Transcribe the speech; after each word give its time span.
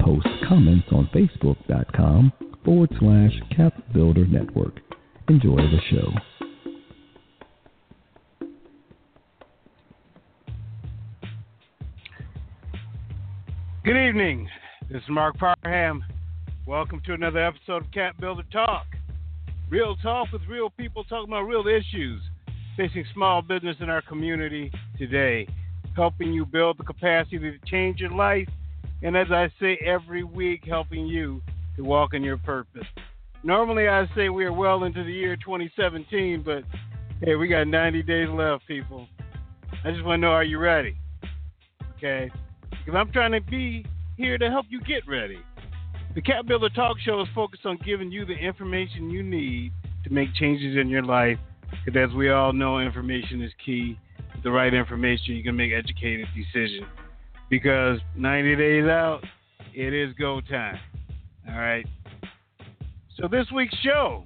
Post 0.00 0.28
comments 0.48 0.86
on 0.92 1.08
facebook.com 1.14 2.32
forward 2.64 2.90
slash 2.98 3.32
capbuilder 3.56 4.28
network. 4.28 4.80
Enjoy 5.28 5.56
the 5.56 5.80
show. 5.90 6.12
Good 13.84 14.08
evening. 14.08 14.48
This 14.90 15.02
is 15.02 15.08
Marc 15.08 15.36
Parham. 15.38 16.04
Welcome 16.66 17.00
to 17.06 17.14
another 17.14 17.44
episode 17.44 17.84
of 17.84 17.92
Cap 17.92 18.16
Builder 18.18 18.42
Talk. 18.52 18.86
Real 19.70 19.96
talk 19.96 20.32
with 20.32 20.42
real 20.48 20.70
people 20.70 21.04
talking 21.04 21.32
about 21.32 21.42
real 21.42 21.66
issues 21.68 22.20
facing 22.76 23.04
small 23.14 23.42
business 23.42 23.76
in 23.80 23.88
our 23.88 24.02
community 24.02 24.70
today, 24.98 25.46
helping 25.94 26.32
you 26.32 26.44
build 26.44 26.78
the 26.78 26.84
capacity 26.84 27.38
to 27.38 27.58
change 27.66 28.00
your 28.00 28.10
life, 28.10 28.48
and 29.02 29.16
as 29.16 29.30
I 29.30 29.50
say 29.60 29.78
every 29.84 30.24
week, 30.24 30.64
helping 30.66 31.06
you 31.06 31.42
to 31.76 31.82
walk 31.82 32.14
in 32.14 32.22
your 32.22 32.38
purpose. 32.38 32.86
Normally, 33.42 33.88
I 33.88 34.08
say 34.14 34.28
we 34.28 34.44
are 34.44 34.52
well 34.52 34.84
into 34.84 35.04
the 35.04 35.12
year 35.12 35.36
2017, 35.36 36.42
but 36.42 36.64
hey, 37.22 37.36
we 37.36 37.48
got 37.48 37.68
90 37.68 38.02
days 38.02 38.28
left, 38.30 38.66
people. 38.66 39.06
I 39.84 39.90
just 39.90 40.04
want 40.04 40.20
to 40.20 40.26
know 40.26 40.32
are 40.32 40.44
you 40.44 40.58
ready? 40.58 40.96
Okay? 41.96 42.30
Because 42.70 42.94
I'm 42.94 43.12
trying 43.12 43.32
to 43.32 43.40
be 43.40 43.84
here 44.16 44.38
to 44.38 44.50
help 44.50 44.66
you 44.68 44.80
get 44.80 45.06
ready. 45.06 45.38
The 46.14 46.22
Cap 46.22 46.46
Builder 46.46 46.70
Talk 46.70 46.96
Show 47.04 47.20
is 47.20 47.28
focused 47.34 47.66
on 47.66 47.78
giving 47.84 48.10
you 48.10 48.24
the 48.24 48.32
information 48.34 49.10
you 49.10 49.22
need 49.22 49.72
to 50.04 50.10
make 50.10 50.34
changes 50.34 50.76
in 50.76 50.88
your 50.88 51.02
life. 51.02 51.38
Because 51.84 52.10
as 52.10 52.16
we 52.16 52.30
all 52.30 52.52
know, 52.52 52.78
information 52.78 53.42
is 53.42 53.52
key. 53.64 53.98
With 54.34 54.42
the 54.42 54.50
right 54.50 54.72
information, 54.72 55.34
you 55.34 55.42
can 55.42 55.56
make 55.56 55.72
educated 55.72 56.26
decisions. 56.34 56.86
Because 57.48 58.00
90 58.16 58.56
days 58.56 58.84
out, 58.86 59.20
it 59.74 59.94
is 59.94 60.12
go 60.14 60.40
time. 60.40 60.78
All 61.48 61.58
right. 61.58 61.86
So 63.20 63.28
this 63.28 63.46
week's 63.54 63.76
show, 63.78 64.24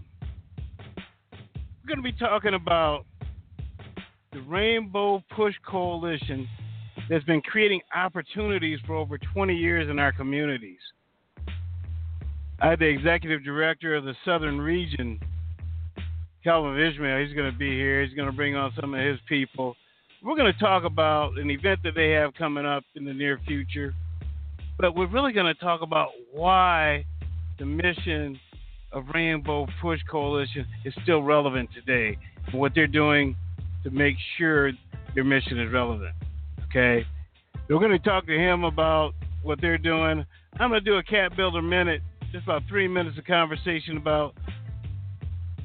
we're 1.03 1.95
going 1.95 1.99
to 1.99 2.03
be 2.03 2.12
talking 2.12 2.55
about 2.55 3.05
the 4.33 4.41
Rainbow 4.43 5.23
Push 5.35 5.55
Coalition 5.67 6.49
that's 7.09 7.25
been 7.25 7.43
creating 7.43 7.81
opportunities 7.95 8.79
for 8.87 8.95
over 8.95 9.19
20 9.19 9.55
years 9.55 9.91
in 9.91 9.99
our 9.99 10.12
communities. 10.12 10.79
I 12.62 12.77
the 12.77 12.87
executive 12.87 13.43
director 13.43 13.97
of 13.97 14.05
the 14.05 14.15
Southern 14.25 14.61
Region, 14.61 15.19
Calvin 16.45 16.73
Vismale. 16.73 17.27
He's 17.27 17.34
going 17.34 17.51
to 17.51 17.59
be 17.59 17.71
here. 17.71 18.05
He's 18.05 18.15
going 18.15 18.31
to 18.31 18.37
bring 18.37 18.55
on 18.55 18.73
some 18.81 18.95
of 18.95 19.01
his 19.01 19.19
people. 19.29 19.75
We're 20.23 20.37
going 20.37 20.53
to 20.53 20.59
talk 20.59 20.85
about 20.85 21.39
an 21.39 21.51
event 21.51 21.81
that 21.83 21.95
they 21.95 22.11
have 22.11 22.35
coming 22.35 22.67
up 22.67 22.85
in 22.95 23.07
the 23.07 23.15
near 23.15 23.41
future, 23.47 23.95
but 24.79 24.95
we're 24.95 25.07
really 25.07 25.33
going 25.33 25.47
to 25.47 25.59
talk 25.59 25.81
about 25.81 26.11
why 26.31 27.07
the 27.59 27.65
mission 27.65 28.39
of 28.93 29.05
Rainbow 29.15 29.67
Push 29.81 30.01
Coalition 30.11 30.67
is 30.85 30.93
still 31.03 31.23
relevant 31.23 31.71
today 31.73 32.19
and 32.47 32.61
what 32.61 32.73
they're 32.75 32.87
doing 32.87 33.35
to 33.83 33.91
make 33.91 34.17
sure 34.37 34.72
their 35.15 35.25
mission 35.25 35.59
is 35.59 35.72
relevant. 35.72 36.15
Okay? 36.69 37.06
We're 37.71 37.78
going 37.78 37.91
to 37.93 37.99
talk 37.99 38.27
to 38.27 38.39
him 38.39 38.65
about 38.65 39.15
what 39.43 39.59
they're 39.62 39.78
doing. 39.78 40.27
I'm 40.59 40.69
going 40.69 40.84
to 40.84 40.91
do 40.91 40.99
a 40.99 41.03
Cap 41.03 41.34
Builder 41.34 41.62
Minute 41.62 42.03
just 42.31 42.44
about 42.44 42.62
three 42.69 42.89
minutes 42.89 43.17
of 43.17 43.25
conversation 43.25 43.97
about 43.97 44.34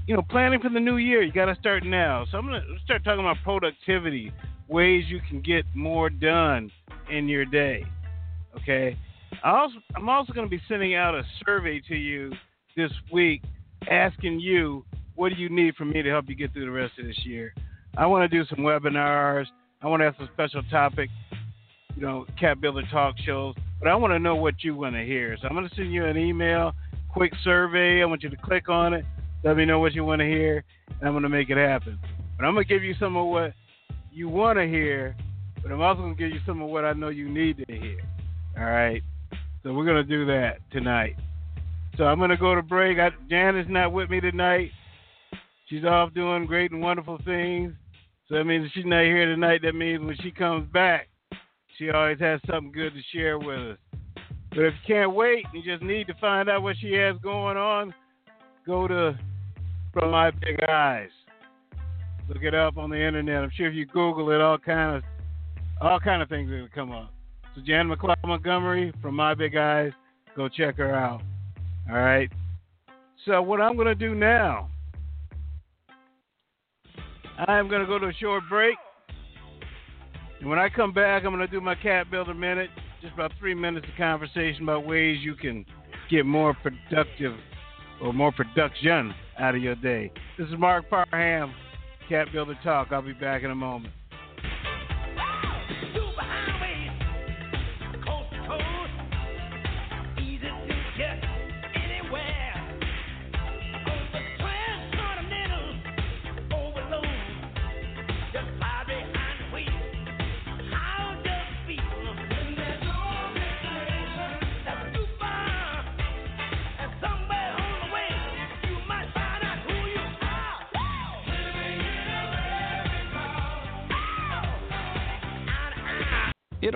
you 0.08 0.16
know 0.16 0.22
planning 0.22 0.60
for 0.60 0.70
the 0.70 0.80
new 0.80 0.98
year. 0.98 1.22
You 1.22 1.32
got 1.32 1.46
to 1.46 1.56
start 1.56 1.84
now. 1.84 2.26
So 2.32 2.38
I'm 2.38 2.46
gonna 2.46 2.62
start 2.84 3.04
talking 3.04 3.20
about 3.20 3.38
productivity, 3.44 4.32
ways 4.68 5.06
you 5.08 5.20
can 5.30 5.42
get 5.42 5.66
more 5.74 6.10
done 6.10 6.72
in 7.12 7.28
your 7.28 7.46
day. 7.46 7.86
Okay. 8.58 8.98
Also, 9.44 9.76
I'm 9.96 10.10
also 10.10 10.34
going 10.34 10.46
to 10.46 10.50
be 10.50 10.62
sending 10.68 10.96
out 10.96 11.14
a 11.14 11.24
survey 11.46 11.82
to 11.88 11.96
you 11.96 12.32
this 12.76 12.92
week, 13.12 13.44
asking 13.90 14.40
you 14.40 14.86
what 15.16 15.30
do 15.30 15.36
you 15.36 15.50
need 15.50 15.76
from 15.76 15.92
me 15.92 16.02
to 16.02 16.10
help 16.10 16.26
you 16.28 16.36
get 16.36 16.52
through 16.54 16.66
the 16.66 16.72
rest 16.72 16.94
of 17.00 17.06
this 17.06 17.20
year. 17.26 17.54
I 17.98 18.06
want 18.06 18.30
to 18.30 18.38
do 18.38 18.46
some 18.50 18.60
webinars. 18.60 19.46
I 19.82 19.88
want 19.88 20.02
to 20.02 20.06
have 20.06 20.16
some 20.18 20.30
special 20.34 20.64
topic, 20.70 21.10
you 21.96 22.02
know, 22.02 22.26
Cap 22.40 22.60
Builder 22.60 22.84
talk 22.92 23.16
shows 23.26 23.56
but 23.80 23.90
I 23.90 23.96
want 23.96 24.14
to 24.14 24.20
know 24.20 24.36
what 24.36 24.64
you 24.64 24.76
want 24.76 24.96
to 24.96 25.04
hear. 25.04 25.38
So 25.40 25.48
I'm 25.48 25.54
going 25.54 25.68
to 25.68 25.76
send 25.76 25.94
you 25.94 26.06
an 26.06 26.18
email, 26.18 26.74
quick 27.10 27.34
survey. 27.44 28.02
I 28.02 28.06
want 28.06 28.24
you 28.24 28.30
to 28.30 28.38
click 28.38 28.70
on 28.70 28.94
it. 28.94 29.06
Let 29.44 29.58
me 29.58 29.66
know 29.66 29.80
what 29.80 29.94
you 29.94 30.04
want 30.04 30.22
to 30.22 30.26
hear, 30.26 30.64
and 30.88 31.08
I'm 31.08 31.14
going 31.14 31.24
to 31.24 31.30
make 31.30 31.50
it 31.50 31.58
happen. 31.58 32.00
But 32.38 32.46
I'm 32.46 32.54
going 32.54 32.66
to 32.66 32.74
give 32.74 32.84
you 32.84 32.96
some 33.00 33.16
of 33.16 33.28
what 33.28 33.54
you 34.16 34.30
want 34.30 34.58
to 34.58 34.66
hear, 34.66 35.16
but 35.62 35.72
I'm 35.72 35.82
also 35.82 36.02
going 36.02 36.16
to 36.16 36.24
give 36.24 36.32
you 36.32 36.40
some 36.46 36.62
of 36.62 36.70
what 36.70 36.86
I 36.86 36.94
know 36.94 37.10
you 37.10 37.30
need 37.30 37.58
to 37.58 37.66
hear. 37.68 38.00
All 38.58 38.64
right? 38.64 39.04
So 39.62 39.74
we're 39.74 39.86
going 39.86 39.98
to 39.98 40.04
do 40.04 40.26
that 40.28 40.60
tonight. 40.72 41.16
So 41.98 42.06
I'm 42.06 42.18
going 42.18 42.30
to 42.30 42.38
go 42.38 42.56
to 42.56 42.62
break. 42.62 42.98
I, 43.00 43.10
Jan 43.30 43.58
is 43.58 43.68
not 43.70 43.92
with 43.92 44.10
me 44.10 44.22
tonight. 44.22 44.72
She's 45.68 45.84
off 45.84 46.14
doing 46.14 46.46
great 46.46 46.72
and 46.72 46.82
wonderful 46.82 47.20
things. 47.26 47.74
So 48.30 48.36
that 48.36 48.46
means 48.46 48.70
she's 48.74 48.86
not 48.86 49.04
here 49.04 49.26
tonight, 49.26 49.62
that 49.64 49.76
means 49.76 50.04
when 50.04 50.18
she 50.22 50.32
comes 50.32 50.72
back, 50.72 51.10
she 51.78 51.92
always 51.92 52.20
has 52.20 52.40
something 52.50 52.72
good 52.72 52.94
to 52.94 53.02
share 53.14 53.38
with 53.38 53.60
us. 53.60 53.78
But 54.50 54.60
if 54.60 54.74
you 54.74 54.96
can't 54.96 55.14
wait 55.14 55.46
and 55.54 55.64
you 55.64 55.72
just 55.72 55.84
need 55.84 56.08
to 56.08 56.14
find 56.16 56.50
out 56.50 56.64
what 56.64 56.78
she 56.80 56.94
has 56.94 57.18
going 57.22 57.58
on, 57.58 57.94
go 58.66 58.88
to 58.88 59.18
From 59.94 60.12
My 60.12 60.32
Big 60.32 60.64
Eyes. 60.68 61.10
Look 62.28 62.42
it 62.42 62.56
up 62.56 62.78
on 62.78 62.90
the 62.90 62.98
internet. 63.00 63.44
I'm 63.44 63.52
sure 63.56 63.68
if 63.68 63.76
you 63.76 63.86
Google 63.86 64.32
it, 64.32 64.42
all 64.42 64.58
kind 64.58 64.98
of 64.98 65.04
all 65.82 66.00
kind 66.00 66.22
of 66.22 66.30
things 66.30 66.50
will 66.50 66.68
come 66.74 66.92
up. 66.92 67.12
So 67.56 67.62
Jan 67.62 67.88
McLeod 67.88 68.16
Montgomery 68.26 68.94
from 69.02 69.16
My 69.16 69.34
Big 69.34 69.56
Eyes, 69.56 69.92
go 70.36 70.50
check 70.50 70.78
her 70.78 70.94
out. 70.94 71.22
All 71.90 71.98
right. 71.98 72.32
So 73.26 73.42
what 73.42 73.62
I'm 73.62 73.76
to 73.88 73.96
do 73.96 74.16
now, 74.16 74.70
I'm 77.38 77.70
to 77.70 77.86
go 77.86 78.00
to 78.00 78.08
a 78.08 78.14
short 78.14 78.44
break. 78.50 78.76
And 80.40 80.50
when 80.50 80.60
I 80.60 80.70
come 80.70 80.94
back, 80.94 81.24
I'm 81.26 81.34
going 81.34 81.46
to 81.46 81.52
do 81.52 81.62
my 81.62 81.76
Cap 81.76 82.10
Builder 82.12 82.34
Minute, 82.34 82.70
just 83.02 83.14
about 83.14 83.32
three 83.40 83.56
minutes 83.56 83.88
of 83.90 83.98
conversation 83.98 84.64
about 84.64 84.86
ways 84.86 85.20
you 85.22 85.36
can 85.36 85.66
get 86.10 86.26
more 86.26 86.54
productive 86.54 87.36
or 88.02 88.14
more 88.14 88.32
production 88.32 89.14
out 89.40 89.56
of 89.56 89.62
your 89.62 89.76
day. 89.76 90.12
This 90.38 90.48
is 90.48 90.54
Marc 90.58 90.90
Parham, 90.90 91.54
Cap 92.08 92.28
Builder 92.32 92.58
Talk. 92.64 92.92
I'll 92.92 93.02
be 93.02 93.14
back 93.14 93.44
in 93.44 93.52
a 93.52 93.56
moment. 93.56 93.94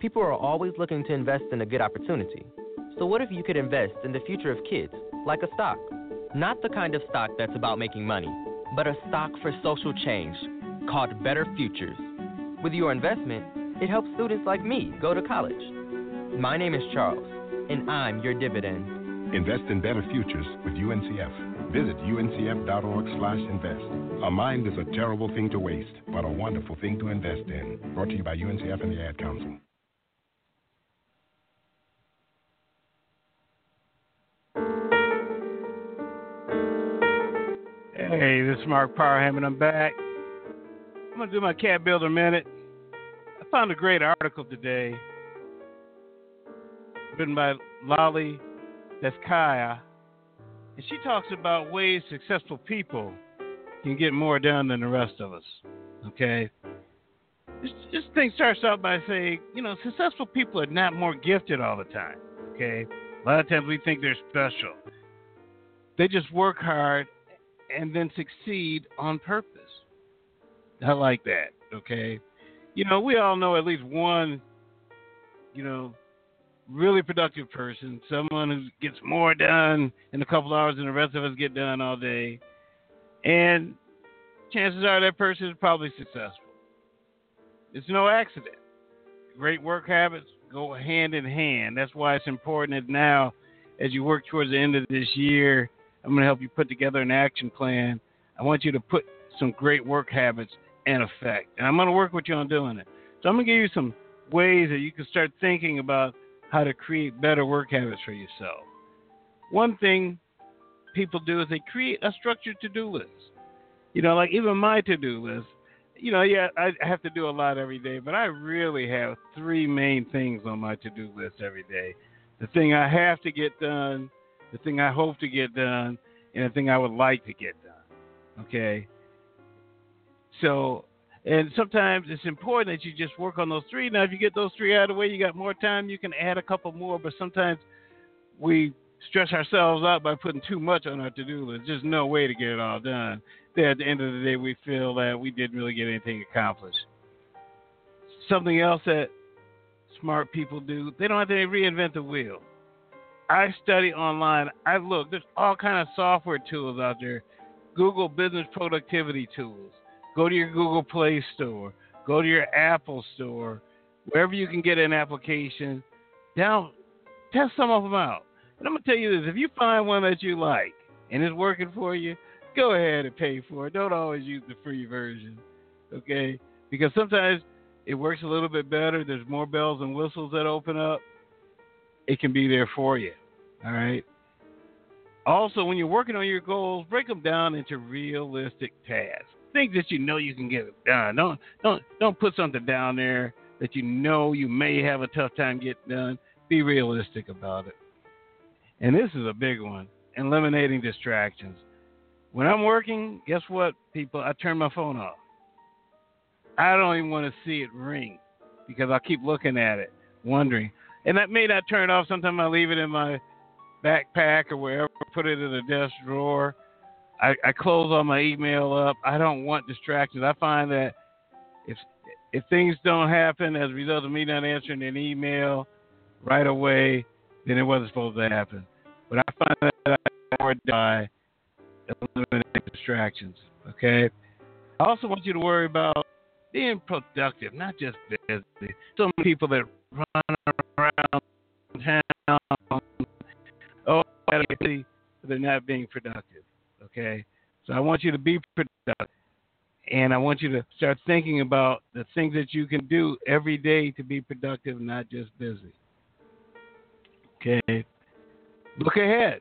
People 0.00 0.22
are 0.22 0.32
always 0.32 0.72
looking 0.78 1.04
to 1.04 1.12
invest 1.12 1.42
in 1.50 1.60
a 1.60 1.66
good 1.66 1.80
opportunity. 1.80 2.46
So, 2.98 3.06
what 3.06 3.20
if 3.20 3.32
you 3.32 3.42
could 3.42 3.56
invest 3.56 3.94
in 4.04 4.12
the 4.12 4.20
future 4.20 4.52
of 4.52 4.58
kids, 4.70 4.92
like 5.26 5.42
a 5.42 5.48
stock? 5.54 5.76
Not 6.36 6.62
the 6.62 6.68
kind 6.68 6.94
of 6.94 7.02
stock 7.08 7.30
that's 7.36 7.56
about 7.56 7.80
making 7.80 8.06
money, 8.06 8.32
but 8.76 8.86
a 8.86 8.94
stock 9.08 9.32
for 9.42 9.50
social 9.60 9.92
change 10.04 10.36
called 10.88 11.20
Better 11.24 11.44
Futures. 11.56 11.96
With 12.62 12.74
your 12.74 12.92
investment, 12.92 13.44
it 13.82 13.90
helps 13.90 14.06
students 14.14 14.46
like 14.46 14.64
me 14.64 14.94
go 15.00 15.14
to 15.14 15.22
college. 15.22 15.60
My 16.38 16.56
name 16.56 16.74
is 16.74 16.82
Charles, 16.92 17.26
and 17.68 17.90
I'm 17.90 18.20
your 18.20 18.38
dividend. 18.38 19.34
Invest 19.34 19.64
in 19.68 19.80
better 19.80 20.04
futures 20.12 20.46
with 20.64 20.74
UNCF. 20.74 21.72
Visit 21.72 21.96
uncf.org/invest. 21.98 24.24
A 24.24 24.30
mind 24.30 24.68
is 24.68 24.78
a 24.78 24.84
terrible 24.94 25.26
thing 25.34 25.50
to 25.50 25.58
waste, 25.58 25.96
but 26.06 26.24
a 26.24 26.28
wonderful 26.28 26.76
thing 26.76 27.00
to 27.00 27.08
invest 27.08 27.50
in. 27.50 27.80
Brought 27.94 28.10
to 28.10 28.16
you 28.16 28.22
by 28.22 28.36
UNCF 28.36 28.80
and 28.80 28.92
the 28.92 29.02
Ad 29.02 29.18
Council. 29.18 29.58
Hey, 38.08 38.40
this 38.40 38.58
is 38.58 38.66
Marc 38.66 38.96
Parham, 38.96 39.36
and 39.36 39.44
I'm 39.44 39.58
back. 39.58 39.92
I'm 41.12 41.18
going 41.18 41.28
to 41.28 41.34
do 41.34 41.42
my 41.42 41.52
Cap 41.52 41.84
Builder 41.84 42.08
Minute. 42.08 42.46
I 43.38 43.44
found 43.50 43.70
a 43.70 43.74
great 43.74 44.00
article 44.00 44.46
today 44.46 44.94
written 47.18 47.34
by 47.34 47.52
Lolly 47.84 48.40
Daskal, 49.02 49.78
and 50.78 50.86
she 50.88 50.96
talks 51.04 51.26
about 51.38 51.70
ways 51.70 52.00
successful 52.08 52.56
people 52.56 53.12
can 53.82 53.94
get 53.94 54.14
more 54.14 54.38
done 54.38 54.68
than 54.68 54.80
the 54.80 54.88
rest 54.88 55.20
of 55.20 55.34
us. 55.34 55.44
Okay? 56.06 56.48
This, 57.60 57.72
this 57.92 58.04
thing 58.14 58.32
starts 58.36 58.60
out 58.64 58.80
by 58.80 59.00
saying, 59.06 59.40
you 59.54 59.60
know, 59.60 59.76
successful 59.84 60.24
people 60.24 60.62
are 60.62 60.66
not 60.66 60.94
more 60.94 61.14
gifted 61.14 61.60
all 61.60 61.76
the 61.76 61.84
time. 61.84 62.16
Okay? 62.54 62.86
A 63.22 63.28
lot 63.28 63.40
of 63.40 63.50
times 63.50 63.66
we 63.66 63.78
think 63.84 64.00
they're 64.00 64.16
special. 64.30 64.72
They 65.98 66.08
just 66.08 66.32
work 66.32 66.56
hard 66.56 67.06
and 67.76 67.94
then 67.94 68.10
succeed 68.16 68.86
on 68.98 69.18
purpose. 69.18 69.60
I 70.86 70.92
like 70.92 71.24
that. 71.24 71.48
Okay, 71.74 72.20
you 72.74 72.84
know 72.84 73.00
we 73.00 73.16
all 73.18 73.36
know 73.36 73.56
at 73.56 73.64
least 73.64 73.82
one, 73.84 74.40
you 75.54 75.62
know, 75.62 75.94
really 76.70 77.02
productive 77.02 77.50
person, 77.50 78.00
someone 78.08 78.50
who 78.50 78.86
gets 78.86 78.98
more 79.04 79.34
done 79.34 79.92
in 80.12 80.22
a 80.22 80.26
couple 80.26 80.54
hours 80.54 80.76
than 80.76 80.86
the 80.86 80.92
rest 80.92 81.14
of 81.14 81.24
us 81.24 81.34
get 81.36 81.54
done 81.54 81.80
all 81.80 81.96
day, 81.96 82.38
and 83.24 83.74
chances 84.52 84.84
are 84.84 85.00
that 85.00 85.18
person 85.18 85.48
is 85.48 85.56
probably 85.60 85.92
successful. 85.98 86.44
It's 87.74 87.88
no 87.88 88.08
accident. 88.08 88.56
Great 89.36 89.62
work 89.62 89.86
habits 89.88 90.26
go 90.52 90.72
hand 90.74 91.14
in 91.14 91.24
hand. 91.24 91.76
That's 91.76 91.94
why 91.94 92.16
it's 92.16 92.26
important 92.26 92.86
that 92.86 92.90
now, 92.90 93.32
as 93.80 93.92
you 93.92 94.02
work 94.04 94.24
towards 94.26 94.50
the 94.50 94.58
end 94.58 94.74
of 94.74 94.86
this 94.88 95.08
year, 95.14 95.70
I'm 96.04 96.10
going 96.10 96.20
to 96.20 96.26
help 96.26 96.40
you 96.40 96.48
put 96.48 96.68
together 96.68 97.00
an 97.00 97.10
action 97.10 97.50
plan. 97.50 98.00
I 98.38 98.42
want 98.42 98.64
you 98.64 98.72
to 98.72 98.80
put 98.80 99.04
some 99.38 99.52
great 99.52 99.84
work 99.84 100.10
habits 100.10 100.52
in 100.86 101.02
effect. 101.02 101.48
And 101.58 101.66
I'm 101.66 101.76
going 101.76 101.86
to 101.86 101.92
work 101.92 102.12
with 102.12 102.24
you 102.28 102.34
on 102.34 102.48
doing 102.48 102.78
it. 102.78 102.86
So 103.22 103.28
I'm 103.28 103.36
going 103.36 103.46
to 103.46 103.52
give 103.52 103.60
you 103.60 103.68
some 103.74 103.94
ways 104.32 104.68
that 104.70 104.78
you 104.78 104.92
can 104.92 105.06
start 105.10 105.30
thinking 105.40 105.78
about 105.78 106.14
how 106.50 106.64
to 106.64 106.72
create 106.72 107.20
better 107.20 107.44
work 107.44 107.70
habits 107.70 108.00
for 108.04 108.12
yourself. 108.12 108.64
One 109.50 109.76
thing 109.78 110.18
people 110.94 111.20
do 111.20 111.40
is 111.40 111.48
they 111.48 111.62
create 111.70 111.98
a 112.02 112.12
structured 112.18 112.60
to 112.60 112.68
do 112.68 112.90
list. 112.90 113.08
You 113.92 114.02
know, 114.02 114.14
like 114.14 114.30
even 114.30 114.56
my 114.56 114.80
to 114.82 114.96
do 114.96 115.24
list, 115.26 115.46
you 115.96 116.12
know, 116.12 116.22
yeah, 116.22 116.48
I 116.56 116.72
have 116.80 117.02
to 117.02 117.10
do 117.10 117.28
a 117.28 117.30
lot 117.30 117.58
every 117.58 117.78
day, 117.78 117.98
but 117.98 118.14
I 118.14 118.24
really 118.24 118.88
have 118.88 119.16
three 119.34 119.66
main 119.66 120.04
things 120.10 120.42
on 120.46 120.60
my 120.60 120.76
to 120.76 120.90
do 120.90 121.10
list 121.16 121.36
every 121.44 121.64
day. 121.64 121.94
The 122.40 122.46
thing 122.48 122.72
I 122.72 122.88
have 122.88 123.20
to 123.22 123.32
get 123.32 123.58
done, 123.58 124.10
the 124.52 124.58
thing 124.58 124.80
I 124.80 124.92
hope 124.92 125.18
to 125.20 125.28
get 125.28 125.54
done, 125.54 125.98
and 126.34 126.44
the 126.44 126.50
thing 126.50 126.70
I 126.70 126.78
would 126.78 126.92
like 126.92 127.24
to 127.26 127.32
get 127.32 127.54
done. 127.62 128.46
Okay? 128.46 128.86
So, 130.40 130.84
and 131.24 131.50
sometimes 131.56 132.06
it's 132.08 132.24
important 132.24 132.78
that 132.78 132.84
you 132.86 132.96
just 132.96 133.18
work 133.18 133.38
on 133.38 133.48
those 133.48 133.64
three. 133.70 133.90
Now, 133.90 134.04
if 134.04 134.12
you 134.12 134.18
get 134.18 134.34
those 134.34 134.50
three 134.56 134.76
out 134.76 134.84
of 134.84 134.88
the 134.88 134.94
way, 134.94 135.08
you 135.08 135.18
got 135.18 135.34
more 135.34 135.54
time, 135.54 135.88
you 135.88 135.98
can 135.98 136.14
add 136.14 136.38
a 136.38 136.42
couple 136.42 136.72
more, 136.72 136.98
but 136.98 137.12
sometimes 137.18 137.58
we 138.38 138.72
stress 139.08 139.32
ourselves 139.32 139.84
out 139.84 140.02
by 140.02 140.14
putting 140.14 140.40
too 140.48 140.58
much 140.58 140.86
on 140.86 141.00
our 141.00 141.10
to 141.10 141.24
do 141.24 141.50
list. 141.50 141.64
There's 141.66 141.82
no 141.84 142.06
way 142.06 142.26
to 142.26 142.34
get 142.34 142.48
it 142.48 142.60
all 142.60 142.80
done. 142.80 143.20
Then 143.56 143.64
at 143.66 143.78
the 143.78 143.84
end 143.84 144.00
of 144.00 144.12
the 144.12 144.22
day, 144.24 144.36
we 144.36 144.56
feel 144.64 144.94
that 144.94 145.18
we 145.18 145.30
didn't 145.30 145.56
really 145.56 145.74
get 145.74 145.88
anything 145.88 146.24
accomplished. 146.30 146.78
Something 148.28 148.60
else 148.60 148.82
that 148.86 149.08
smart 150.00 150.32
people 150.32 150.60
do, 150.60 150.92
they 150.98 151.08
don't 151.08 151.18
have 151.18 151.28
to 151.28 151.34
reinvent 151.34 151.94
the 151.94 152.02
wheel. 152.02 152.40
I 153.30 153.54
study 153.62 153.92
online. 153.92 154.48
I 154.64 154.78
look. 154.78 155.10
There's 155.10 155.22
all 155.36 155.54
kind 155.54 155.78
of 155.78 155.88
software 155.94 156.38
tools 156.38 156.80
out 156.80 156.96
there. 157.00 157.22
Google 157.74 158.08
Business 158.08 158.46
Productivity 158.52 159.28
Tools. 159.36 159.72
Go 160.16 160.28
to 160.28 160.34
your 160.34 160.50
Google 160.50 160.82
Play 160.82 161.22
Store. 161.34 161.72
Go 162.06 162.22
to 162.22 162.28
your 162.28 162.52
Apple 162.54 163.04
Store. 163.14 163.62
Wherever 164.06 164.32
you 164.32 164.48
can 164.48 164.62
get 164.62 164.78
an 164.78 164.92
application, 164.92 165.82
down, 166.36 166.70
test 167.32 167.52
some 167.56 167.70
of 167.70 167.82
them 167.82 167.94
out. 167.94 168.24
And 168.58 168.66
I'm 168.66 168.74
gonna 168.74 168.84
tell 168.84 168.96
you 168.96 169.20
this: 169.20 169.28
if 169.28 169.36
you 169.36 169.48
find 169.56 169.86
one 169.86 170.02
that 170.02 170.22
you 170.22 170.38
like 170.38 170.74
and 171.10 171.22
it's 171.22 171.34
working 171.34 171.70
for 171.74 171.94
you, 171.94 172.16
go 172.56 172.72
ahead 172.72 173.04
and 173.04 173.14
pay 173.14 173.42
for 173.48 173.66
it. 173.66 173.74
Don't 173.74 173.92
always 173.92 174.24
use 174.24 174.42
the 174.48 174.54
free 174.64 174.86
version, 174.86 175.38
okay? 175.92 176.40
Because 176.70 176.90
sometimes 176.94 177.42
it 177.84 177.94
works 177.94 178.22
a 178.22 178.26
little 178.26 178.48
bit 178.48 178.70
better. 178.70 179.04
There's 179.04 179.26
more 179.28 179.46
bells 179.46 179.82
and 179.82 179.94
whistles 179.94 180.32
that 180.32 180.46
open 180.46 180.78
up. 180.78 181.00
It 182.08 182.18
can 182.20 182.32
be 182.32 182.48
there 182.48 182.68
for 182.74 182.98
you. 182.98 183.12
All 183.64 183.72
right. 183.72 184.04
Also, 185.26 185.62
when 185.62 185.76
you're 185.76 185.86
working 185.86 186.16
on 186.16 186.26
your 186.26 186.40
goals, 186.40 186.86
break 186.88 187.06
them 187.06 187.20
down 187.20 187.54
into 187.54 187.76
realistic 187.76 188.72
tasks. 188.86 189.26
Things 189.52 189.74
that 189.76 189.90
you 189.90 189.98
know 189.98 190.16
you 190.16 190.34
can 190.34 190.48
get 190.48 190.72
done. 190.84 191.16
Don't 191.16 191.38
don't 191.62 191.82
don't 192.00 192.18
put 192.18 192.34
something 192.34 192.64
down 192.64 192.96
there 192.96 193.34
that 193.60 193.76
you 193.76 193.82
know 193.82 194.32
you 194.32 194.48
may 194.48 194.82
have 194.82 195.02
a 195.02 195.06
tough 195.08 195.32
time 195.36 195.58
getting 195.58 195.88
done. 195.88 196.18
Be 196.48 196.62
realistic 196.62 197.28
about 197.28 197.66
it. 197.66 197.76
And 198.80 198.94
this 198.94 199.10
is 199.14 199.26
a 199.26 199.34
big 199.34 199.60
one: 199.60 199.86
eliminating 200.16 200.80
distractions. 200.80 201.58
When 202.32 202.46
I'm 202.46 202.64
working, 202.64 203.20
guess 203.26 203.42
what, 203.48 203.74
people? 203.92 204.20
I 204.20 204.32
turn 204.40 204.56
my 204.56 204.70
phone 204.74 204.96
off. 204.96 205.16
I 206.56 206.74
don't 206.74 206.96
even 206.96 207.10
want 207.10 207.26
to 207.26 207.32
see 207.44 207.62
it 207.62 207.72
ring 207.74 208.18
because 208.66 208.90
I'll 208.90 208.98
keep 208.98 209.20
looking 209.22 209.58
at 209.58 209.78
it, 209.78 209.92
wondering. 210.24 210.72
And 211.04 211.16
that 211.16 211.30
may 211.30 211.46
not 211.46 211.64
turn 211.68 211.90
off. 211.90 212.06
Sometimes 212.08 212.38
I 212.40 212.46
leave 212.46 212.70
it 212.70 212.78
in 212.78 212.90
my 212.90 213.18
backpack 213.84 214.50
or 214.50 214.56
wherever, 214.56 214.88
put 215.14 215.26
it 215.26 215.38
in 215.38 215.54
a 215.54 215.62
desk 215.62 215.92
drawer. 216.04 216.54
I, 217.20 217.34
I 217.44 217.52
close 217.52 217.90
all 217.90 218.04
my 218.04 218.20
email 218.20 218.72
up. 218.72 218.96
I 219.04 219.18
don't 219.18 219.44
want 219.44 219.66
distractions. 219.66 220.22
I 220.22 220.32
find 220.34 220.70
that 220.70 220.94
if 221.66 221.76
if 222.32 222.44
things 222.50 222.76
don't 222.84 223.08
happen 223.08 223.56
as 223.56 223.70
a 223.70 223.74
result 223.74 224.04
of 224.04 224.10
me 224.10 224.24
not 224.24 224.44
answering 224.44 224.82
an 224.82 224.96
email 224.96 225.66
right 226.22 226.46
away, 226.46 227.04
then 227.46 227.56
it 227.56 227.62
wasn't 227.62 227.88
supposed 227.88 228.16
to 228.18 228.28
happen. 228.28 228.66
But 229.08 229.20
I 229.20 229.22
find 229.38 229.72
that 229.86 229.98
I 230.04 230.10
more 230.40 230.54
by 230.66 231.08
eliminating 232.16 232.62
distractions. 232.70 233.36
Okay. 233.70 234.10
I 234.80 234.84
also 234.84 235.06
want 235.06 235.24
you 235.24 235.32
to 235.32 235.38
worry 235.38 235.66
about 235.66 236.06
being 236.52 236.80
productive, 236.86 237.54
not 237.54 237.74
just 237.78 237.96
busy. 238.26 238.74
So 238.96 239.10
many 239.16 239.24
people 239.24 239.48
that 239.48 239.64
run 239.90 240.47
they're 245.24 245.38
not 245.38 245.66
being 245.66 245.86
productive. 245.86 246.42
Okay, 246.84 247.24
so 247.66 247.72
I 247.72 247.80
want 247.80 248.02
you 248.02 248.10
to 248.10 248.18
be 248.18 248.38
productive, 248.54 249.08
and 249.90 250.14
I 250.14 250.18
want 250.18 250.40
you 250.40 250.50
to 250.52 250.64
start 250.76 250.98
thinking 251.06 251.40
about 251.40 251.82
the 251.94 252.04
things 252.14 252.34
that 252.34 252.54
you 252.54 252.66
can 252.66 252.86
do 252.86 253.16
every 253.26 253.58
day 253.58 253.90
to 253.92 254.02
be 254.02 254.20
productive, 254.20 254.80
not 254.80 255.08
just 255.10 255.36
busy. 255.38 255.72
Okay, 257.40 257.84
look 258.78 258.96
ahead. 258.96 259.40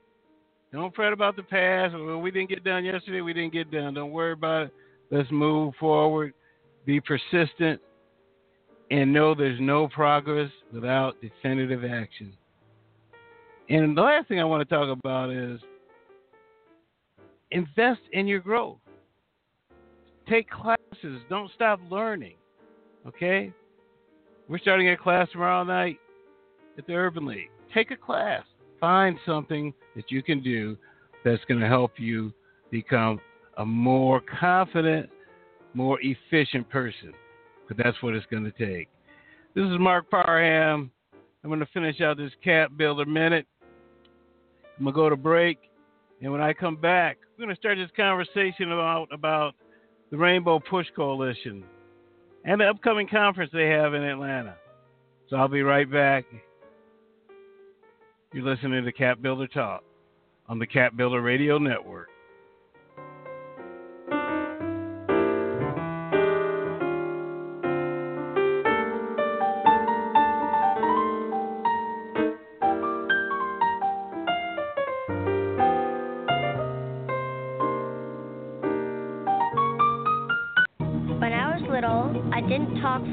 Don't 0.74 0.94
fret 0.94 1.14
about 1.14 1.36
the 1.36 1.44
past. 1.44 1.94
Well, 1.94 2.20
we 2.20 2.30
didn't 2.30 2.50
get 2.50 2.64
done 2.64 2.84
yesterday. 2.84 3.22
We 3.22 3.34
didn't 3.34 3.54
get 3.54 3.72
done. 3.72 3.94
Don't 3.94 4.12
worry 4.12 4.34
about 4.34 4.64
it. 4.64 4.74
Let's 5.10 5.32
move 5.32 5.74
forward. 5.80 6.34
Be 6.86 7.00
persistent 7.00 7.82
and 8.92 9.12
know 9.12 9.34
there's 9.34 9.60
no 9.60 9.88
progress 9.88 10.52
without 10.74 11.16
definitive 11.22 11.84
action. 11.84 12.34
And 13.70 13.98
the 13.98 14.02
last 14.02 14.28
thing 14.28 14.40
I 14.40 14.46
want 14.46 14.68
to 14.68 14.76
talk 14.76 14.98
about 14.98 15.30
is 15.30 15.60
invest 17.52 18.02
in 18.14 18.28
your 18.28 18.40
growth. 18.40 18.78
Take 20.30 20.50
classes. 20.50 21.22
Don't 21.30 21.52
stop 21.54 21.80
learning. 21.90 22.36
Okay? 23.06 23.54
We're 24.48 24.60
starting 24.60 24.90
a 24.90 24.98
class 24.98 25.28
tomorrow 25.32 25.64
night 25.64 25.98
at 26.78 26.88
the 26.88 26.94
Urban 26.94 27.26
League. 27.26 27.50
Take 27.74 27.92
a 27.92 27.98
class. 27.98 28.44
Find 28.80 29.18
something 29.26 29.74
that 29.96 30.12
you 30.12 30.24
can 30.24 30.42
do 30.42 30.78
that's 31.26 31.44
going 31.46 31.60
to 31.60 31.68
help 31.68 31.94
you 31.98 32.32
become 32.72 33.20
a 33.58 33.66
more 33.66 34.22
confident, 34.40 35.10
more 35.74 36.00
efficient 36.02 36.70
person. 36.70 37.14
But 37.68 37.78
that's 37.78 38.02
what 38.02 38.14
it's 38.14 38.26
going 38.28 38.46
to 38.46 38.52
take. 38.52 38.88
This 39.56 39.66
is 39.66 39.78
Marc 39.80 40.10
Parham. 40.10 40.90
I'm 41.44 41.50
going 41.50 41.60
to 41.60 41.68
finish 41.74 42.00
out 42.00 42.18
this 42.18 42.32
Cap 42.44 42.72
Builder 42.78 43.06
Minute 43.06 43.46
I'm 44.78 44.86
gonna 44.86 44.96
go 44.96 45.10
to 45.10 45.16
break, 45.16 45.58
and 46.22 46.32
when 46.32 46.42
I 46.42 46.54
come 46.54 46.76
back, 46.76 47.18
we're 47.38 47.46
gonna 47.46 47.56
start 47.56 47.78
this 47.78 47.90
conversation 47.96 48.72
about 48.72 49.08
about 49.12 49.56
the 50.12 50.18
Rainbow 50.18 50.60
Push 50.60 50.88
Coalition 50.96 51.64
and 52.46 52.62
the 52.62 52.66
upcoming 52.66 53.08
conference 53.08 53.52
they 53.54 53.68
have 53.68 53.94
in 53.94 54.04
Atlanta. 54.04 54.56
So 55.30 55.36
I'll 55.36 55.48
be 55.48 55.64
right 55.64 55.90
back. 55.92 56.26
You're 58.34 58.46
listening 58.46 58.86
to 58.86 58.92
Cap 58.92 59.22
Builder 59.22 59.48
Talk 59.48 59.84
on 60.48 60.60
the 60.60 60.68
Cap 60.68 60.96
Builder 60.96 61.22
Radio 61.22 61.58
Network. 61.58 62.10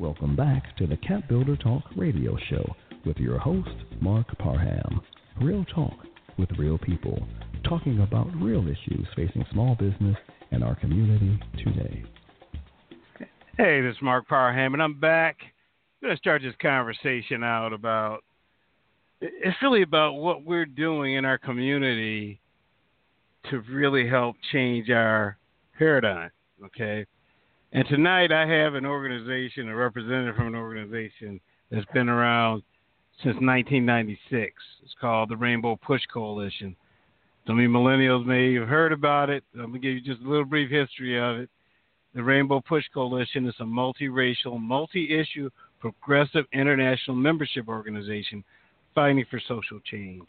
Welcome 0.00 0.34
back 0.34 0.74
to 0.78 0.86
the 0.86 0.96
Cap 0.96 1.28
Builder 1.28 1.58
Talk 1.58 1.82
radio 1.94 2.34
show 2.48 2.64
with 3.04 3.18
your 3.18 3.38
host, 3.38 3.68
Marc 4.00 4.26
Parham. 4.38 5.02
Real 5.42 5.62
talk 5.66 5.92
with 6.38 6.48
real 6.58 6.78
people, 6.78 7.22
talking 7.68 8.00
about 8.00 8.34
real 8.36 8.66
issues 8.66 9.06
facing 9.14 9.44
small 9.52 9.74
business 9.74 10.16
and 10.52 10.64
our 10.64 10.74
community 10.74 11.38
today. 11.62 12.02
Hey, 13.58 13.82
this 13.82 13.94
is 13.94 14.00
Marc 14.00 14.26
Parham, 14.26 14.72
and 14.72 14.82
I'm 14.82 14.98
back. 14.98 15.36
I'm 15.42 16.06
going 16.06 16.16
to 16.16 16.18
start 16.18 16.40
this 16.40 16.54
conversation 16.62 17.44
out 17.44 17.74
about 17.74 18.24
it's 19.20 19.56
really 19.60 19.82
about 19.82 20.14
what 20.14 20.46
we're 20.46 20.64
doing 20.64 21.16
in 21.16 21.26
our 21.26 21.36
community 21.36 22.40
to 23.50 23.60
really 23.70 24.08
help 24.08 24.36
change 24.50 24.88
our 24.88 25.36
paradigm. 25.76 26.30
Okay. 26.64 27.04
And 27.72 27.86
tonight 27.86 28.32
I 28.32 28.46
have 28.46 28.74
an 28.74 28.84
organization, 28.84 29.68
a 29.68 29.74
representative 29.74 30.34
from 30.34 30.48
an 30.48 30.54
organization 30.56 31.40
that's 31.70 31.86
been 31.94 32.08
around 32.08 32.62
since 33.18 33.36
1996. 33.36 34.52
It's 34.82 34.94
called 35.00 35.28
the 35.28 35.36
Rainbow 35.36 35.76
Push 35.76 36.02
Coalition. 36.12 36.74
Some 37.46 37.58
of 37.58 37.62
you 37.62 37.68
millennials 37.68 38.26
may 38.26 38.54
have 38.54 38.68
heard 38.68 38.92
about 38.92 39.30
it. 39.30 39.44
I'm 39.54 39.70
going 39.70 39.74
to 39.74 39.78
give 39.78 39.94
you 39.94 40.00
just 40.00 40.24
a 40.24 40.28
little 40.28 40.44
brief 40.44 40.68
history 40.68 41.16
of 41.18 41.38
it. 41.38 41.50
The 42.14 42.22
Rainbow 42.24 42.60
Push 42.60 42.86
Coalition 42.92 43.46
is 43.46 43.54
a 43.60 43.64
multiracial, 43.64 44.60
multi 44.60 45.16
issue, 45.16 45.48
progressive 45.78 46.46
international 46.52 47.16
membership 47.16 47.68
organization 47.68 48.42
fighting 48.96 49.24
for 49.30 49.40
social 49.46 49.78
change. 49.88 50.28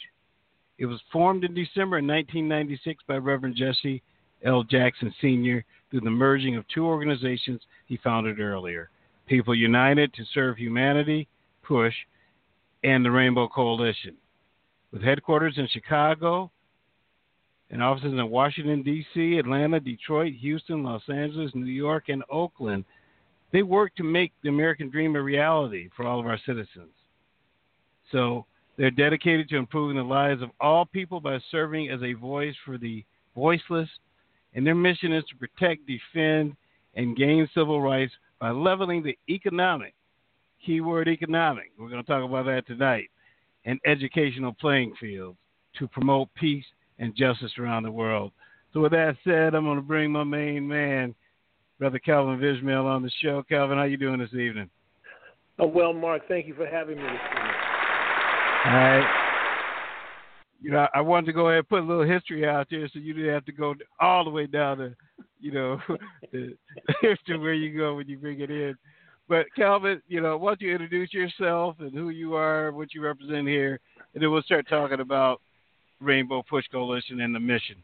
It 0.78 0.86
was 0.86 1.02
formed 1.12 1.44
in 1.44 1.56
December 1.56 1.98
1996 1.98 3.04
by 3.08 3.18
Reverend 3.18 3.56
Jesse 3.56 4.04
L. 4.44 4.64
Jackson 4.64 5.14
Sr. 5.20 5.66
through 5.92 6.02
the 6.02 6.10
merging 6.10 6.56
of 6.56 6.66
two 6.74 6.86
organizations 6.86 7.62
he 7.86 8.00
founded 8.04 8.40
earlier 8.40 8.90
People 9.28 9.56
United 9.56 10.14
to 10.14 10.26
Serve 10.34 10.58
Humanity, 10.58 11.28
PUSH, 11.64 11.96
and 12.84 13.06
the 13.06 13.12
Rainbow 13.12 13.48
Coalition. 13.48 14.16
With 14.92 15.04
headquarters 15.04 15.58
in 15.58 15.68
Chicago 15.68 16.52
and 17.70 17.82
offices 17.82 18.12
in 18.12 18.30
Washington, 18.30 18.84
D.C., 18.84 19.38
Atlanta, 19.38 19.80
Detroit, 19.80 20.34
Houston, 20.42 20.84
Los 20.84 21.04
Angeles, 21.08 21.52
New 21.54 21.66
York, 21.66 22.10
and 22.10 22.24
Oakland, 22.30 22.84
they 23.54 23.64
work 23.64 23.96
to 23.96 24.04
make 24.04 24.34
the 24.44 24.50
American 24.50 24.90
dream 24.90 25.16
a 25.16 25.22
reality 25.22 25.90
for 25.96 26.06
all 26.06 26.20
of 26.20 26.26
our 26.26 26.40
citizens. 26.46 26.92
So 28.12 28.46
they're 28.78 28.92
dedicated 28.92 29.48
to 29.50 29.58
improving 29.58 29.98
the 29.98 30.04
lives 30.04 30.42
of 30.42 30.50
all 30.60 30.86
people 30.86 31.22
by 31.22 31.40
serving 31.52 31.90
as 31.90 32.02
a 32.04 32.14
voice 32.14 32.56
for 32.66 32.78
the 32.78 33.06
voiceless 33.36 33.90
and 34.54 34.66
their 34.66 34.76
mission 34.76 35.14
is 35.14 35.24
to 35.26 35.36
protect, 35.36 35.88
defend, 35.88 36.56
and 36.96 37.16
gain 37.16 37.48
civil 37.54 37.82
rights 37.82 38.14
by 38.40 38.50
leveling 38.50 39.04
the 39.04 39.18
economic, 39.30 39.94
keyword 40.66 41.08
economic, 41.08 41.72
we're 41.78 41.90
going 41.90 42.04
to 42.04 42.08
talk 42.08 42.28
about 42.28 42.46
that 42.46 42.68
tonight, 42.68 43.10
and 43.66 43.80
educational 43.86 44.54
playing 44.60 44.94
fields 45.00 45.38
to 45.78 45.88
promote 45.88 46.28
peace 46.36 46.66
and 47.00 47.16
justice 47.16 47.54
around 47.58 47.84
the 47.84 47.92
world. 47.92 48.32
So, 48.74 48.82
with 48.82 48.92
that 48.92 49.16
said, 49.24 49.54
I'm 49.54 49.66
going 49.66 49.78
to 49.78 49.82
bring 49.82 50.12
my 50.12 50.24
main 50.24 50.68
man, 50.68 51.14
Brother 51.80 52.00
Calvin 52.00 52.40
Vismale, 52.40 52.86
on 52.86 53.04
the 53.04 53.12
show. 53.22 53.44
Calvin, 53.48 53.78
how 53.78 53.84
you 53.84 53.98
doing 53.98 54.20
this 54.20 54.34
evening? 54.34 54.70
Oh, 55.60 55.68
well, 55.68 55.94
Marc, 55.94 56.28
thank 56.28 56.48
you 56.48 56.54
for 56.56 56.66
having 56.66 56.98
me 56.98 57.04
this 57.04 57.12
evening. 57.12 57.54
All 58.66 58.74
right 58.74 59.31
you 60.62 60.72
know, 60.72 60.88
I 60.94 61.02
wanted 61.02 61.26
to 61.28 61.34
go 61.34 61.48
ahead 61.48 61.60
and 61.60 61.70
put 61.70 61.80
a 61.80 61.86
little 61.86 62.04
history 62.04 62.48
out 62.48 62.68
there 62.70 62.88
so 62.88 63.00
you 63.00 63.14
didn't 63.14 63.34
have 63.34 63.46
to 63.46 63.52
go 63.52 63.74
all 64.00 64.24
the 64.24 64.30
way 64.30 64.46
down 64.46 64.78
to, 64.78 64.96
you 65.40 65.52
know, 65.52 65.80
the 66.32 66.56
history 67.02 67.38
where 67.40 67.54
you 67.54 67.76
go 67.76 67.96
when 67.96 68.08
you 68.08 68.18
bring 68.18 68.40
it 68.40 68.52
in. 68.52 68.76
But 69.28 69.48
Calvin, 69.56 70.02
you 70.08 70.22
know, 70.22 70.38
why 70.38 70.52
don't 70.52 70.62
you 70.62 70.72
introduce 70.72 71.14
yourself 71.14 71.78
and 71.80 71.94
who 71.94 72.10
you 72.10 72.36
are, 72.36 72.72
what 72.72 72.94
you 72.94 73.02
represent 73.02 73.48
here, 73.48 73.80
and 74.14 74.22
then 74.22 74.32
we'll 74.32 74.42
start 74.44 74.68
talking 74.70 75.00
about 75.00 75.42
Rainbow 76.00 76.44
Push 76.48 76.66
Coalition 76.72 77.22
and 77.22 77.34
the 77.34 77.40
mission. 77.40 77.78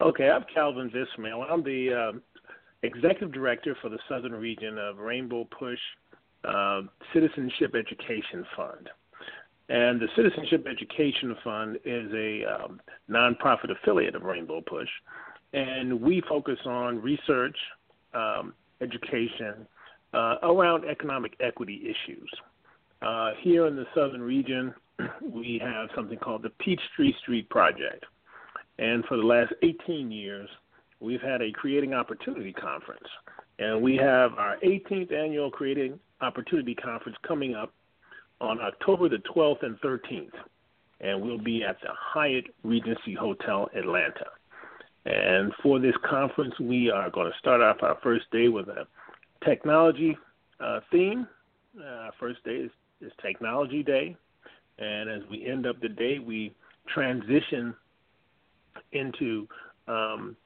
Okay, 0.00 0.28
I'm 0.28 0.44
Calvin 0.52 0.90
Vismale. 0.90 1.44
I'm 1.50 1.62
the 1.62 2.10
um, 2.10 2.22
executive 2.82 3.32
director 3.32 3.76
for 3.80 3.88
the 3.88 3.98
Southern 4.08 4.32
region 4.32 4.78
of 4.78 4.98
Rainbow 4.98 5.46
Push 5.56 5.78
uh, 6.44 6.82
Citizenship 7.12 7.74
Education 7.74 8.44
Fund. 8.56 8.88
And 9.68 10.00
the 10.00 10.08
Citizenship 10.16 10.66
Education 10.66 11.36
Fund 11.44 11.76
is 11.84 12.10
a 12.14 12.44
um, 12.44 12.80
nonprofit 13.10 13.70
affiliate 13.70 14.14
of 14.14 14.22
Rainbow 14.22 14.62
Push. 14.62 14.88
And 15.52 16.00
we 16.00 16.22
focus 16.28 16.58
on 16.64 17.02
research, 17.02 17.56
um, 18.14 18.54
education 18.80 19.66
uh, 20.14 20.36
around 20.42 20.84
economic 20.86 21.34
equity 21.40 21.82
issues. 21.84 22.30
Uh, 23.02 23.32
here 23.42 23.66
in 23.66 23.76
the 23.76 23.84
southern 23.94 24.22
region, 24.22 24.74
we 25.22 25.60
have 25.62 25.88
something 25.94 26.18
called 26.18 26.42
the 26.42 26.50
Peachtree 26.64 27.12
Street 27.22 27.48
Project. 27.50 28.04
And 28.78 29.04
for 29.04 29.16
the 29.16 29.22
last 29.22 29.52
18 29.62 30.10
years, 30.10 30.48
we've 31.00 31.20
had 31.20 31.42
a 31.42 31.52
Creating 31.52 31.92
Opportunity 31.92 32.52
Conference. 32.52 33.06
And 33.58 33.82
we 33.82 33.96
have 33.96 34.32
our 34.34 34.56
18th 34.64 35.12
annual 35.12 35.50
Creating 35.50 35.98
Opportunity 36.20 36.74
Conference 36.74 37.18
coming 37.26 37.54
up 37.54 37.72
on 38.40 38.60
October 38.60 39.08
the 39.08 39.22
12th 39.34 39.62
and 39.62 39.80
13th, 39.80 40.32
and 41.00 41.20
we'll 41.20 41.38
be 41.38 41.62
at 41.62 41.80
the 41.80 41.88
Hyatt 41.92 42.46
Regency 42.62 43.14
Hotel, 43.14 43.68
Atlanta. 43.76 44.26
And 45.06 45.52
for 45.62 45.78
this 45.78 45.94
conference, 46.08 46.54
we 46.60 46.90
are 46.90 47.10
going 47.10 47.30
to 47.30 47.38
start 47.38 47.60
off 47.60 47.78
our 47.82 47.98
first 48.02 48.30
day 48.30 48.48
with 48.48 48.68
a 48.68 48.86
technology 49.44 50.16
uh, 50.60 50.80
theme. 50.90 51.26
Uh, 51.78 51.84
our 51.84 52.12
first 52.18 52.42
day 52.44 52.56
is, 52.56 52.70
is 53.00 53.12
Technology 53.22 53.82
Day. 53.82 54.16
And 54.78 55.08
as 55.08 55.22
we 55.30 55.46
end 55.46 55.66
up 55.66 55.80
the 55.80 55.88
day, 55.88 56.18
we 56.18 56.54
transition 56.92 57.74
into 58.92 59.48
um, 59.86 60.36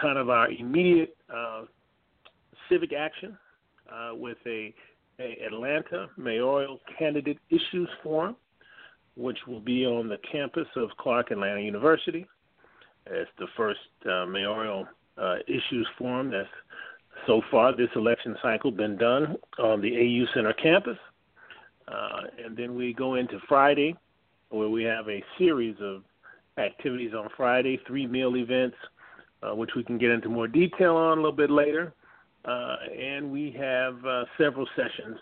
kind 0.00 0.18
of 0.18 0.30
our 0.30 0.50
immediate 0.50 1.16
uh, 1.32 1.62
civic 2.68 2.92
action 2.92 3.36
uh, 3.92 4.14
with 4.14 4.38
a 4.46 4.74
a 5.20 5.36
Atlanta 5.44 6.08
Mayoral 6.16 6.78
Candidate 6.96 7.38
Issues 7.50 7.88
Forum, 8.02 8.36
which 9.16 9.38
will 9.46 9.60
be 9.60 9.84
on 9.84 10.08
the 10.08 10.18
campus 10.30 10.68
of 10.76 10.90
Clark 10.98 11.32
Atlanta 11.32 11.60
University. 11.60 12.24
It's 13.06 13.30
the 13.38 13.48
first 13.56 13.80
uh, 14.06 14.26
mayoral 14.26 14.86
uh, 15.16 15.36
issues 15.46 15.88
forum 15.98 16.30
that's 16.30 16.48
so 17.26 17.42
far 17.50 17.74
this 17.76 17.88
election 17.96 18.36
cycle 18.42 18.70
been 18.70 18.96
done 18.96 19.36
on 19.58 19.80
the 19.80 19.92
AU 19.96 20.26
Center 20.34 20.52
campus. 20.52 20.98
Uh, 21.88 22.20
and 22.44 22.56
then 22.56 22.76
we 22.76 22.92
go 22.92 23.14
into 23.14 23.40
Friday, 23.48 23.96
where 24.50 24.68
we 24.68 24.84
have 24.84 25.08
a 25.08 25.24
series 25.36 25.74
of 25.80 26.04
activities 26.58 27.12
on 27.14 27.28
Friday, 27.36 27.80
three 27.86 28.06
meal 28.06 28.36
events, 28.36 28.76
uh, 29.42 29.54
which 29.54 29.70
we 29.74 29.82
can 29.82 29.98
get 29.98 30.10
into 30.10 30.28
more 30.28 30.46
detail 30.46 30.96
on 30.96 31.18
a 31.18 31.20
little 31.20 31.32
bit 31.32 31.50
later. 31.50 31.92
Uh, 32.44 32.76
and 32.98 33.30
we 33.30 33.54
have 33.58 34.04
uh, 34.04 34.24
several 34.38 34.66
sessions 34.76 35.18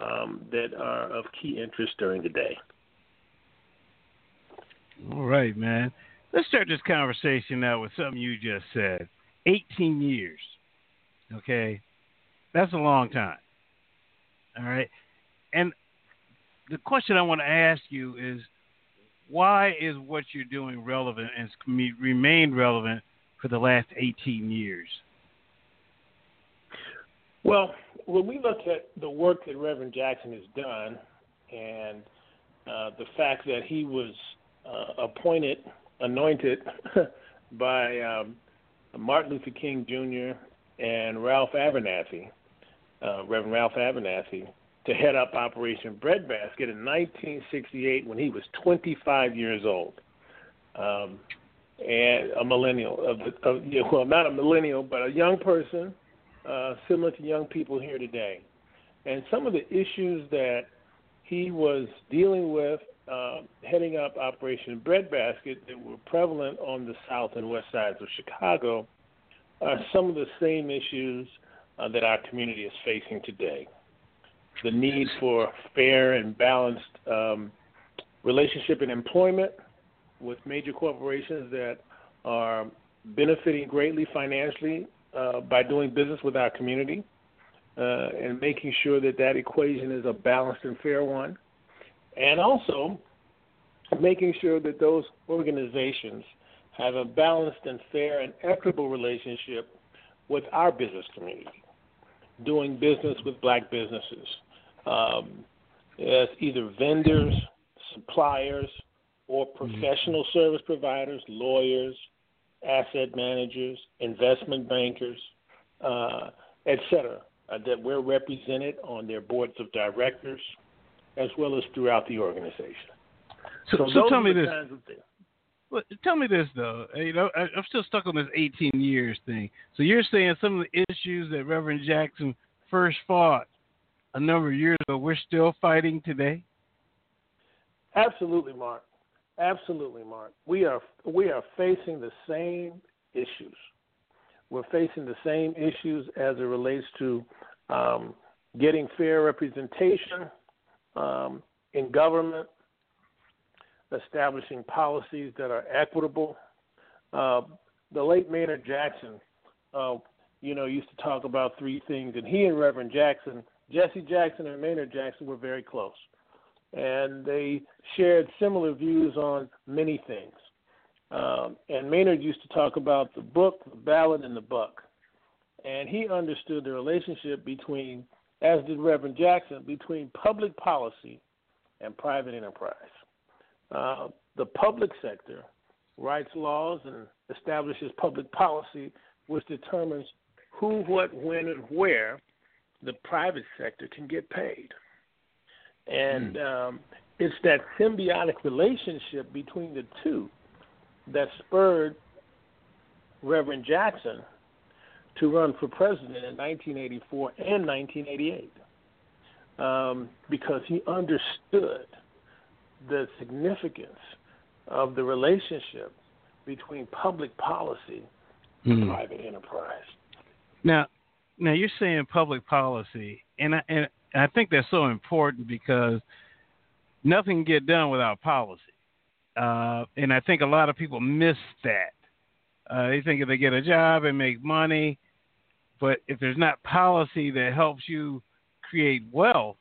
um, 0.00 0.40
that 0.50 0.74
are 0.78 1.10
of 1.10 1.24
key 1.40 1.60
interest 1.62 1.92
during 1.98 2.22
the 2.22 2.28
day. 2.28 2.56
All 5.12 5.24
right, 5.24 5.56
man. 5.56 5.92
Let's 6.32 6.48
start 6.48 6.68
this 6.68 6.80
conversation 6.86 7.62
out 7.64 7.80
with 7.80 7.92
something 7.96 8.20
you 8.20 8.36
just 8.36 8.64
said 8.72 9.08
18 9.46 10.00
years. 10.00 10.38
Okay? 11.34 11.80
That's 12.54 12.72
a 12.72 12.76
long 12.76 13.10
time. 13.10 13.38
All 14.58 14.64
right? 14.64 14.88
And 15.52 15.72
the 16.70 16.78
question 16.78 17.16
I 17.16 17.22
want 17.22 17.40
to 17.40 17.48
ask 17.48 17.82
you 17.90 18.16
is 18.16 18.40
why 19.28 19.74
is 19.80 19.96
what 19.98 20.24
you're 20.32 20.44
doing 20.44 20.84
relevant 20.84 21.30
and 21.36 21.48
remained 22.00 22.56
relevant 22.56 23.02
for 23.40 23.48
the 23.48 23.58
last 23.58 23.88
18 23.96 24.50
years? 24.50 24.88
Well, 27.44 27.74
when 28.06 28.26
we 28.26 28.38
look 28.38 28.58
at 28.66 28.88
the 29.00 29.10
work 29.10 29.44
that 29.46 29.56
Reverend 29.56 29.92
Jackson 29.92 30.32
has 30.32 30.42
done 30.56 30.98
and 31.52 32.02
uh, 32.66 32.90
the 32.98 33.04
fact 33.16 33.46
that 33.46 33.62
he 33.66 33.84
was 33.84 34.12
uh, 34.66 35.02
appointed, 35.02 35.58
anointed 36.00 36.60
by 37.52 38.00
um, 38.00 38.36
Martin 38.96 39.32
Luther 39.32 39.50
King 39.50 39.84
Jr. 39.88 40.38
and 40.82 41.22
Ralph 41.22 41.50
Abernathy, 41.54 42.30
uh, 43.02 43.24
Reverend 43.24 43.52
Ralph 43.52 43.72
Abernathy, 43.72 44.48
to 44.86 44.94
head 44.94 45.14
up 45.14 45.34
Operation 45.34 45.94
Breadbasket 46.00 46.68
in 46.68 46.84
1968 46.84 48.06
when 48.06 48.18
he 48.18 48.30
was 48.30 48.42
25 48.62 49.36
years 49.36 49.62
old. 49.64 49.94
Um, 50.74 51.18
and 51.78 52.30
a 52.32 52.44
millennial, 52.44 52.98
of, 53.04 53.20
of, 53.42 53.62
well, 53.90 54.04
not 54.04 54.26
a 54.26 54.30
millennial, 54.30 54.82
but 54.82 55.06
a 55.06 55.10
young 55.10 55.38
person, 55.38 55.92
uh, 56.48 56.74
similar 56.88 57.10
to 57.12 57.22
young 57.22 57.46
people 57.46 57.80
here 57.80 57.98
today. 57.98 58.42
And 59.06 59.22
some 59.30 59.46
of 59.46 59.52
the 59.52 59.66
issues 59.72 60.28
that 60.30 60.62
he 61.24 61.50
was 61.50 61.88
dealing 62.10 62.52
with 62.52 62.80
uh, 63.10 63.40
heading 63.62 63.96
up 63.96 64.16
Operation 64.16 64.80
Breadbasket 64.84 65.66
that 65.66 65.78
were 65.78 65.96
prevalent 66.06 66.58
on 66.60 66.86
the 66.86 66.94
south 67.08 67.32
and 67.36 67.48
west 67.50 67.66
sides 67.72 67.96
of 68.00 68.06
Chicago 68.16 68.86
are 69.60 69.78
some 69.92 70.08
of 70.08 70.14
the 70.14 70.26
same 70.40 70.70
issues 70.70 71.26
uh, 71.78 71.88
that 71.88 72.04
our 72.04 72.18
community 72.28 72.62
is 72.62 72.72
facing 72.84 73.20
today 73.24 73.66
the 74.62 74.70
need 74.70 75.08
for 75.18 75.52
fair 75.74 76.14
and 76.14 76.36
balanced 76.38 76.82
um, 77.10 77.50
relationship 78.22 78.82
and 78.82 78.90
employment 78.90 79.52
with 80.20 80.38
major 80.44 80.72
corporations 80.72 81.50
that 81.50 81.78
are 82.24 82.66
benefiting 83.04 83.66
greatly 83.68 84.06
financially 84.12 84.86
uh, 85.16 85.40
by 85.40 85.62
doing 85.62 85.92
business 85.92 86.20
with 86.22 86.36
our 86.36 86.50
community 86.50 87.04
uh, 87.76 88.08
and 88.20 88.40
making 88.40 88.72
sure 88.82 89.00
that 89.00 89.16
that 89.18 89.36
equation 89.36 89.92
is 89.92 90.04
a 90.06 90.12
balanced 90.12 90.64
and 90.64 90.78
fair 90.78 91.04
one. 91.04 91.36
And 92.16 92.40
also 92.40 93.00
making 94.00 94.34
sure 94.40 94.60
that 94.60 94.78
those 94.80 95.04
organizations 95.28 96.24
have 96.76 96.94
a 96.94 97.04
balanced 97.04 97.60
and 97.64 97.80
fair 97.90 98.20
and 98.20 98.32
equitable 98.42 98.88
relationship 98.88 99.68
with 100.28 100.44
our 100.52 100.72
business 100.72 101.04
community, 101.14 101.62
doing 102.44 102.78
business 102.78 103.16
with 103.24 103.40
black 103.40 103.70
businesses, 103.70 104.26
um, 104.86 105.44
as 105.98 106.28
either 106.40 106.70
vendors, 106.78 107.34
suppliers, 107.94 108.68
or 109.28 109.46
mm-hmm. 109.46 109.58
professional 109.58 110.24
mm-hmm. 110.24 110.38
service 110.38 110.62
providers, 110.64 111.22
lawyers, 111.28 111.94
asset 112.66 113.14
managers, 113.14 113.78
investment 114.00 114.68
bankers, 114.68 115.18
uh, 115.84 116.30
et 116.66 116.78
cetera, 116.90 117.20
uh, 117.48 117.58
that 117.66 117.80
we're 117.80 118.00
represented 118.00 118.76
on 118.84 119.06
their 119.06 119.20
boards 119.20 119.54
of 119.58 119.70
directors 119.72 120.40
as 121.16 121.28
well 121.36 121.56
as 121.58 121.64
throughout 121.74 122.06
the 122.08 122.18
organization. 122.18 122.74
So, 123.70 123.78
so, 123.78 123.86
so 123.92 124.08
tell 124.08 124.22
me 124.22 124.32
this. 124.32 124.48
Well, 125.70 125.82
tell 126.04 126.16
me 126.16 126.26
this 126.26 126.46
though. 126.54 126.86
You 126.94 127.12
know, 127.12 127.30
I, 127.34 127.42
I'm 127.56 127.64
still 127.68 127.82
stuck 127.84 128.06
on 128.06 128.14
this 128.14 128.26
18 128.34 128.72
years 128.74 129.18
thing. 129.26 129.50
So 129.76 129.82
you're 129.82 130.02
saying 130.10 130.34
some 130.40 130.60
of 130.60 130.66
the 130.70 130.84
issues 130.88 131.30
that 131.32 131.44
Reverend 131.44 131.80
Jackson 131.86 132.34
first 132.70 132.98
fought 133.06 133.46
a 134.14 134.20
number 134.20 134.48
of 134.48 134.54
years 134.54 134.76
ago, 134.86 134.98
we're 134.98 135.16
still 135.26 135.54
fighting 135.60 136.02
today? 136.04 136.42
Absolutely, 137.94 138.52
Marc. 138.52 138.82
Absolutely, 139.38 140.04
Marc. 140.04 140.32
We 140.46 140.64
are 140.64 140.80
we 141.04 141.30
are 141.30 141.42
facing 141.56 142.00
the 142.00 142.12
same 142.28 142.80
issues. 143.14 143.56
We're 144.50 144.62
facing 144.70 145.06
the 145.06 145.16
same 145.24 145.54
issues 145.56 146.06
as 146.16 146.36
it 146.36 146.42
relates 146.42 146.84
to 146.98 147.24
um, 147.70 148.14
getting 148.60 148.86
fair 148.98 149.22
representation 149.22 150.30
um, 150.94 151.42
in 151.72 151.90
government, 151.90 152.46
establishing 154.04 154.62
policies 154.64 155.32
that 155.38 155.50
are 155.50 155.64
equitable. 155.72 156.36
Uh, 157.14 157.42
the 157.94 158.02
late 158.02 158.30
Maynard 158.30 158.64
Jackson, 158.66 159.18
uh, 159.72 159.96
you 160.42 160.54
know, 160.54 160.66
used 160.66 160.90
to 160.90 160.96
talk 161.02 161.24
about 161.24 161.58
three 161.58 161.82
things, 161.88 162.14
and 162.16 162.26
he 162.26 162.44
and 162.44 162.58
Reverend 162.58 162.92
Jackson 162.92 163.42
Jesse 163.72 164.02
Jackson 164.02 164.46
and 164.46 164.60
Maynard 164.60 164.92
Jackson 164.92 165.26
were 165.26 165.36
very 165.36 165.62
close, 165.62 165.92
and 166.72 167.24
they 167.24 167.62
shared 167.96 168.28
similar 168.40 168.72
views 168.72 169.16
on 169.16 169.48
many 169.66 170.02
things. 170.06 170.32
Um, 171.10 171.56
and 171.68 171.90
Maynard 171.90 172.22
used 172.22 172.40
to 172.42 172.48
talk 172.48 172.76
about 172.76 173.14
the 173.14 173.20
book, 173.20 173.60
the 173.68 173.76
ballot, 173.76 174.24
and 174.24 174.34
the 174.34 174.40
buck. 174.40 174.82
And 175.64 175.88
he 175.88 176.08
understood 176.08 176.64
the 176.64 176.72
relationship 176.72 177.44
between, 177.44 178.04
as 178.40 178.64
did 178.64 178.78
Reverend 178.78 179.16
Jackson, 179.16 179.62
between 179.66 180.10
public 180.10 180.56
policy 180.56 181.20
and 181.80 181.96
private 181.96 182.34
enterprise. 182.34 182.74
Uh, 183.70 184.08
the 184.36 184.46
public 184.46 184.90
sector 185.02 185.42
writes 185.98 186.30
laws 186.34 186.80
and 186.84 187.06
establishes 187.36 187.92
public 187.98 188.30
policy, 188.32 188.90
which 189.26 189.44
determines 189.46 190.06
who, 190.50 190.82
what, 190.86 191.12
when, 191.14 191.48
and 191.48 191.62
where 191.68 192.18
the 192.82 192.92
private 193.04 193.44
sector 193.58 193.88
can 193.94 194.06
get 194.06 194.28
paid. 194.30 194.68
And 195.86 196.36
mm. 196.36 196.68
um, 196.68 196.80
it's 197.18 197.34
that 197.44 197.60
symbiotic 197.78 198.44
relationship 198.44 199.32
between 199.32 199.74
the 199.74 199.84
two 200.02 200.28
that 201.12 201.28
spurred 201.40 201.96
Reverend 203.22 203.64
Jackson 203.64 204.22
to 205.20 205.30
run 205.30 205.54
for 205.60 205.68
president 205.68 206.24
in 206.24 206.36
1984 206.36 207.32
and 207.38 207.66
1988 207.66 208.52
um, 209.58 210.08
because 210.30 210.62
he 210.66 210.82
understood 210.86 211.86
the 212.88 213.06
significance 213.18 213.98
of 214.68 214.94
the 214.94 215.04
relationship 215.04 215.92
between 216.46 216.86
public 216.86 217.36
policy 217.36 218.02
and 218.64 218.84
mm. 218.84 218.88
private 218.88 219.20
enterprise. 219.24 219.82
Now, 220.64 220.86
now 221.38 221.52
you're 221.52 221.68
saying 221.78 222.06
public 222.12 222.46
policy, 222.46 223.22
and 223.38 223.54
I, 223.54 223.62
and 223.68 223.88
I 224.14 224.26
think 224.28 224.50
that's 224.50 224.66
so 224.70 224.86
important 224.86 225.46
because 225.46 226.00
nothing 227.04 227.38
can 227.38 227.44
get 227.44 227.66
done 227.66 227.90
without 227.90 228.20
policy, 228.20 228.60
uh, 229.36 229.84
and 229.96 230.12
I 230.12 230.20
think 230.20 230.42
a 230.42 230.46
lot 230.46 230.68
of 230.68 230.76
people 230.76 231.00
miss 231.00 231.36
that. 231.64 231.94
Uh, 232.70 232.88
they 232.88 233.00
think 233.02 233.20
if 233.20 233.28
they 233.28 233.36
get 233.36 233.52
a 233.52 233.62
job 233.62 234.04
and 234.04 234.16
make 234.16 234.42
money, 234.42 234.98
but 235.80 235.98
if 236.08 236.20
there's 236.20 236.38
not 236.38 236.62
policy 236.62 237.30
that 237.30 237.52
helps 237.54 237.88
you 237.88 238.22
create 238.68 239.02
wealth, 239.10 239.56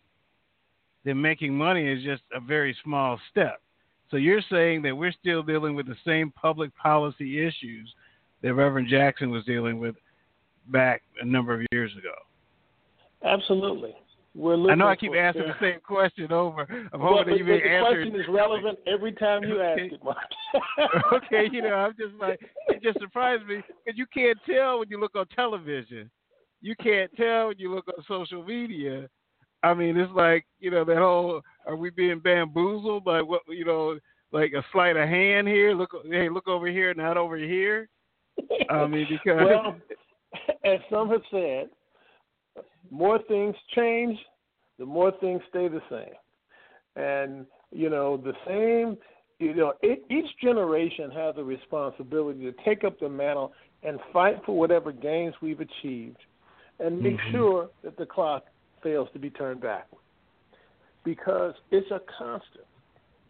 then 1.03 1.19
making 1.19 1.53
money 1.53 1.87
is 1.87 2.03
just 2.03 2.21
a 2.33 2.39
very 2.39 2.75
small 2.83 3.19
step. 3.31 3.61
So 4.11 4.17
you're 4.17 4.43
saying 4.51 4.81
that 4.83 4.95
we're 4.95 5.13
still 5.13 5.41
dealing 5.41 5.73
with 5.73 5.87
the 5.87 5.95
same 6.05 6.31
public 6.31 6.75
policy 6.77 7.45
issues 7.45 7.93
that 8.41 8.53
Reverend 8.53 8.89
Jackson 8.89 9.31
was 9.31 9.43
dealing 9.45 9.79
with 9.79 9.95
back 10.67 11.01
a 11.21 11.25
number 11.25 11.53
of 11.53 11.65
years 11.71 11.91
ago. 11.97 12.13
Absolutely. 13.23 13.95
I 14.33 14.75
know 14.75 14.87
I 14.87 14.95
keep 14.95 15.13
asking 15.13 15.43
the 15.43 15.55
same 15.59 15.79
question 15.81 16.31
over. 16.31 16.65
I'm 16.93 17.01
hoping 17.01 17.33
that 17.33 17.37
you 17.37 17.43
may 17.43 17.55
answer. 17.55 18.05
The 18.05 18.11
question 18.11 18.15
is 18.15 18.25
relevant 18.29 18.79
every 18.87 19.11
time 19.11 19.43
you 19.43 19.61
okay. 19.61 19.83
ask 19.83 19.93
it, 19.93 20.03
Marc. 20.03 21.13
okay, 21.13 21.49
you 21.51 21.61
know, 21.61 21.73
I'm 21.73 21.93
just 21.99 22.15
like 22.19 22.39
it 22.69 22.81
just 22.81 22.99
surprised 22.99 23.45
me 23.45 23.61
because 23.85 23.97
you 23.97 24.05
can't 24.13 24.37
tell 24.49 24.79
when 24.79 24.89
you 24.89 24.99
look 24.99 25.15
on 25.15 25.25
television. 25.35 26.09
You 26.61 26.75
can't 26.81 27.11
tell 27.17 27.47
when 27.47 27.57
you 27.57 27.73
look 27.73 27.87
on 27.89 28.03
social 28.07 28.43
media. 28.43 29.09
I 29.63 29.73
mean, 29.73 29.97
it's 29.97 30.11
like 30.13 30.45
you 30.59 30.71
know 30.71 30.85
that 30.85 30.97
whole 30.97 31.41
are 31.65 31.75
we 31.75 31.89
being 31.89 32.19
bamboozled 32.19 33.03
by 33.03 33.21
what 33.21 33.41
you 33.49 33.65
know, 33.65 33.99
like 34.31 34.53
a 34.53 34.63
sleight 34.71 34.95
of 34.95 35.09
hand 35.09 35.47
here? 35.47 35.73
Look, 35.73 35.91
hey, 36.09 36.29
look 36.29 36.47
over 36.47 36.67
here, 36.67 36.93
not 36.93 37.17
over 37.17 37.37
here. 37.37 37.89
I 38.69 38.87
mean, 38.87 39.07
because 39.09 39.45
well, 39.45 39.75
as 40.65 40.79
some 40.89 41.09
have 41.09 41.21
said, 41.29 41.69
more 42.89 43.19
things 43.27 43.55
change, 43.75 44.17
the 44.77 44.85
more 44.85 45.11
things 45.19 45.41
stay 45.49 45.67
the 45.67 45.81
same. 45.89 46.15
And 46.95 47.45
you 47.71 47.89
know, 47.89 48.17
the 48.17 48.33
same. 48.45 48.97
You 49.39 49.55
know, 49.55 49.73
it, 49.81 50.03
each 50.11 50.29
generation 50.43 51.09
has 51.11 51.33
a 51.37 51.43
responsibility 51.43 52.41
to 52.41 52.53
take 52.63 52.83
up 52.83 52.99
the 52.99 53.09
mantle 53.09 53.53
and 53.81 53.99
fight 54.13 54.35
for 54.45 54.55
whatever 54.55 54.91
gains 54.91 55.33
we've 55.41 55.59
achieved, 55.59 56.17
and 56.79 57.01
make 57.01 57.17
mm-hmm. 57.17 57.31
sure 57.31 57.69
that 57.83 57.97
the 57.97 58.05
clock 58.05 58.45
fails 58.83 59.07
to 59.13 59.19
be 59.19 59.31
turned 59.31 59.61
backward. 59.61 60.01
Because 61.03 61.55
it's 61.71 61.89
a 61.89 62.01
constant. 62.19 62.65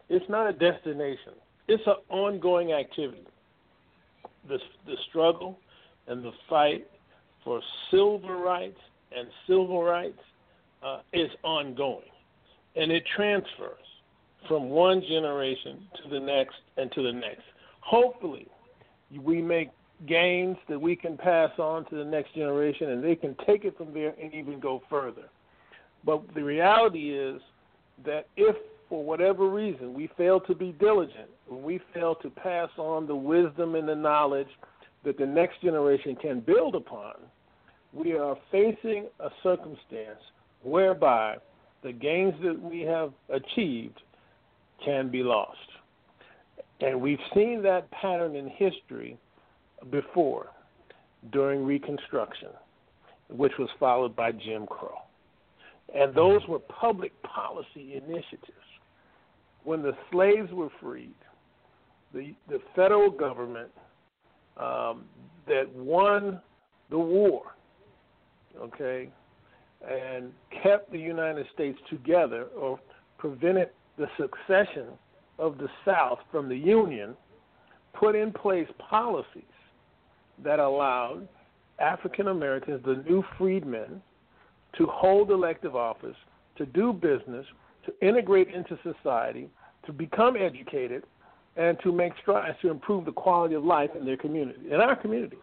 It's 0.09 0.25
not 0.27 0.49
a 0.49 0.51
destination. 0.51 1.33
It's 1.69 1.83
an 1.85 1.95
ongoing 2.09 2.73
activity. 2.73 3.25
The 4.49 4.57
the 4.85 4.95
struggle 5.09 5.57
and 6.07 6.23
the 6.25 6.31
fight 6.49 6.87
for 7.45 7.61
civil 7.89 8.19
rights 8.19 8.79
and 9.15 9.27
civil 9.47 9.83
rights 9.83 10.19
uh, 10.83 11.01
is 11.13 11.29
ongoing, 11.43 12.09
and 12.75 12.91
it 12.91 13.03
transfers 13.15 13.77
from 14.47 14.69
one 14.69 15.01
generation 15.01 15.87
to 16.01 16.09
the 16.09 16.19
next 16.19 16.55
and 16.77 16.91
to 16.93 17.03
the 17.03 17.11
next. 17.11 17.43
Hopefully, 17.81 18.47
we 19.23 19.41
make 19.41 19.69
gains 20.07 20.57
that 20.67 20.79
we 20.79 20.95
can 20.95 21.17
pass 21.17 21.51
on 21.59 21.85
to 21.89 21.95
the 21.95 22.05
next 22.05 22.33
generation, 22.33 22.89
and 22.89 23.03
they 23.03 23.15
can 23.15 23.35
take 23.45 23.65
it 23.65 23.77
from 23.77 23.93
there 23.93 24.13
and 24.21 24.33
even 24.33 24.59
go 24.59 24.81
further. 24.89 25.29
But 26.03 26.21
the 26.33 26.43
reality 26.43 27.11
is 27.11 27.41
that 28.05 28.27
if, 28.35 28.55
for 28.89 29.03
whatever 29.03 29.47
reason, 29.47 29.93
we 29.93 30.09
fail 30.17 30.39
to 30.41 30.55
be 30.55 30.71
diligent, 30.79 31.29
we 31.49 31.79
fail 31.93 32.15
to 32.15 32.29
pass 32.29 32.69
on 32.77 33.05
the 33.05 33.15
wisdom 33.15 33.75
and 33.75 33.87
the 33.87 33.95
knowledge 33.95 34.49
that 35.03 35.17
the 35.17 35.25
next 35.25 35.61
generation 35.61 36.15
can 36.15 36.39
build 36.39 36.75
upon, 36.75 37.13
we 37.93 38.13
are 38.13 38.37
facing 38.51 39.07
a 39.19 39.29
circumstance 39.43 40.19
whereby 40.63 41.35
the 41.83 41.91
gains 41.91 42.33
that 42.43 42.61
we 42.61 42.81
have 42.81 43.11
achieved 43.29 44.01
can 44.83 45.09
be 45.09 45.23
lost. 45.23 45.57
And 46.79 46.99
we've 46.99 47.19
seen 47.33 47.61
that 47.63 47.89
pattern 47.91 48.35
in 48.35 48.47
history 48.49 49.17
before 49.89 50.47
during 51.31 51.63
Reconstruction, 51.63 52.49
which 53.29 53.53
was 53.59 53.69
followed 53.79 54.15
by 54.15 54.31
Jim 54.31 54.65
Crow. 54.65 54.97
And 55.93 56.15
those 56.15 56.41
were 56.47 56.59
public 56.59 57.11
policy 57.23 57.95
initiatives. 57.95 58.51
When 59.63 59.83
the 59.83 59.93
slaves 60.11 60.51
were 60.51 60.69
freed, 60.81 61.13
the, 62.13 62.33
the 62.49 62.59
federal 62.75 63.11
government 63.11 63.69
um, 64.57 65.05
that 65.47 65.69
won 65.75 66.41
the 66.89 66.97
war, 66.97 67.43
okay, 68.59 69.09
and 69.87 70.31
kept 70.63 70.91
the 70.91 70.99
United 70.99 71.45
States 71.53 71.79
together 71.89 72.45
or 72.57 72.79
prevented 73.17 73.69
the 73.97 74.07
succession 74.17 74.87
of 75.39 75.57
the 75.57 75.67
South 75.85 76.19
from 76.31 76.47
the 76.47 76.55
Union, 76.55 77.15
put 77.93 78.15
in 78.15 78.31
place 78.31 78.67
policies 78.77 79.43
that 80.43 80.59
allowed 80.59 81.27
African 81.79 82.27
Americans, 82.27 82.81
the 82.85 83.03
new 83.07 83.23
freedmen, 83.37 84.01
to 84.77 84.85
hold 84.85 85.31
elective 85.31 85.75
office, 85.75 86.15
to 86.57 86.65
do 86.65 86.93
business, 86.93 87.45
to 87.85 88.07
integrate 88.07 88.49
into 88.49 88.77
society, 88.83 89.49
to 89.85 89.91
become 89.91 90.35
educated, 90.35 91.03
and 91.57 91.77
to 91.83 91.91
make 91.91 92.13
strides 92.21 92.57
to 92.61 92.69
improve 92.69 93.05
the 93.05 93.11
quality 93.11 93.55
of 93.55 93.65
life 93.65 93.89
in 93.97 94.05
their 94.05 94.17
community, 94.17 94.59
in 94.71 94.79
our 94.79 94.95
community. 94.95 95.37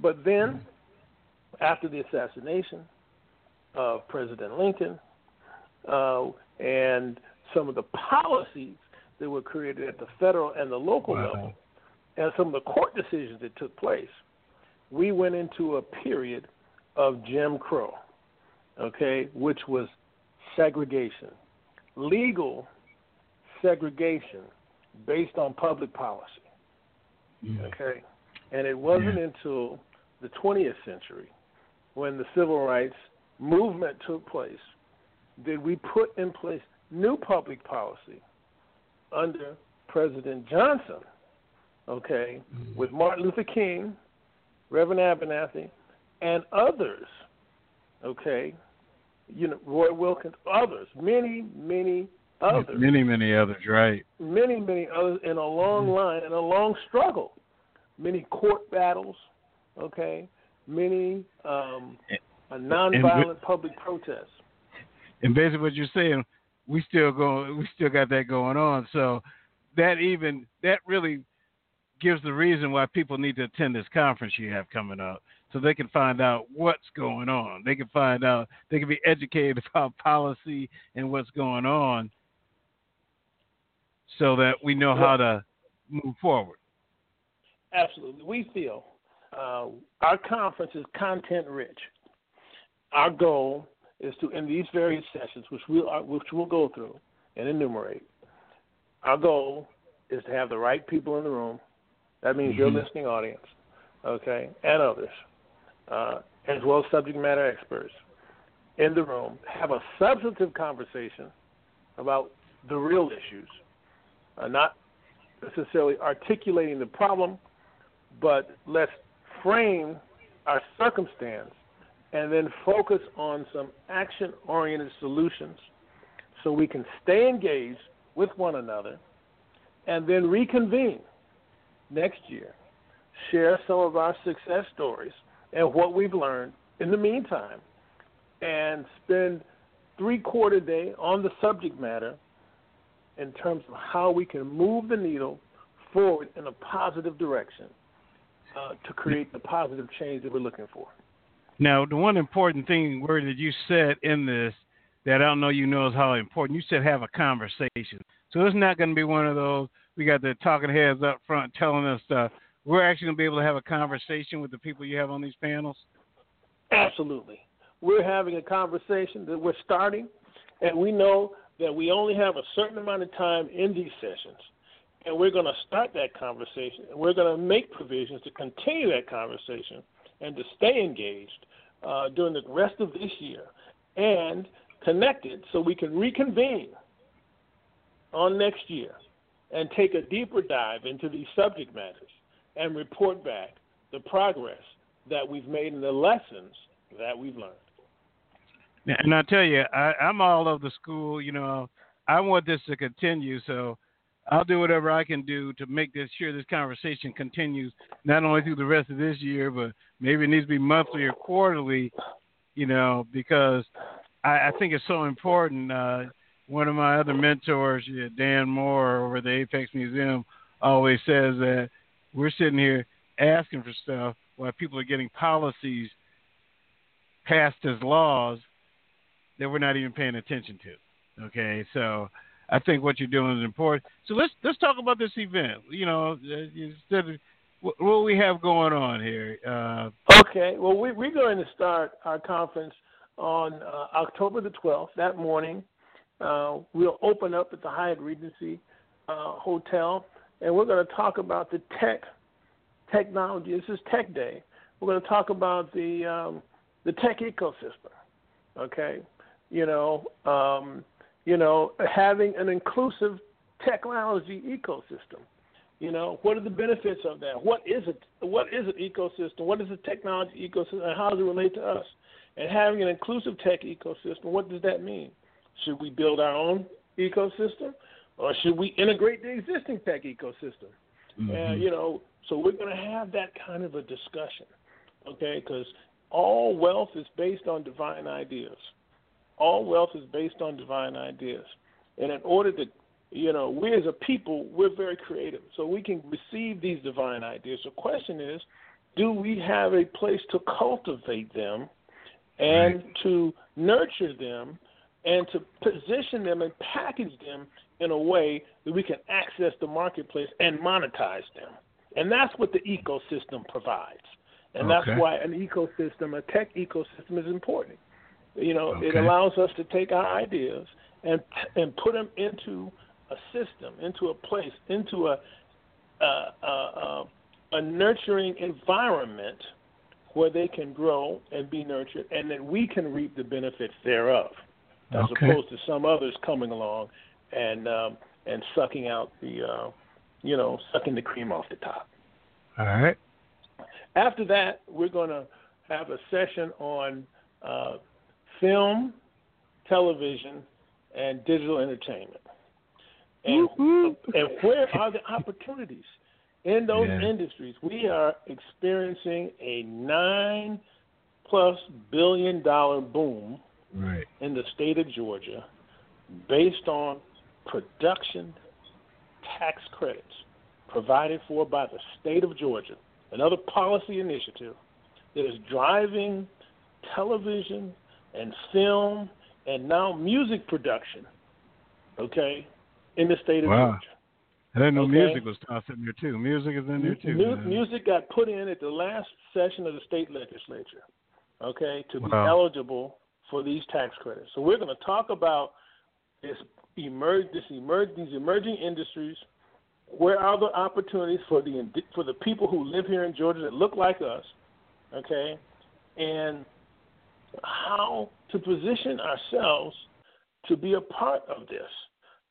But 0.00 0.24
then, 0.24 0.48
mm-hmm. 0.48 0.68
After 1.62 1.88
the 1.88 2.00
assassination 2.00 2.80
of 3.74 4.06
President 4.08 4.58
Lincoln, 4.58 4.98
uh, 5.88 6.26
and 6.60 7.18
some 7.54 7.68
of 7.68 7.74
the 7.74 7.84
policies 8.10 8.74
that 9.18 9.30
were 9.30 9.42
created 9.42 9.88
at 9.88 9.98
the 9.98 10.06
federal 10.18 10.52
and 10.56 10.70
the 10.70 10.76
local 10.76 11.14
wow. 11.14 11.32
level, 11.32 11.52
and 12.16 12.32
some 12.36 12.48
of 12.48 12.52
the 12.52 12.60
court 12.60 12.94
decisions 12.94 13.40
that 13.40 13.54
took 13.56 13.74
place, 13.76 14.08
we 14.90 15.12
went 15.12 15.34
into 15.34 15.76
a 15.76 15.82
period 15.82 16.48
of 16.96 17.24
Jim 17.24 17.58
Crow, 17.58 17.94
okay, 18.78 19.28
which 19.32 19.60
was 19.68 19.88
segregation, 20.56 21.30
legal 21.96 22.66
segregation 23.62 24.42
based 25.06 25.38
on 25.38 25.54
public 25.54 25.92
policy, 25.94 26.26
yeah. 27.40 27.62
okay, 27.62 28.02
and 28.50 28.66
it 28.66 28.76
wasn't 28.76 29.16
yeah. 29.16 29.30
until 29.34 29.78
the 30.20 30.28
20th 30.42 30.74
century 30.84 31.30
when 31.94 32.18
the 32.18 32.24
civil 32.34 32.60
rights 32.60 32.94
movement 33.38 33.96
took 34.06 34.26
place 34.28 34.58
did 35.44 35.58
we 35.58 35.76
put 35.76 36.16
in 36.18 36.30
place 36.30 36.60
new 36.90 37.16
public 37.16 37.62
policy 37.64 38.20
under 39.16 39.56
President 39.88 40.48
Johnson, 40.48 41.00
okay, 41.88 42.40
mm-hmm. 42.54 42.78
with 42.78 42.92
Martin 42.92 43.24
Luther 43.24 43.44
King, 43.44 43.94
Reverend 44.70 45.00
Abernathy, 45.00 45.70
and 46.20 46.44
others, 46.52 47.06
okay, 48.04 48.54
you 49.34 49.48
know, 49.48 49.58
Roy 49.66 49.92
Wilkins, 49.92 50.34
others, 50.50 50.88
many, 51.00 51.44
many 51.56 52.06
others. 52.40 52.76
Many, 52.78 53.02
many 53.02 53.34
others, 53.34 53.62
right. 53.68 54.04
Many, 54.18 54.60
many 54.60 54.88
others 54.94 55.18
in 55.24 55.36
a 55.36 55.46
long 55.46 55.86
mm-hmm. 55.86 55.92
line 55.92 56.22
and 56.24 56.32
a 56.32 56.40
long 56.40 56.74
struggle. 56.88 57.32
Many 57.98 58.26
court 58.30 58.70
battles, 58.70 59.16
okay, 59.80 60.28
many 60.66 61.24
um, 61.44 61.98
nonviolent 62.50 63.30
and, 63.30 63.42
public 63.42 63.76
protests. 63.78 64.30
And 65.22 65.34
basically 65.34 65.58
what 65.58 65.74
you're 65.74 65.86
saying, 65.94 66.24
we 66.66 66.82
still 66.88 67.12
go 67.12 67.54
we 67.54 67.68
still 67.74 67.88
got 67.88 68.08
that 68.10 68.24
going 68.28 68.56
on. 68.56 68.86
So 68.92 69.22
that 69.76 69.98
even 69.98 70.46
that 70.62 70.80
really 70.86 71.20
gives 72.00 72.22
the 72.22 72.32
reason 72.32 72.72
why 72.72 72.86
people 72.86 73.16
need 73.18 73.36
to 73.36 73.44
attend 73.44 73.74
this 73.74 73.86
conference 73.92 74.34
you 74.36 74.50
have 74.52 74.68
coming 74.70 75.00
up 75.00 75.22
so 75.52 75.60
they 75.60 75.74
can 75.74 75.88
find 75.88 76.20
out 76.20 76.46
what's 76.52 76.88
going 76.96 77.28
on. 77.28 77.62
They 77.64 77.76
can 77.76 77.88
find 77.88 78.24
out 78.24 78.48
they 78.70 78.78
can 78.78 78.88
be 78.88 79.00
educated 79.04 79.62
about 79.74 79.96
policy 79.98 80.68
and 80.94 81.10
what's 81.10 81.30
going 81.30 81.66
on 81.66 82.10
so 84.18 84.36
that 84.36 84.54
we 84.62 84.74
know 84.74 84.94
how 84.94 85.16
to 85.16 85.44
move 85.88 86.14
forward. 86.20 86.56
Absolutely. 87.72 88.24
We 88.24 88.50
feel 88.52 88.84
uh, 89.36 89.66
our 90.00 90.18
conference 90.28 90.72
is 90.74 90.84
content 90.96 91.46
rich. 91.48 91.78
Our 92.92 93.10
goal 93.10 93.66
is 94.00 94.14
to, 94.20 94.30
in 94.30 94.46
these 94.46 94.66
various 94.72 95.04
sessions, 95.12 95.44
which 95.50 95.62
we'll, 95.68 96.04
which 96.04 96.22
we'll 96.32 96.46
go 96.46 96.70
through 96.74 96.98
and 97.36 97.48
enumerate, 97.48 98.02
our 99.02 99.16
goal 99.16 99.68
is 100.10 100.22
to 100.24 100.32
have 100.32 100.48
the 100.48 100.58
right 100.58 100.86
people 100.86 101.18
in 101.18 101.24
the 101.24 101.30
room. 101.30 101.58
That 102.22 102.36
means 102.36 102.50
mm-hmm. 102.50 102.58
your 102.58 102.70
listening 102.70 103.06
audience, 103.06 103.40
okay, 104.04 104.50
and 104.62 104.82
others, 104.82 105.08
uh, 105.88 106.18
as 106.46 106.58
well 106.64 106.80
as 106.84 106.90
subject 106.90 107.16
matter 107.16 107.46
experts 107.46 107.92
in 108.78 108.94
the 108.94 109.02
room, 109.02 109.38
have 109.48 109.70
a 109.70 109.80
substantive 109.98 110.52
conversation 110.54 111.26
about 111.98 112.30
the 112.68 112.76
real 112.76 113.10
issues, 113.10 113.48
uh, 114.38 114.48
not 114.48 114.76
necessarily 115.42 115.96
articulating 115.98 116.78
the 116.78 116.86
problem, 116.86 117.38
but 118.20 118.56
let's 118.66 118.92
frame 119.42 119.96
our 120.46 120.60
circumstance 120.78 121.50
and 122.12 122.30
then 122.30 122.52
focus 122.64 123.00
on 123.16 123.46
some 123.52 123.70
action 123.88 124.32
oriented 124.46 124.90
solutions 125.00 125.56
so 126.42 126.52
we 126.52 126.66
can 126.66 126.84
stay 127.02 127.28
engaged 127.28 127.78
with 128.14 128.30
one 128.36 128.56
another 128.56 128.98
and 129.86 130.06
then 130.06 130.28
reconvene 130.28 131.00
next 131.90 132.20
year, 132.28 132.54
share 133.30 133.58
some 133.66 133.78
of 133.80 133.96
our 133.96 134.14
success 134.24 134.64
stories 134.74 135.12
and 135.52 135.72
what 135.72 135.94
we've 135.94 136.14
learned 136.14 136.52
in 136.80 136.90
the 136.90 136.96
meantime, 136.96 137.60
and 138.40 138.84
spend 139.04 139.42
three 139.98 140.18
quarter 140.18 140.60
day 140.60 140.94
on 140.98 141.22
the 141.22 141.30
subject 141.40 141.78
matter 141.80 142.14
in 143.18 143.32
terms 143.32 143.62
of 143.68 143.74
how 143.74 144.10
we 144.10 144.24
can 144.24 144.42
move 144.42 144.88
the 144.88 144.96
needle 144.96 145.38
forward 145.92 146.28
in 146.36 146.46
a 146.46 146.52
positive 146.52 147.18
direction 147.18 147.66
uh, 148.56 148.74
to 148.86 148.92
create 148.92 149.32
the 149.32 149.38
positive 149.38 149.88
change 149.98 150.22
that 150.22 150.32
we're 150.32 150.40
looking 150.40 150.66
for. 150.72 150.88
Now, 151.58 151.84
the 151.86 151.96
one 151.96 152.16
important 152.16 152.66
thing 152.66 153.00
word 153.00 153.24
that 153.26 153.36
you 153.36 153.52
said 153.68 153.96
in 154.02 154.26
this 154.26 154.54
that 155.04 155.16
I 155.16 155.26
don't 155.26 155.40
know 155.40 155.48
you 155.48 155.66
know 155.66 155.88
is 155.88 155.94
how 155.94 156.14
important. 156.14 156.56
You 156.56 156.62
said 156.68 156.84
have 156.84 157.02
a 157.02 157.08
conversation. 157.08 158.00
So 158.32 158.46
it's 158.46 158.56
not 158.56 158.78
going 158.78 158.90
to 158.90 158.94
be 158.94 159.04
one 159.04 159.26
of 159.26 159.34
those. 159.34 159.68
We 159.96 160.04
got 160.04 160.22
the 160.22 160.34
talking 160.42 160.70
heads 160.70 161.02
up 161.02 161.20
front 161.26 161.52
telling 161.54 161.84
us 161.84 162.00
stuff. 162.04 162.32
We're 162.64 162.82
actually 162.82 163.06
going 163.06 163.16
to 163.16 163.18
be 163.18 163.24
able 163.24 163.38
to 163.38 163.44
have 163.44 163.56
a 163.56 163.62
conversation 163.62 164.40
with 164.40 164.50
the 164.50 164.58
people 164.58 164.86
you 164.86 164.96
have 164.96 165.10
on 165.10 165.20
these 165.20 165.34
panels. 165.42 165.76
Absolutely, 166.70 167.40
we're 167.80 168.04
having 168.04 168.36
a 168.36 168.42
conversation 168.42 169.26
that 169.26 169.38
we're 169.38 169.52
starting, 169.64 170.08
and 170.62 170.76
we 170.78 170.92
know 170.92 171.32
that 171.58 171.74
we 171.74 171.90
only 171.90 172.14
have 172.14 172.36
a 172.36 172.42
certain 172.54 172.78
amount 172.78 173.02
of 173.02 173.12
time 173.16 173.48
in 173.52 173.74
these 173.74 173.90
sessions, 174.00 174.38
and 175.04 175.16
we're 175.16 175.30
going 175.30 175.44
to 175.44 175.54
start 175.66 175.90
that 175.94 176.14
conversation, 176.18 176.84
we're 176.94 177.14
going 177.14 177.36
to 177.36 177.42
make 177.42 177.70
provisions 177.72 178.20
to 178.22 178.30
continue 178.30 178.90
that 178.90 179.08
conversation 179.08 179.82
and 180.20 180.36
to 180.36 180.42
stay 180.56 180.82
engaged 180.82 181.46
uh, 181.82 182.08
during 182.10 182.32
the 182.32 182.42
rest 182.48 182.74
of 182.80 182.92
this 182.92 183.10
year 183.18 183.42
and 183.96 184.46
connected 184.84 185.44
so 185.52 185.60
we 185.60 185.74
can 185.74 185.96
reconvene 185.96 186.68
on 188.12 188.38
next 188.38 188.68
year 188.68 188.92
and 189.52 189.68
take 189.76 189.94
a 189.94 190.02
deeper 190.02 190.42
dive 190.42 190.84
into 190.84 191.08
these 191.08 191.26
subject 191.36 191.74
matters 191.74 192.10
and 192.56 192.76
report 192.76 193.24
back 193.24 193.56
the 193.92 194.00
progress 194.00 194.62
that 195.10 195.26
we've 195.26 195.48
made 195.48 195.72
and 195.72 195.82
the 195.82 195.92
lessons 195.92 196.54
that 196.98 197.16
we've 197.16 197.36
learned. 197.36 197.52
And 198.86 199.14
I 199.14 199.22
tell 199.22 199.42
you, 199.42 199.62
I, 199.72 199.92
I'm 200.00 200.20
all 200.20 200.48
of 200.48 200.60
the 200.60 200.70
school. 200.70 201.22
You 201.22 201.32
know, 201.32 201.68
I 202.08 202.20
want 202.20 202.46
this 202.46 202.60
to 202.66 202.76
continue, 202.76 203.40
so 203.46 203.78
I'll 204.30 204.44
do 204.44 204.60
whatever 204.60 204.90
I 204.90 205.04
can 205.04 205.22
do 205.22 205.52
to 205.54 205.66
make 205.66 205.92
this 205.92 206.08
sure 206.18 206.32
this 206.32 206.44
conversation 206.48 207.12
continues 207.12 207.72
not 208.04 208.24
only 208.24 208.42
through 208.42 208.56
the 208.56 208.64
rest 208.64 208.90
of 208.90 208.98
this 208.98 209.20
year, 209.20 209.50
but 209.50 209.72
maybe 210.00 210.24
it 210.24 210.28
needs 210.28 210.44
to 210.44 210.48
be 210.48 210.58
monthly 210.58 211.04
or 211.04 211.12
quarterly. 211.12 211.92
You 212.54 212.66
know, 212.66 213.06
because 213.12 213.64
I, 214.24 214.48
I 214.48 214.50
think 214.58 214.72
it's 214.72 214.84
so 214.86 215.04
important. 215.04 215.72
Uh, 215.72 216.04
one 216.48 216.68
of 216.68 216.74
my 216.74 216.98
other 216.98 217.14
mentors, 217.14 217.88
Dan 218.16 218.48
Moore 218.48 219.06
over 219.06 219.16
at 219.16 219.24
the 219.24 219.30
Apex 219.30 219.70
Museum, 219.74 220.24
always 220.60 220.98
says 221.06 221.34
that 221.38 221.70
we're 222.14 222.30
sitting 222.30 222.58
here 222.58 222.86
asking 223.18 223.62
for 223.62 223.72
stuff 223.82 224.16
while 224.36 224.52
people 224.52 224.78
are 224.78 224.84
getting 224.84 225.08
policies 225.10 225.88
passed 227.24 227.64
as 227.64 227.80
laws 227.82 228.38
that 229.38 229.48
we're 229.48 229.58
not 229.58 229.76
even 229.76 229.92
paying 229.92 230.16
attention 230.16 230.58
to. 230.62 231.24
Okay, 231.26 231.64
so 231.72 232.08
I 232.48 232.58
think 232.58 232.82
what 232.82 232.98
you're 232.98 233.08
doing 233.08 233.38
is 233.38 233.44
important. 233.44 233.84
So 234.06 234.14
let's 234.14 234.32
let's 234.42 234.58
talk 234.58 234.76
about 234.78 234.98
this 234.98 235.12
event. 235.16 235.62
You 235.70 235.86
know, 235.86 236.18
instead 236.22 237.08
of 237.08 237.20
what, 237.62 237.80
what 237.80 238.04
we 238.04 238.16
have 238.18 238.42
going 238.42 238.72
on 238.72 239.00
here. 239.00 239.38
Uh, 239.46 239.90
okay, 240.20 240.56
well 240.58 240.76
we, 240.76 240.92
we're 240.92 241.14
going 241.14 241.38
to 241.38 241.46
start 241.54 241.92
our 242.04 242.18
conference 242.18 242.74
on 243.16 243.54
uh, 243.54 243.86
October 243.94 244.40
the 244.40 244.50
12th. 244.50 244.88
That 244.96 245.16
morning, 245.16 245.62
uh, 246.20 246.58
we'll 246.72 246.98
open 247.02 247.34
up 247.34 247.50
at 247.52 247.62
the 247.62 247.70
Hyatt 247.70 248.00
Regency 248.00 248.60
uh, 249.08 249.32
Hotel, 249.32 250.04
and 250.40 250.54
we're 250.54 250.64
going 250.64 250.84
to 250.84 250.92
talk 250.92 251.18
about 251.18 251.50
the 251.50 251.60
tech 251.80 252.02
technology. 252.90 253.52
This 253.52 253.64
is 253.68 253.78
Tech 253.90 254.12
Day. 254.14 254.42
We're 254.80 254.88
going 254.88 255.00
to 255.00 255.08
talk 255.08 255.30
about 255.30 255.72
the 255.72 256.04
um, 256.04 256.42
the 256.84 256.92
tech 256.92 257.20
ecosystem. 257.20 257.92
Okay, 258.58 258.98
you 259.50 259.66
know, 259.66 260.06
um, 260.24 260.84
you 261.24 261.36
know, 261.36 261.72
having 261.94 262.34
an 262.36 262.48
inclusive 262.48 263.18
technology 263.64 264.42
ecosystem. 264.46 265.20
You 265.78 265.90
know, 265.90 266.20
what 266.22 266.36
are 266.36 266.40
the 266.40 266.50
benefits 266.50 267.00
of 267.04 267.18
that? 267.20 267.42
What 267.42 267.62
is 267.66 267.82
it? 267.88 268.00
What 268.20 268.46
is 268.52 268.66
an 268.66 268.74
ecosystem? 268.80 269.40
What 269.40 269.60
is 269.60 269.68
a 269.70 269.76
technology 269.78 270.48
ecosystem, 270.48 270.86
and 270.86 270.96
how 270.96 271.10
does 271.10 271.18
it 271.18 271.24
relate 271.24 271.54
to 271.54 271.62
us? 271.62 271.84
And 272.36 272.48
having 272.50 272.82
an 272.82 272.88
inclusive 272.88 273.36
tech 273.40 273.62
ecosystem, 273.62 274.24
what 274.24 274.48
does 274.48 274.62
that 274.62 274.82
mean? 274.82 275.10
Should 275.64 275.80
we 275.80 275.90
build 275.90 276.20
our 276.20 276.34
own 276.34 276.66
ecosystem, 276.98 277.74
or 278.16 278.32
should 278.42 278.56
we 278.56 278.68
integrate 278.78 279.22
the 279.22 279.30
existing 279.30 279.80
tech 279.84 280.04
ecosystem? 280.04 280.70
Mm-hmm. 281.20 281.30
And 281.30 281.62
you 281.62 281.70
know, 281.70 282.00
so 282.28 282.38
we're 282.38 282.52
going 282.52 282.74
to 282.74 282.82
have 282.82 283.10
that 283.12 283.32
kind 283.44 283.64
of 283.64 283.74
a 283.74 283.82
discussion, 283.82 284.46
okay? 285.08 285.42
Because 285.44 285.66
all 286.10 286.56
wealth 286.56 286.90
is 286.94 287.06
based 287.16 287.48
on 287.48 287.64
divine 287.64 288.06
ideas. 288.06 288.56
All 289.38 289.64
wealth 289.64 289.90
is 289.94 290.04
based 290.12 290.40
on 290.40 290.56
divine 290.56 290.96
ideas, 290.96 291.44
and 291.98 292.12
in 292.12 292.20
order 292.22 292.52
to 292.52 292.64
you 293.14 293.30
know, 293.30 293.50
we 293.50 293.74
as 293.74 293.84
a 293.86 293.92
people, 293.92 294.46
we're 294.46 294.74
very 294.74 294.96
creative, 294.96 295.42
so 295.54 295.66
we 295.66 295.82
can 295.82 296.02
receive 296.08 296.62
these 296.62 296.82
divine 296.82 297.22
ideas. 297.22 297.60
The 297.62 297.70
question 297.70 298.22
is, 298.22 298.40
do 298.96 299.12
we 299.12 299.38
have 299.38 299.74
a 299.74 299.84
place 299.84 300.20
to 300.30 300.40
cultivate 300.58 301.32
them 301.34 301.68
and 302.38 302.76
right. 302.76 302.96
to 303.02 303.34
nurture 303.56 304.14
them 304.18 304.58
and 305.04 305.26
to 305.32 305.40
position 305.62 306.24
them 306.24 306.42
and 306.42 306.52
package 306.58 307.12
them 307.26 307.46
in 307.80 307.90
a 307.90 307.98
way 307.98 308.42
that 308.64 308.72
we 308.72 308.82
can 308.82 308.96
access 309.08 309.52
the 309.60 309.66
marketplace 309.66 310.28
and 310.40 310.58
monetize 310.60 311.26
them. 311.34 311.50
And 311.96 312.10
that's 312.10 312.32
what 312.38 312.52
the 312.52 312.60
ecosystem 312.60 313.46
provides. 313.48 313.98
And 314.54 314.70
okay. 314.70 314.90
that's 314.90 315.00
why 315.00 315.16
an 315.16 315.32
ecosystem, 315.32 316.16
a 316.16 316.22
tech 316.32 316.54
ecosystem, 316.54 317.18
is 317.18 317.26
important. 317.26 317.78
You 318.34 318.54
know, 318.54 318.74
okay. 318.76 318.86
it 318.88 318.94
allows 318.96 319.36
us 319.36 319.50
to 319.56 319.64
take 319.64 319.92
our 319.92 320.06
ideas 320.06 320.66
and 321.04 321.20
and 321.56 321.76
put 321.76 321.92
them 321.92 322.08
into 322.16 322.70
a 323.10 323.16
system, 323.32 323.74
into 323.80 324.08
a 324.08 324.14
place, 324.14 324.52
into 324.68 325.08
a 325.08 325.18
a, 326.00 326.46
a, 326.46 327.04
a 327.52 327.62
nurturing 327.62 328.34
environment 328.38 329.38
where 330.14 330.30
they 330.30 330.48
can 330.48 330.72
grow 330.72 331.20
and 331.30 331.48
be 331.48 331.64
nurtured, 331.64 332.06
and 332.10 332.30
that 332.30 332.42
we 332.42 332.66
can 332.66 332.92
reap 332.92 333.16
the 333.16 333.24
benefits 333.24 333.74
thereof, 333.84 334.30
as 334.90 335.04
okay. 335.04 335.30
opposed 335.30 335.48
to 335.48 335.56
some 335.66 335.84
others 335.84 336.14
coming 336.24 336.50
along 336.50 336.88
and 337.32 337.68
um, 337.68 337.96
and 338.26 338.42
sucking 338.54 338.88
out 338.88 339.12
the 339.20 339.42
uh, 339.42 339.70
you 340.22 340.36
know 340.36 340.58
sucking 340.72 340.94
the 340.94 341.02
cream 341.02 341.32
off 341.32 341.44
the 341.50 341.56
top. 341.56 341.88
All 342.58 342.66
right. 342.66 342.96
After 343.96 344.24
that, 344.26 344.62
we're 344.68 344.88
going 344.88 345.10
to 345.10 345.26
have 345.68 345.90
a 345.90 345.98
session 346.10 346.50
on 346.58 347.06
uh, 347.42 347.76
film, 348.42 348.92
television, 349.66 350.42
and 350.94 351.24
digital 351.24 351.58
entertainment. 351.58 352.20
And, 353.24 353.48
and 353.58 354.28
where 354.42 354.68
are 354.76 354.90
the 354.90 354.98
opportunities 355.08 355.84
in 356.44 356.66
those 356.66 356.88
yeah. 356.88 357.08
industries? 357.08 357.54
We 357.62 357.86
are 357.88 358.14
experiencing 358.26 359.30
a 359.40 359.62
nine 359.62 360.60
plus 361.24 361.56
billion 361.90 362.42
dollar 362.42 362.80
boom 362.80 363.38
right. 363.74 364.04
in 364.20 364.34
the 364.34 364.42
state 364.54 364.76
of 364.76 364.90
Georgia 364.90 365.44
based 366.28 366.66
on 366.66 366.98
production 367.46 368.34
tax 369.38 369.62
credits 369.78 370.04
provided 370.68 371.20
for 371.28 371.46
by 371.46 371.66
the 371.66 371.78
state 372.00 372.24
of 372.24 372.36
Georgia, 372.36 372.74
another 373.12 373.36
policy 373.36 374.00
initiative 374.00 374.54
that 375.14 375.24
is 375.24 375.34
driving 375.50 376.26
television 376.94 377.72
and 378.14 378.34
film 378.52 379.08
and 379.46 379.68
now 379.68 379.92
music 379.92 380.46
production, 380.48 381.06
okay, 381.98 382.46
in 382.96 383.08
the 383.08 383.16
state 383.24 383.44
of 383.44 383.50
wow. 383.50 383.72
Georgia. 383.72 383.86
I 384.54 384.58
didn't 384.58 384.74
know 384.74 384.82
okay? 384.82 384.92
music 384.92 385.24
was 385.24 385.36
tossed 385.48 385.68
in 385.70 385.82
there 385.82 385.94
too. 385.98 386.18
Music 386.18 386.52
is 386.52 386.68
in 386.68 386.82
there 386.82 386.94
too. 386.94 387.14
Mu- 387.14 387.36
music 387.36 387.86
got 387.86 388.08
put 388.10 388.28
in 388.28 388.48
at 388.48 388.60
the 388.60 388.68
last 388.68 389.08
session 389.32 389.66
of 389.66 389.74
the 389.74 389.80
state 389.86 390.10
legislature, 390.10 390.84
okay, 391.42 391.84
to 391.90 392.00
wow. 392.00 392.08
be 392.08 392.28
eligible 392.28 392.98
for 393.30 393.42
these 393.42 393.62
tax 393.72 393.94
credits. 394.02 394.28
So 394.34 394.42
we're 394.42 394.58
going 394.58 394.74
to 394.74 394.84
talk 394.84 395.08
about 395.08 395.52
this 396.22 396.36
emerge, 396.76 397.26
this 397.32 397.44
emerge, 397.50 397.88
these 397.96 398.12
emerging 398.14 398.56
industries. 398.56 399.16
Where 399.86 400.18
are 400.18 400.38
the 400.38 400.46
opportunities 400.54 401.20
for 401.28 401.42
the 401.42 401.68
for 401.94 402.04
the 402.04 402.14
people 402.14 402.46
who 402.46 402.64
live 402.64 402.86
here 402.86 403.04
in 403.04 403.14
Georgia 403.16 403.40
that 403.40 403.54
look 403.54 403.74
like 403.74 403.96
us, 404.02 404.24
okay, 404.94 405.38
and 405.96 406.44
how 407.44 408.10
to 408.30 408.38
position 408.38 409.00
ourselves 409.00 409.76
to 410.46 410.56
be 410.56 410.74
a 410.74 410.80
part 410.80 411.22
of 411.28 411.46
this, 411.48 411.70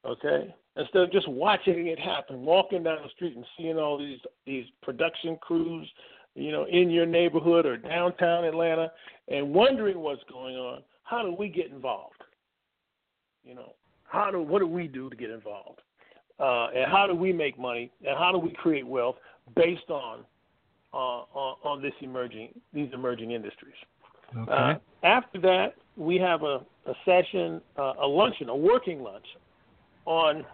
okay? 0.05 0.53
Instead 0.77 1.03
of 1.03 1.11
just 1.11 1.27
watching 1.27 1.87
it 1.87 1.99
happen, 1.99 2.43
walking 2.43 2.83
down 2.83 2.99
the 3.03 3.09
street 3.09 3.35
and 3.35 3.45
seeing 3.57 3.77
all 3.77 3.97
these 3.97 4.19
these 4.45 4.65
production 4.81 5.37
crews, 5.41 5.89
you 6.35 6.51
know, 6.51 6.65
in 6.65 6.89
your 6.89 7.05
neighborhood 7.05 7.65
or 7.65 7.77
downtown 7.77 8.45
Atlanta, 8.45 8.91
and 9.27 9.53
wondering 9.53 9.99
what's 9.99 10.23
going 10.31 10.55
on. 10.55 10.81
How 11.03 11.23
do 11.23 11.35
we 11.37 11.49
get 11.49 11.71
involved? 11.71 12.23
You 13.43 13.55
know, 13.55 13.73
how 14.05 14.31
do 14.31 14.41
what 14.41 14.59
do 14.59 14.67
we 14.67 14.87
do 14.87 15.09
to 15.09 15.15
get 15.15 15.29
involved? 15.29 15.81
Uh, 16.39 16.67
and 16.75 16.89
how 16.89 17.05
do 17.05 17.13
we 17.13 17.33
make 17.33 17.59
money? 17.59 17.91
And 18.07 18.17
how 18.17 18.31
do 18.31 18.37
we 18.37 18.51
create 18.51 18.87
wealth 18.87 19.15
based 19.55 19.89
on 19.89 20.23
uh, 20.93 20.97
on, 20.97 21.55
on 21.63 21.81
this 21.81 21.93
emerging 22.01 22.49
these 22.73 22.89
emerging 22.93 23.31
industries? 23.31 23.75
Okay. 24.37 24.51
Uh, 24.51 24.75
after 25.03 25.39
that, 25.41 25.75
we 25.97 26.17
have 26.17 26.43
a, 26.43 26.61
a 26.85 26.93
session, 27.05 27.61
uh, 27.77 27.93
a 28.01 28.07
luncheon, 28.07 28.49
a 28.49 28.55
working 28.55 29.01
lunch 29.01 29.25
on 30.05 30.45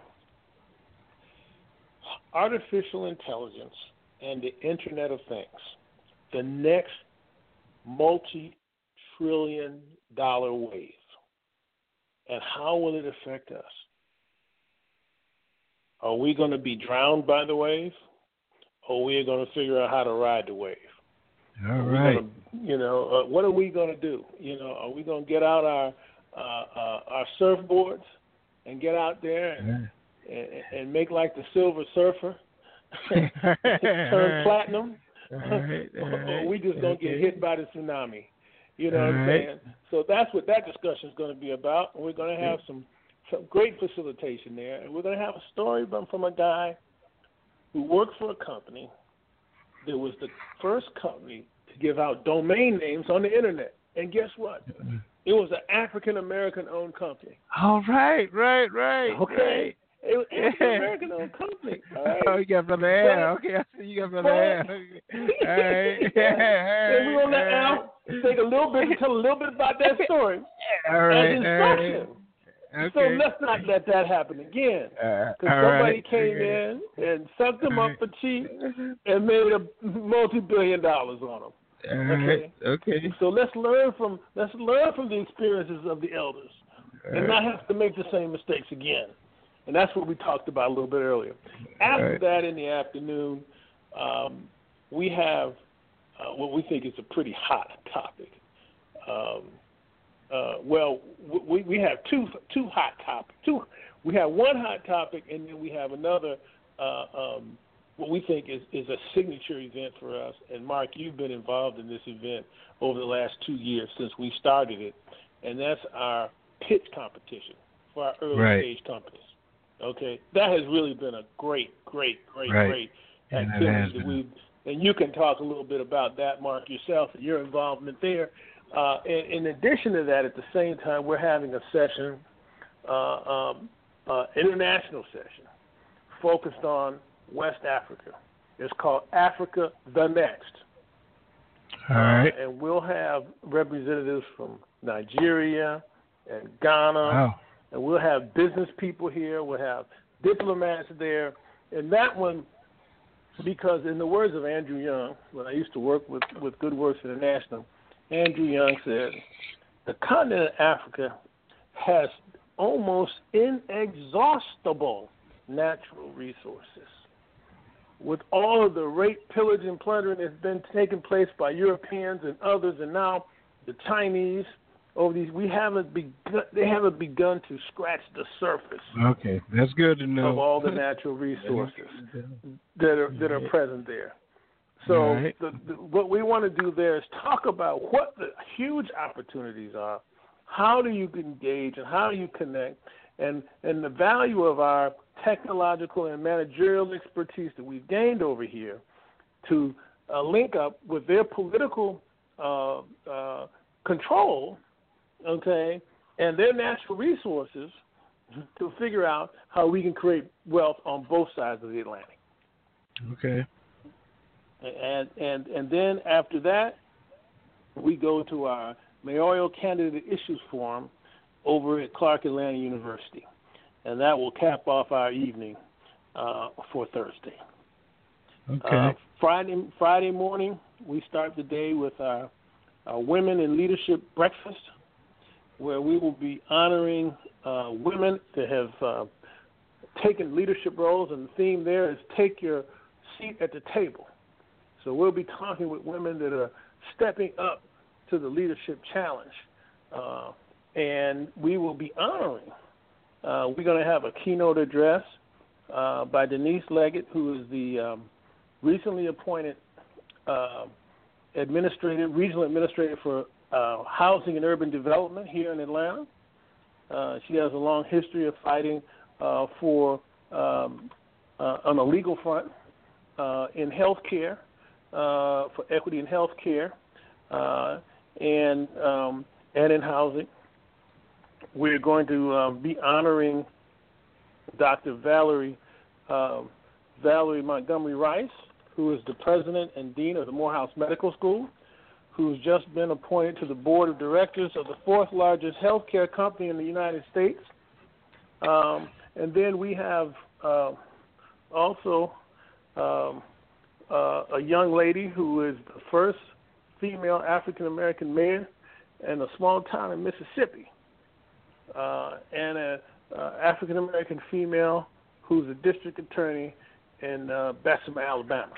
artificial 2.32 3.06
intelligence 3.06 3.74
and 4.20 4.42
the 4.42 4.54
Internet 4.66 5.10
of 5.10 5.20
Things, 5.28 5.46
the 6.32 6.42
next 6.42 6.90
multi 7.86 8.56
trillion 9.16 9.80
dollar 10.16 10.52
wave. 10.52 10.92
And 12.28 12.40
how 12.56 12.76
will 12.76 12.98
it 12.98 13.04
affect 13.06 13.50
us? 13.52 13.64
Are 16.00 16.14
we 16.14 16.34
going 16.34 16.50
to 16.50 16.58
be 16.58 16.76
drowned 16.76 17.26
by 17.26 17.44
the 17.44 17.56
wave? 17.56 17.92
Or 18.88 19.00
are 19.00 19.04
we 19.04 19.24
going 19.24 19.44
to 19.44 19.52
figure 19.52 19.80
out 19.80 19.90
how 19.90 20.04
to 20.04 20.12
ride 20.12 20.44
the 20.46 20.54
wave? 20.54 20.76
All 21.68 21.82
right. 21.82 22.24
Gonna, 22.52 22.66
you 22.66 22.78
know, 22.78 23.08
uh, 23.08 23.28
what 23.28 23.44
are 23.44 23.50
we 23.50 23.68
going 23.68 23.94
to 23.94 24.00
do? 24.00 24.24
You 24.38 24.58
know, 24.58 24.76
are 24.78 24.90
we 24.90 25.02
going 25.02 25.24
to 25.24 25.28
get 25.28 25.42
out 25.42 25.64
our 25.64 25.92
uh, 26.36 26.64
uh, 26.76 27.00
our 27.08 27.26
surfboards 27.40 28.04
and 28.66 28.80
get 28.80 28.94
out 28.94 29.22
there 29.22 29.54
and 29.54 29.88
and, 30.30 30.48
and 30.76 30.92
make 30.92 31.10
like 31.10 31.34
the 31.34 31.42
Silver 31.54 31.82
Surfer, 31.94 32.36
turn 33.08 34.44
platinum, 34.44 34.96
or 35.32 36.46
we 36.46 36.58
just 36.58 36.80
don't 36.80 37.00
get 37.00 37.18
hit 37.18 37.40
by 37.40 37.56
the 37.56 37.66
tsunami. 37.74 38.24
You 38.76 38.92
know 38.92 39.06
what 39.06 39.14
I'm 39.14 39.26
saying? 39.26 39.60
So 39.90 40.04
that's 40.06 40.32
what 40.32 40.46
that 40.46 40.64
discussion 40.64 41.08
is 41.08 41.14
going 41.16 41.34
to 41.34 41.40
be 41.40 41.50
about. 41.50 41.98
We're 41.98 42.12
going 42.12 42.36
to 42.36 42.42
have 42.42 42.60
some 42.66 42.84
some 43.30 43.44
great 43.50 43.78
facilitation 43.78 44.54
there, 44.56 44.80
and 44.80 44.92
we're 44.92 45.02
going 45.02 45.18
to 45.18 45.24
have 45.24 45.34
a 45.34 45.42
story 45.52 45.84
from, 45.88 46.06
from 46.06 46.24
a 46.24 46.30
guy 46.30 46.76
who 47.72 47.82
worked 47.82 48.16
for 48.18 48.30
a 48.30 48.34
company 48.34 48.90
that 49.86 49.96
was 49.96 50.14
the 50.20 50.28
first 50.62 50.86
company 51.00 51.46
give 51.80 51.98
out 51.98 52.24
domain 52.24 52.78
names 52.78 53.06
on 53.08 53.22
the 53.22 53.34
internet. 53.34 53.74
And 53.96 54.12
guess 54.12 54.30
what? 54.36 54.62
It 55.24 55.32
was 55.32 55.50
an 55.50 55.58
African 55.74 56.16
American 56.18 56.66
owned 56.68 56.94
company. 56.94 57.38
All 57.60 57.82
right, 57.88 58.32
right, 58.32 58.72
right. 58.72 59.10
Okay. 59.20 59.34
Right. 59.34 59.76
It 60.00 60.16
was 60.16 60.26
an 60.30 60.38
African 60.44 60.76
American 60.76 61.12
owned 61.12 61.32
company. 61.32 61.80
All 61.96 62.04
right. 62.04 62.22
Oh, 62.28 62.36
you 62.36 62.46
got 62.46 62.66
brother 62.68 63.10
Al. 63.10 63.34
Okay, 63.36 63.56
I 63.56 63.64
see 63.78 63.86
you 63.86 64.00
got 64.02 64.10
brother 64.12 64.28
Al. 64.30 64.66
All 64.70 64.74
right. 64.74 66.16
and 66.16 67.14
we're 67.14 67.22
gonna 67.24 67.36
let 67.36 67.52
Al 67.52 67.94
take 68.22 68.38
a 68.38 68.42
little 68.42 68.72
bit 68.72 68.82
and 68.84 68.98
tell 68.98 69.12
a 69.12 69.20
little 69.20 69.36
bit 69.38 69.48
about 69.54 69.74
that 69.80 69.98
story 70.04 70.40
All 70.90 71.00
right. 71.08 71.32
as 71.32 71.36
All 71.38 71.42
right. 71.44 71.78
instruction. 71.80 72.14
Okay. 72.78 72.90
So 72.94 73.00
let's 73.24 73.40
not 73.40 73.66
let 73.66 73.86
that 73.86 74.06
happen 74.06 74.40
again. 74.40 74.88
Uh, 75.02 75.32
Because 75.40 75.54
all 75.54 75.62
somebody 75.70 75.80
right. 75.80 76.10
came 76.10 76.36
Okay. 76.36 76.70
in 76.98 77.04
and 77.04 77.26
sucked 77.38 77.62
them 77.62 77.78
up 77.78 77.92
for 77.98 78.06
cheap 78.20 78.46
and 79.06 79.26
made 79.26 79.52
a 79.52 79.60
multi-billion 79.82 80.82
dollars 80.82 81.20
on 81.22 81.40
them. 81.40 81.52
All 81.90 81.96
right. 81.98 82.52
Okay. 82.64 83.12
So 83.20 83.28
let's 83.28 83.54
learn 83.54 83.92
from 83.96 84.18
let's 84.34 84.54
learn 84.54 84.92
from 84.94 85.08
the 85.08 85.20
experiences 85.20 85.86
of 85.86 86.00
the 86.00 86.12
elders 86.12 86.50
and 87.14 87.26
not 87.26 87.44
have 87.44 87.66
to 87.68 87.74
make 87.74 87.94
the 87.96 88.04
same 88.10 88.32
mistakes 88.32 88.66
again. 88.70 89.08
And 89.66 89.76
that's 89.76 89.94
what 89.94 90.06
we 90.06 90.14
talked 90.16 90.48
about 90.48 90.68
a 90.68 90.70
little 90.70 90.86
bit 90.86 91.00
earlier. 91.00 91.34
After 91.80 92.12
Right. 92.12 92.20
that, 92.20 92.44
in 92.44 92.56
the 92.56 92.68
afternoon, 92.68 93.44
um, 93.98 94.48
we 94.90 95.08
have 95.10 95.54
uh, 96.18 96.34
what 96.34 96.52
we 96.52 96.62
think 96.62 96.84
is 96.84 96.92
a 96.98 97.02
pretty 97.02 97.32
hot 97.38 97.78
topic. 97.92 98.32
Um, 99.06 99.42
uh, 100.32 100.54
well, 100.62 101.00
we 101.46 101.62
we 101.62 101.78
have 101.78 102.02
two 102.10 102.26
two 102.52 102.66
hot 102.68 102.94
topics. 103.04 103.38
Two 103.44 103.64
we 104.04 104.14
have 104.14 104.30
one 104.30 104.56
hot 104.56 104.84
topic, 104.84 105.24
and 105.30 105.46
then 105.46 105.60
we 105.60 105.70
have 105.70 105.92
another. 105.92 106.36
Uh, 106.78 107.04
um, 107.16 107.58
what 107.98 108.10
we 108.10 108.20
think 108.20 108.46
is, 108.48 108.62
is 108.72 108.88
a 108.88 108.96
signature 109.14 109.58
event 109.58 109.92
for 110.00 110.16
us. 110.16 110.34
And 110.54 110.64
Mark, 110.64 110.90
you've 110.94 111.16
been 111.16 111.32
involved 111.32 111.78
in 111.78 111.88
this 111.88 112.00
event 112.06 112.46
over 112.80 112.98
the 112.98 113.04
last 113.04 113.34
two 113.44 113.54
years 113.54 113.88
since 113.98 114.12
we 114.18 114.32
started 114.38 114.80
it, 114.80 114.94
and 115.42 115.58
that's 115.58 115.80
our 115.92 116.30
pitch 116.66 116.86
competition 116.94 117.56
for 117.92 118.04
our 118.04 118.14
early 118.22 118.36
Right. 118.36 118.60
stage 118.60 118.84
companies. 118.84 119.20
Okay, 119.80 120.20
that 120.32 120.50
has 120.50 120.64
really 120.66 120.94
been 120.94 121.14
a 121.14 121.22
great, 121.36 121.72
great, 121.84 122.24
great, 122.26 122.52
Right. 122.52 122.66
great 122.68 122.90
activity 123.32 123.98
that 123.98 124.06
we've. 124.06 124.26
And 124.66 124.82
you 124.82 124.92
can 124.94 125.12
talk 125.12 125.40
a 125.40 125.44
little 125.44 125.64
bit 125.64 125.80
about 125.80 126.16
that, 126.16 126.42
Mark, 126.42 126.68
yourself, 126.68 127.14
and 127.14 127.22
your 127.22 127.40
involvement 127.40 128.00
there. 128.00 128.30
Uh, 128.76 128.98
in, 129.06 129.24
in 129.32 129.46
addition 129.46 129.92
to 129.94 130.04
that, 130.04 130.24
at 130.24 130.36
the 130.36 130.44
same 130.52 130.76
time, 130.78 131.04
we're 131.04 131.16
having 131.16 131.54
a 131.54 131.60
session, 131.72 132.18
uh, 132.88 133.16
um, 133.22 133.68
uh, 134.06 134.26
international 134.36 135.04
session, 135.12 135.44
focused 136.20 136.64
on 136.64 136.98
West 137.32 137.64
Africa. 137.64 138.12
It's 138.58 138.72
called 138.78 139.02
Africa 139.12 139.72
the 139.94 140.06
Next. 140.08 140.52
All 141.90 141.96
right. 141.96 142.32
Uh, 142.38 142.42
and 142.44 142.60
we'll 142.60 142.80
have 142.80 143.24
representatives 143.42 144.24
from 144.36 144.58
Nigeria 144.82 145.82
and 146.30 146.48
Ghana, 146.60 146.98
Wow. 146.98 147.40
and 147.72 147.82
we'll 147.82 147.98
have 147.98 148.34
business 148.34 148.68
people 148.78 149.08
here. 149.08 149.42
We'll 149.42 149.58
have 149.58 149.86
diplomats 150.22 150.88
there. 150.98 151.34
And 151.72 151.90
that 151.92 152.14
one, 152.16 152.44
because 153.44 153.86
in 153.86 153.98
the 153.98 154.06
words 154.06 154.34
of 154.34 154.44
Andrew 154.44 154.78
Young, 154.78 155.14
when 155.32 155.46
I 155.46 155.52
used 155.52 155.72
to 155.74 155.80
work 155.80 156.08
with, 156.08 156.22
with 156.40 156.58
Good 156.58 156.74
Works 156.74 157.00
International, 157.04 157.64
Andrew 158.10 158.44
Young 158.44 158.76
said, 158.84 159.10
the 159.86 159.94
continent 160.06 160.48
of 160.48 160.54
Africa 160.58 161.14
has 161.74 162.08
almost 162.56 163.12
inexhaustible 163.32 165.08
natural 165.46 166.10
resources. 166.12 166.88
With 168.00 168.20
all 168.30 168.64
of 168.64 168.74
the 168.74 168.86
rape, 168.86 169.28
pillage, 169.30 169.62
and 169.64 169.78
plundering 169.80 170.18
that's 170.18 170.40
been 170.40 170.62
taking 170.72 171.02
place 171.02 171.28
by 171.38 171.50
Europeans 171.50 172.20
and 172.22 172.36
others, 172.40 172.76
and 172.80 172.92
now 172.92 173.24
the 173.66 173.74
Chinese 173.86 174.44
over 174.98 175.14
these, 175.14 175.30
we 175.30 175.48
haven't 175.48 175.94
begun. 175.94 176.42
They 176.52 176.66
haven't 176.66 176.98
begun 176.98 177.40
to 177.48 177.58
scratch 177.68 178.00
the 178.14 178.24
surface 178.40 178.80
Okay, 179.00 179.40
that's 179.54 179.72
good 179.74 180.00
to 180.00 180.06
know. 180.06 180.26
of 180.28 180.38
all 180.38 180.60
the 180.60 180.70
natural 180.72 181.14
resources 181.14 181.86
that 182.76 182.98
are 182.98 183.14
that 183.20 183.30
are 183.30 183.48
present 183.48 183.86
there. 183.86 184.14
So 184.88 185.12
right. 185.12 185.38
the, 185.40 185.52
the, 185.68 185.74
what 185.74 186.10
we 186.10 186.22
want 186.22 186.44
to 186.44 186.62
do 186.62 186.72
there 186.74 186.96
is 186.96 187.04
talk 187.22 187.46
about 187.46 187.92
what 187.92 188.14
the 188.16 188.30
huge 188.56 188.88
opportunities 188.98 189.74
are. 189.76 190.00
How 190.46 190.82
do 190.82 190.90
you 190.90 191.10
engage 191.14 191.76
and 191.76 191.86
how 191.86 192.10
do 192.10 192.16
you 192.16 192.28
connect, 192.36 192.76
and 193.20 193.42
and 193.62 193.84
the 193.84 193.88
value 193.88 194.42
of 194.44 194.58
our 194.58 194.92
technological 195.24 196.06
and 196.06 196.22
managerial 196.22 196.92
expertise 196.92 197.50
that 197.56 197.64
we've 197.64 197.86
gained 197.88 198.22
over 198.22 198.44
here 198.44 198.78
to 199.48 199.74
uh, 200.12 200.22
link 200.22 200.56
up 200.56 200.78
with 200.86 201.06
their 201.06 201.24
political 201.24 202.02
uh, 202.38 202.80
uh, 203.10 203.46
control, 203.84 204.58
okay, 205.26 205.80
and 206.18 206.38
their 206.38 206.52
natural 206.52 206.96
resources 206.96 207.70
to 208.58 208.72
figure 208.78 209.06
out 209.06 209.32
how 209.48 209.66
we 209.66 209.82
can 209.82 209.92
create 209.92 210.24
wealth 210.46 210.76
on 210.84 211.06
both 211.08 211.28
sides 211.34 211.62
of 211.62 211.70
the 211.70 211.80
Atlantic. 211.80 212.18
Okay. 213.12 213.46
And 214.62 215.08
and 215.16 215.46
and 215.46 215.70
then 215.70 216.00
after 216.04 216.40
that, 216.40 216.78
we 217.76 217.96
go 217.96 218.22
to 218.24 218.44
our 218.44 218.76
mayoral 219.04 219.48
candidate 219.48 220.04
issues 220.06 220.40
forum 220.50 220.90
over 221.44 221.80
at 221.80 221.94
Clark 221.94 222.24
Atlanta 222.24 222.58
University, 222.58 223.24
and 223.88 223.98
that 223.98 224.18
will 224.18 224.30
cap 224.32 224.68
off 224.68 224.92
our 224.92 225.10
evening 225.10 225.56
uh, 226.14 226.48
for 226.72 226.86
Thursday. 226.92 227.34
Okay. 228.50 228.76
Uh, 228.76 228.92
Friday 229.18 229.64
Friday 229.78 230.10
morning, 230.10 230.58
we 230.86 231.02
start 231.08 231.34
the 231.36 231.42
day 231.42 231.72
with 231.72 231.98
our, 231.98 232.30
our 232.86 233.00
Women 233.00 233.40
in 233.40 233.56
Leadership 233.56 234.02
Breakfast, 234.14 234.60
where 235.56 235.80
we 235.80 235.96
will 235.96 236.12
be 236.12 236.42
honoring 236.50 237.16
uh, 237.44 237.70
women 237.72 238.20
that 238.36 238.48
have 238.50 238.82
uh, 238.82 239.04
taken 240.04 240.36
leadership 240.36 240.76
roles, 240.76 241.10
and 241.10 241.28
the 241.28 241.32
theme 241.36 241.64
there 241.64 241.90
is 241.90 241.96
"Take 242.14 242.42
Your 242.42 242.64
Seat 243.18 243.38
at 243.40 243.52
the 243.52 243.62
Table." 243.72 244.06
So 244.84 244.92
we'll 244.92 245.12
be 245.12 245.24
talking 245.24 245.68
with 245.70 245.82
women 245.82 246.18
that 246.18 246.34
are 246.34 246.50
stepping 246.94 247.32
up 247.38 247.62
to 248.10 248.18
the 248.18 248.28
leadership 248.28 248.78
challenge, 248.92 249.32
uh, 249.92 250.32
and 250.76 251.28
we 251.40 251.56
will 251.56 251.74
be 251.74 251.90
honoring. 251.98 252.52
Uh, 253.24 253.48
we're 253.56 253.64
going 253.64 253.78
to 253.78 253.84
have 253.84 254.04
a 254.04 254.12
keynote 254.24 254.58
address 254.58 255.02
uh, 255.74 256.04
by 256.04 256.24
Denise 256.24 256.62
Leggett, 256.70 257.06
who 257.12 257.40
is 257.40 257.46
the 257.50 257.78
um, 257.78 258.02
recently 258.62 259.06
appointed 259.06 259.56
uh, 260.26 260.66
administrator, 261.34 262.08
regional 262.08 262.44
administrator 262.44 262.96
for 263.02 263.26
uh, 263.50 263.82
housing 263.84 264.36
and 264.36 264.44
urban 264.44 264.70
development 264.70 265.28
here 265.28 265.52
in 265.52 265.60
Atlanta. 265.60 266.06
Uh, 266.90 267.18
she 267.26 267.34
has 267.34 267.52
a 267.52 267.56
long 267.56 267.84
history 267.88 268.26
of 268.26 268.34
fighting 268.42 268.80
uh, 269.20 269.46
for 269.58 270.00
um, 270.30 270.90
on 271.38 271.78
a 271.78 271.82
legal 271.82 272.16
front 272.22 272.46
in 273.54 273.70
healthcare, 273.70 274.38
for 274.90 275.64
equity 275.70 275.98
in 275.98 276.06
healthcare, 276.06 276.72
and 278.20 278.68
um, 278.82 279.24
and 279.54 279.72
in 279.72 279.82
housing. 279.82 280.26
We're 281.54 281.78
going 281.78 282.06
to 282.08 282.34
um, 282.34 282.58
be 282.62 282.76
honoring 282.78 283.44
Dr. 284.58 284.94
Valerie 284.94 285.56
uh, 286.08 286.42
Valerie 287.02 287.42
Montgomery 287.42 287.94
Rice, 287.94 288.28
who 288.74 288.92
is 288.94 289.00
the 289.06 289.14
president 289.14 289.70
and 289.76 289.94
dean 289.94 290.16
of 290.16 290.26
the 290.26 290.32
Morehouse 290.32 290.70
Medical 290.76 291.12
School, 291.12 291.48
who's 292.10 292.38
just 292.40 292.72
been 292.74 292.90
appointed 292.90 293.38
to 293.40 293.46
the 293.46 293.54
board 293.54 293.88
of 293.88 293.98
directors 293.98 294.50
of 294.56 294.66
the 294.66 294.74
fourth 294.84 295.08
largest 295.12 295.56
healthcare 295.58 296.10
company 296.10 296.48
in 296.48 296.56
the 296.56 296.64
United 296.64 297.04
States. 297.10 297.38
Um, 298.42 298.88
and 299.16 299.32
then 299.34 299.58
we 299.58 299.74
have 299.74 300.14
uh, 300.42 300.72
also 301.54 302.12
um, 302.76 303.22
uh, 303.90 304.24
a 304.36 304.40
young 304.42 304.72
lady 304.72 305.08
who 305.08 305.48
is 305.48 305.56
the 305.66 305.80
first 305.90 306.18
female 306.80 307.22
African 307.26 307.66
American 307.66 308.14
mayor 308.14 308.48
in 309.08 309.22
a 309.22 309.26
small 309.36 309.62
town 309.62 309.92
in 309.92 310.02
Mississippi, 310.02 310.70
uh, 311.74 312.18
and 312.32 312.58
a 312.58 312.80
uh, 313.16 313.32
African 313.42 313.78
American 313.78 314.20
female 314.30 314.88
who's 315.22 315.48
a 315.48 315.54
district 315.54 315.98
attorney 315.98 316.54
in 317.02 317.30
uh, 317.30 317.52
Bessemer, 317.64 318.02
Alabama. 318.02 318.54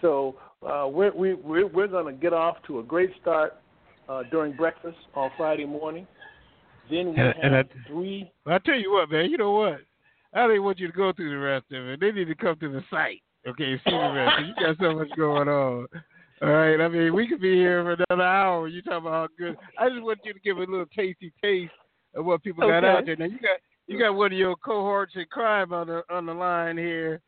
So 0.00 0.36
uh, 0.66 0.86
we're 0.88 1.14
we, 1.14 1.34
we're, 1.34 1.66
we're 1.66 1.88
going 1.88 2.14
to 2.14 2.20
get 2.20 2.32
off 2.32 2.56
to 2.66 2.80
a 2.80 2.82
great 2.82 3.10
start 3.20 3.56
uh, 4.08 4.22
during 4.30 4.54
breakfast 4.54 4.96
on 5.14 5.30
Friday 5.36 5.66
morning, 5.66 6.06
Then 6.90 7.12
we 7.12 7.16
and, 7.16 7.18
have 7.18 7.36
and 7.42 7.56
I, 7.56 7.64
three. 7.86 8.30
I 8.46 8.58
tell 8.58 8.78
you 8.78 8.92
what, 8.92 9.10
man. 9.10 9.30
You 9.30 9.38
know 9.38 9.52
what? 9.52 9.80
I 10.32 10.46
don't 10.46 10.62
want 10.62 10.78
you 10.78 10.86
to 10.86 10.92
go 10.92 11.12
through 11.12 11.30
the 11.30 11.38
rest 11.38 11.66
of 11.72 11.86
it. 11.86 12.00
They 12.00 12.12
need 12.12 12.26
to 12.26 12.34
come 12.34 12.56
to 12.60 12.70
the 12.70 12.82
site. 12.90 13.22
Okay, 13.46 13.76
see 13.84 13.90
the 13.90 14.12
rest. 14.14 14.42
you 14.46 14.66
got 14.66 14.76
so 14.78 14.94
much 14.94 15.08
going 15.16 15.48
on. 15.48 15.86
All 16.42 16.48
right. 16.48 16.80
I 16.80 16.88
mean, 16.88 17.14
we 17.14 17.26
could 17.26 17.40
be 17.40 17.54
here 17.54 17.82
for 17.82 17.92
another 17.92 18.28
hour. 18.28 18.68
You 18.68 18.82
talking 18.82 18.98
about 18.98 19.12
how 19.12 19.28
good? 19.38 19.56
I 19.78 19.88
just 19.88 20.02
want 20.02 20.20
you 20.24 20.32
to 20.32 20.40
give 20.40 20.58
a 20.58 20.60
little 20.60 20.86
tasty 20.94 21.32
taste 21.42 21.72
of 22.18 22.24
what 22.26 22.42
people 22.42 22.64
okay. 22.64 22.80
got 22.80 22.84
out 22.84 23.06
there. 23.06 23.16
Now 23.16 23.26
you 23.26 23.38
got 23.38 23.58
you 23.86 23.98
got 23.98 24.14
one 24.14 24.32
of 24.32 24.38
your 24.38 24.56
cohorts 24.56 25.14
in 25.14 25.24
crime 25.30 25.72
on 25.72 25.86
the 25.86 26.02
on 26.10 26.26
the 26.26 26.34
line 26.34 26.76
here. 26.76 27.20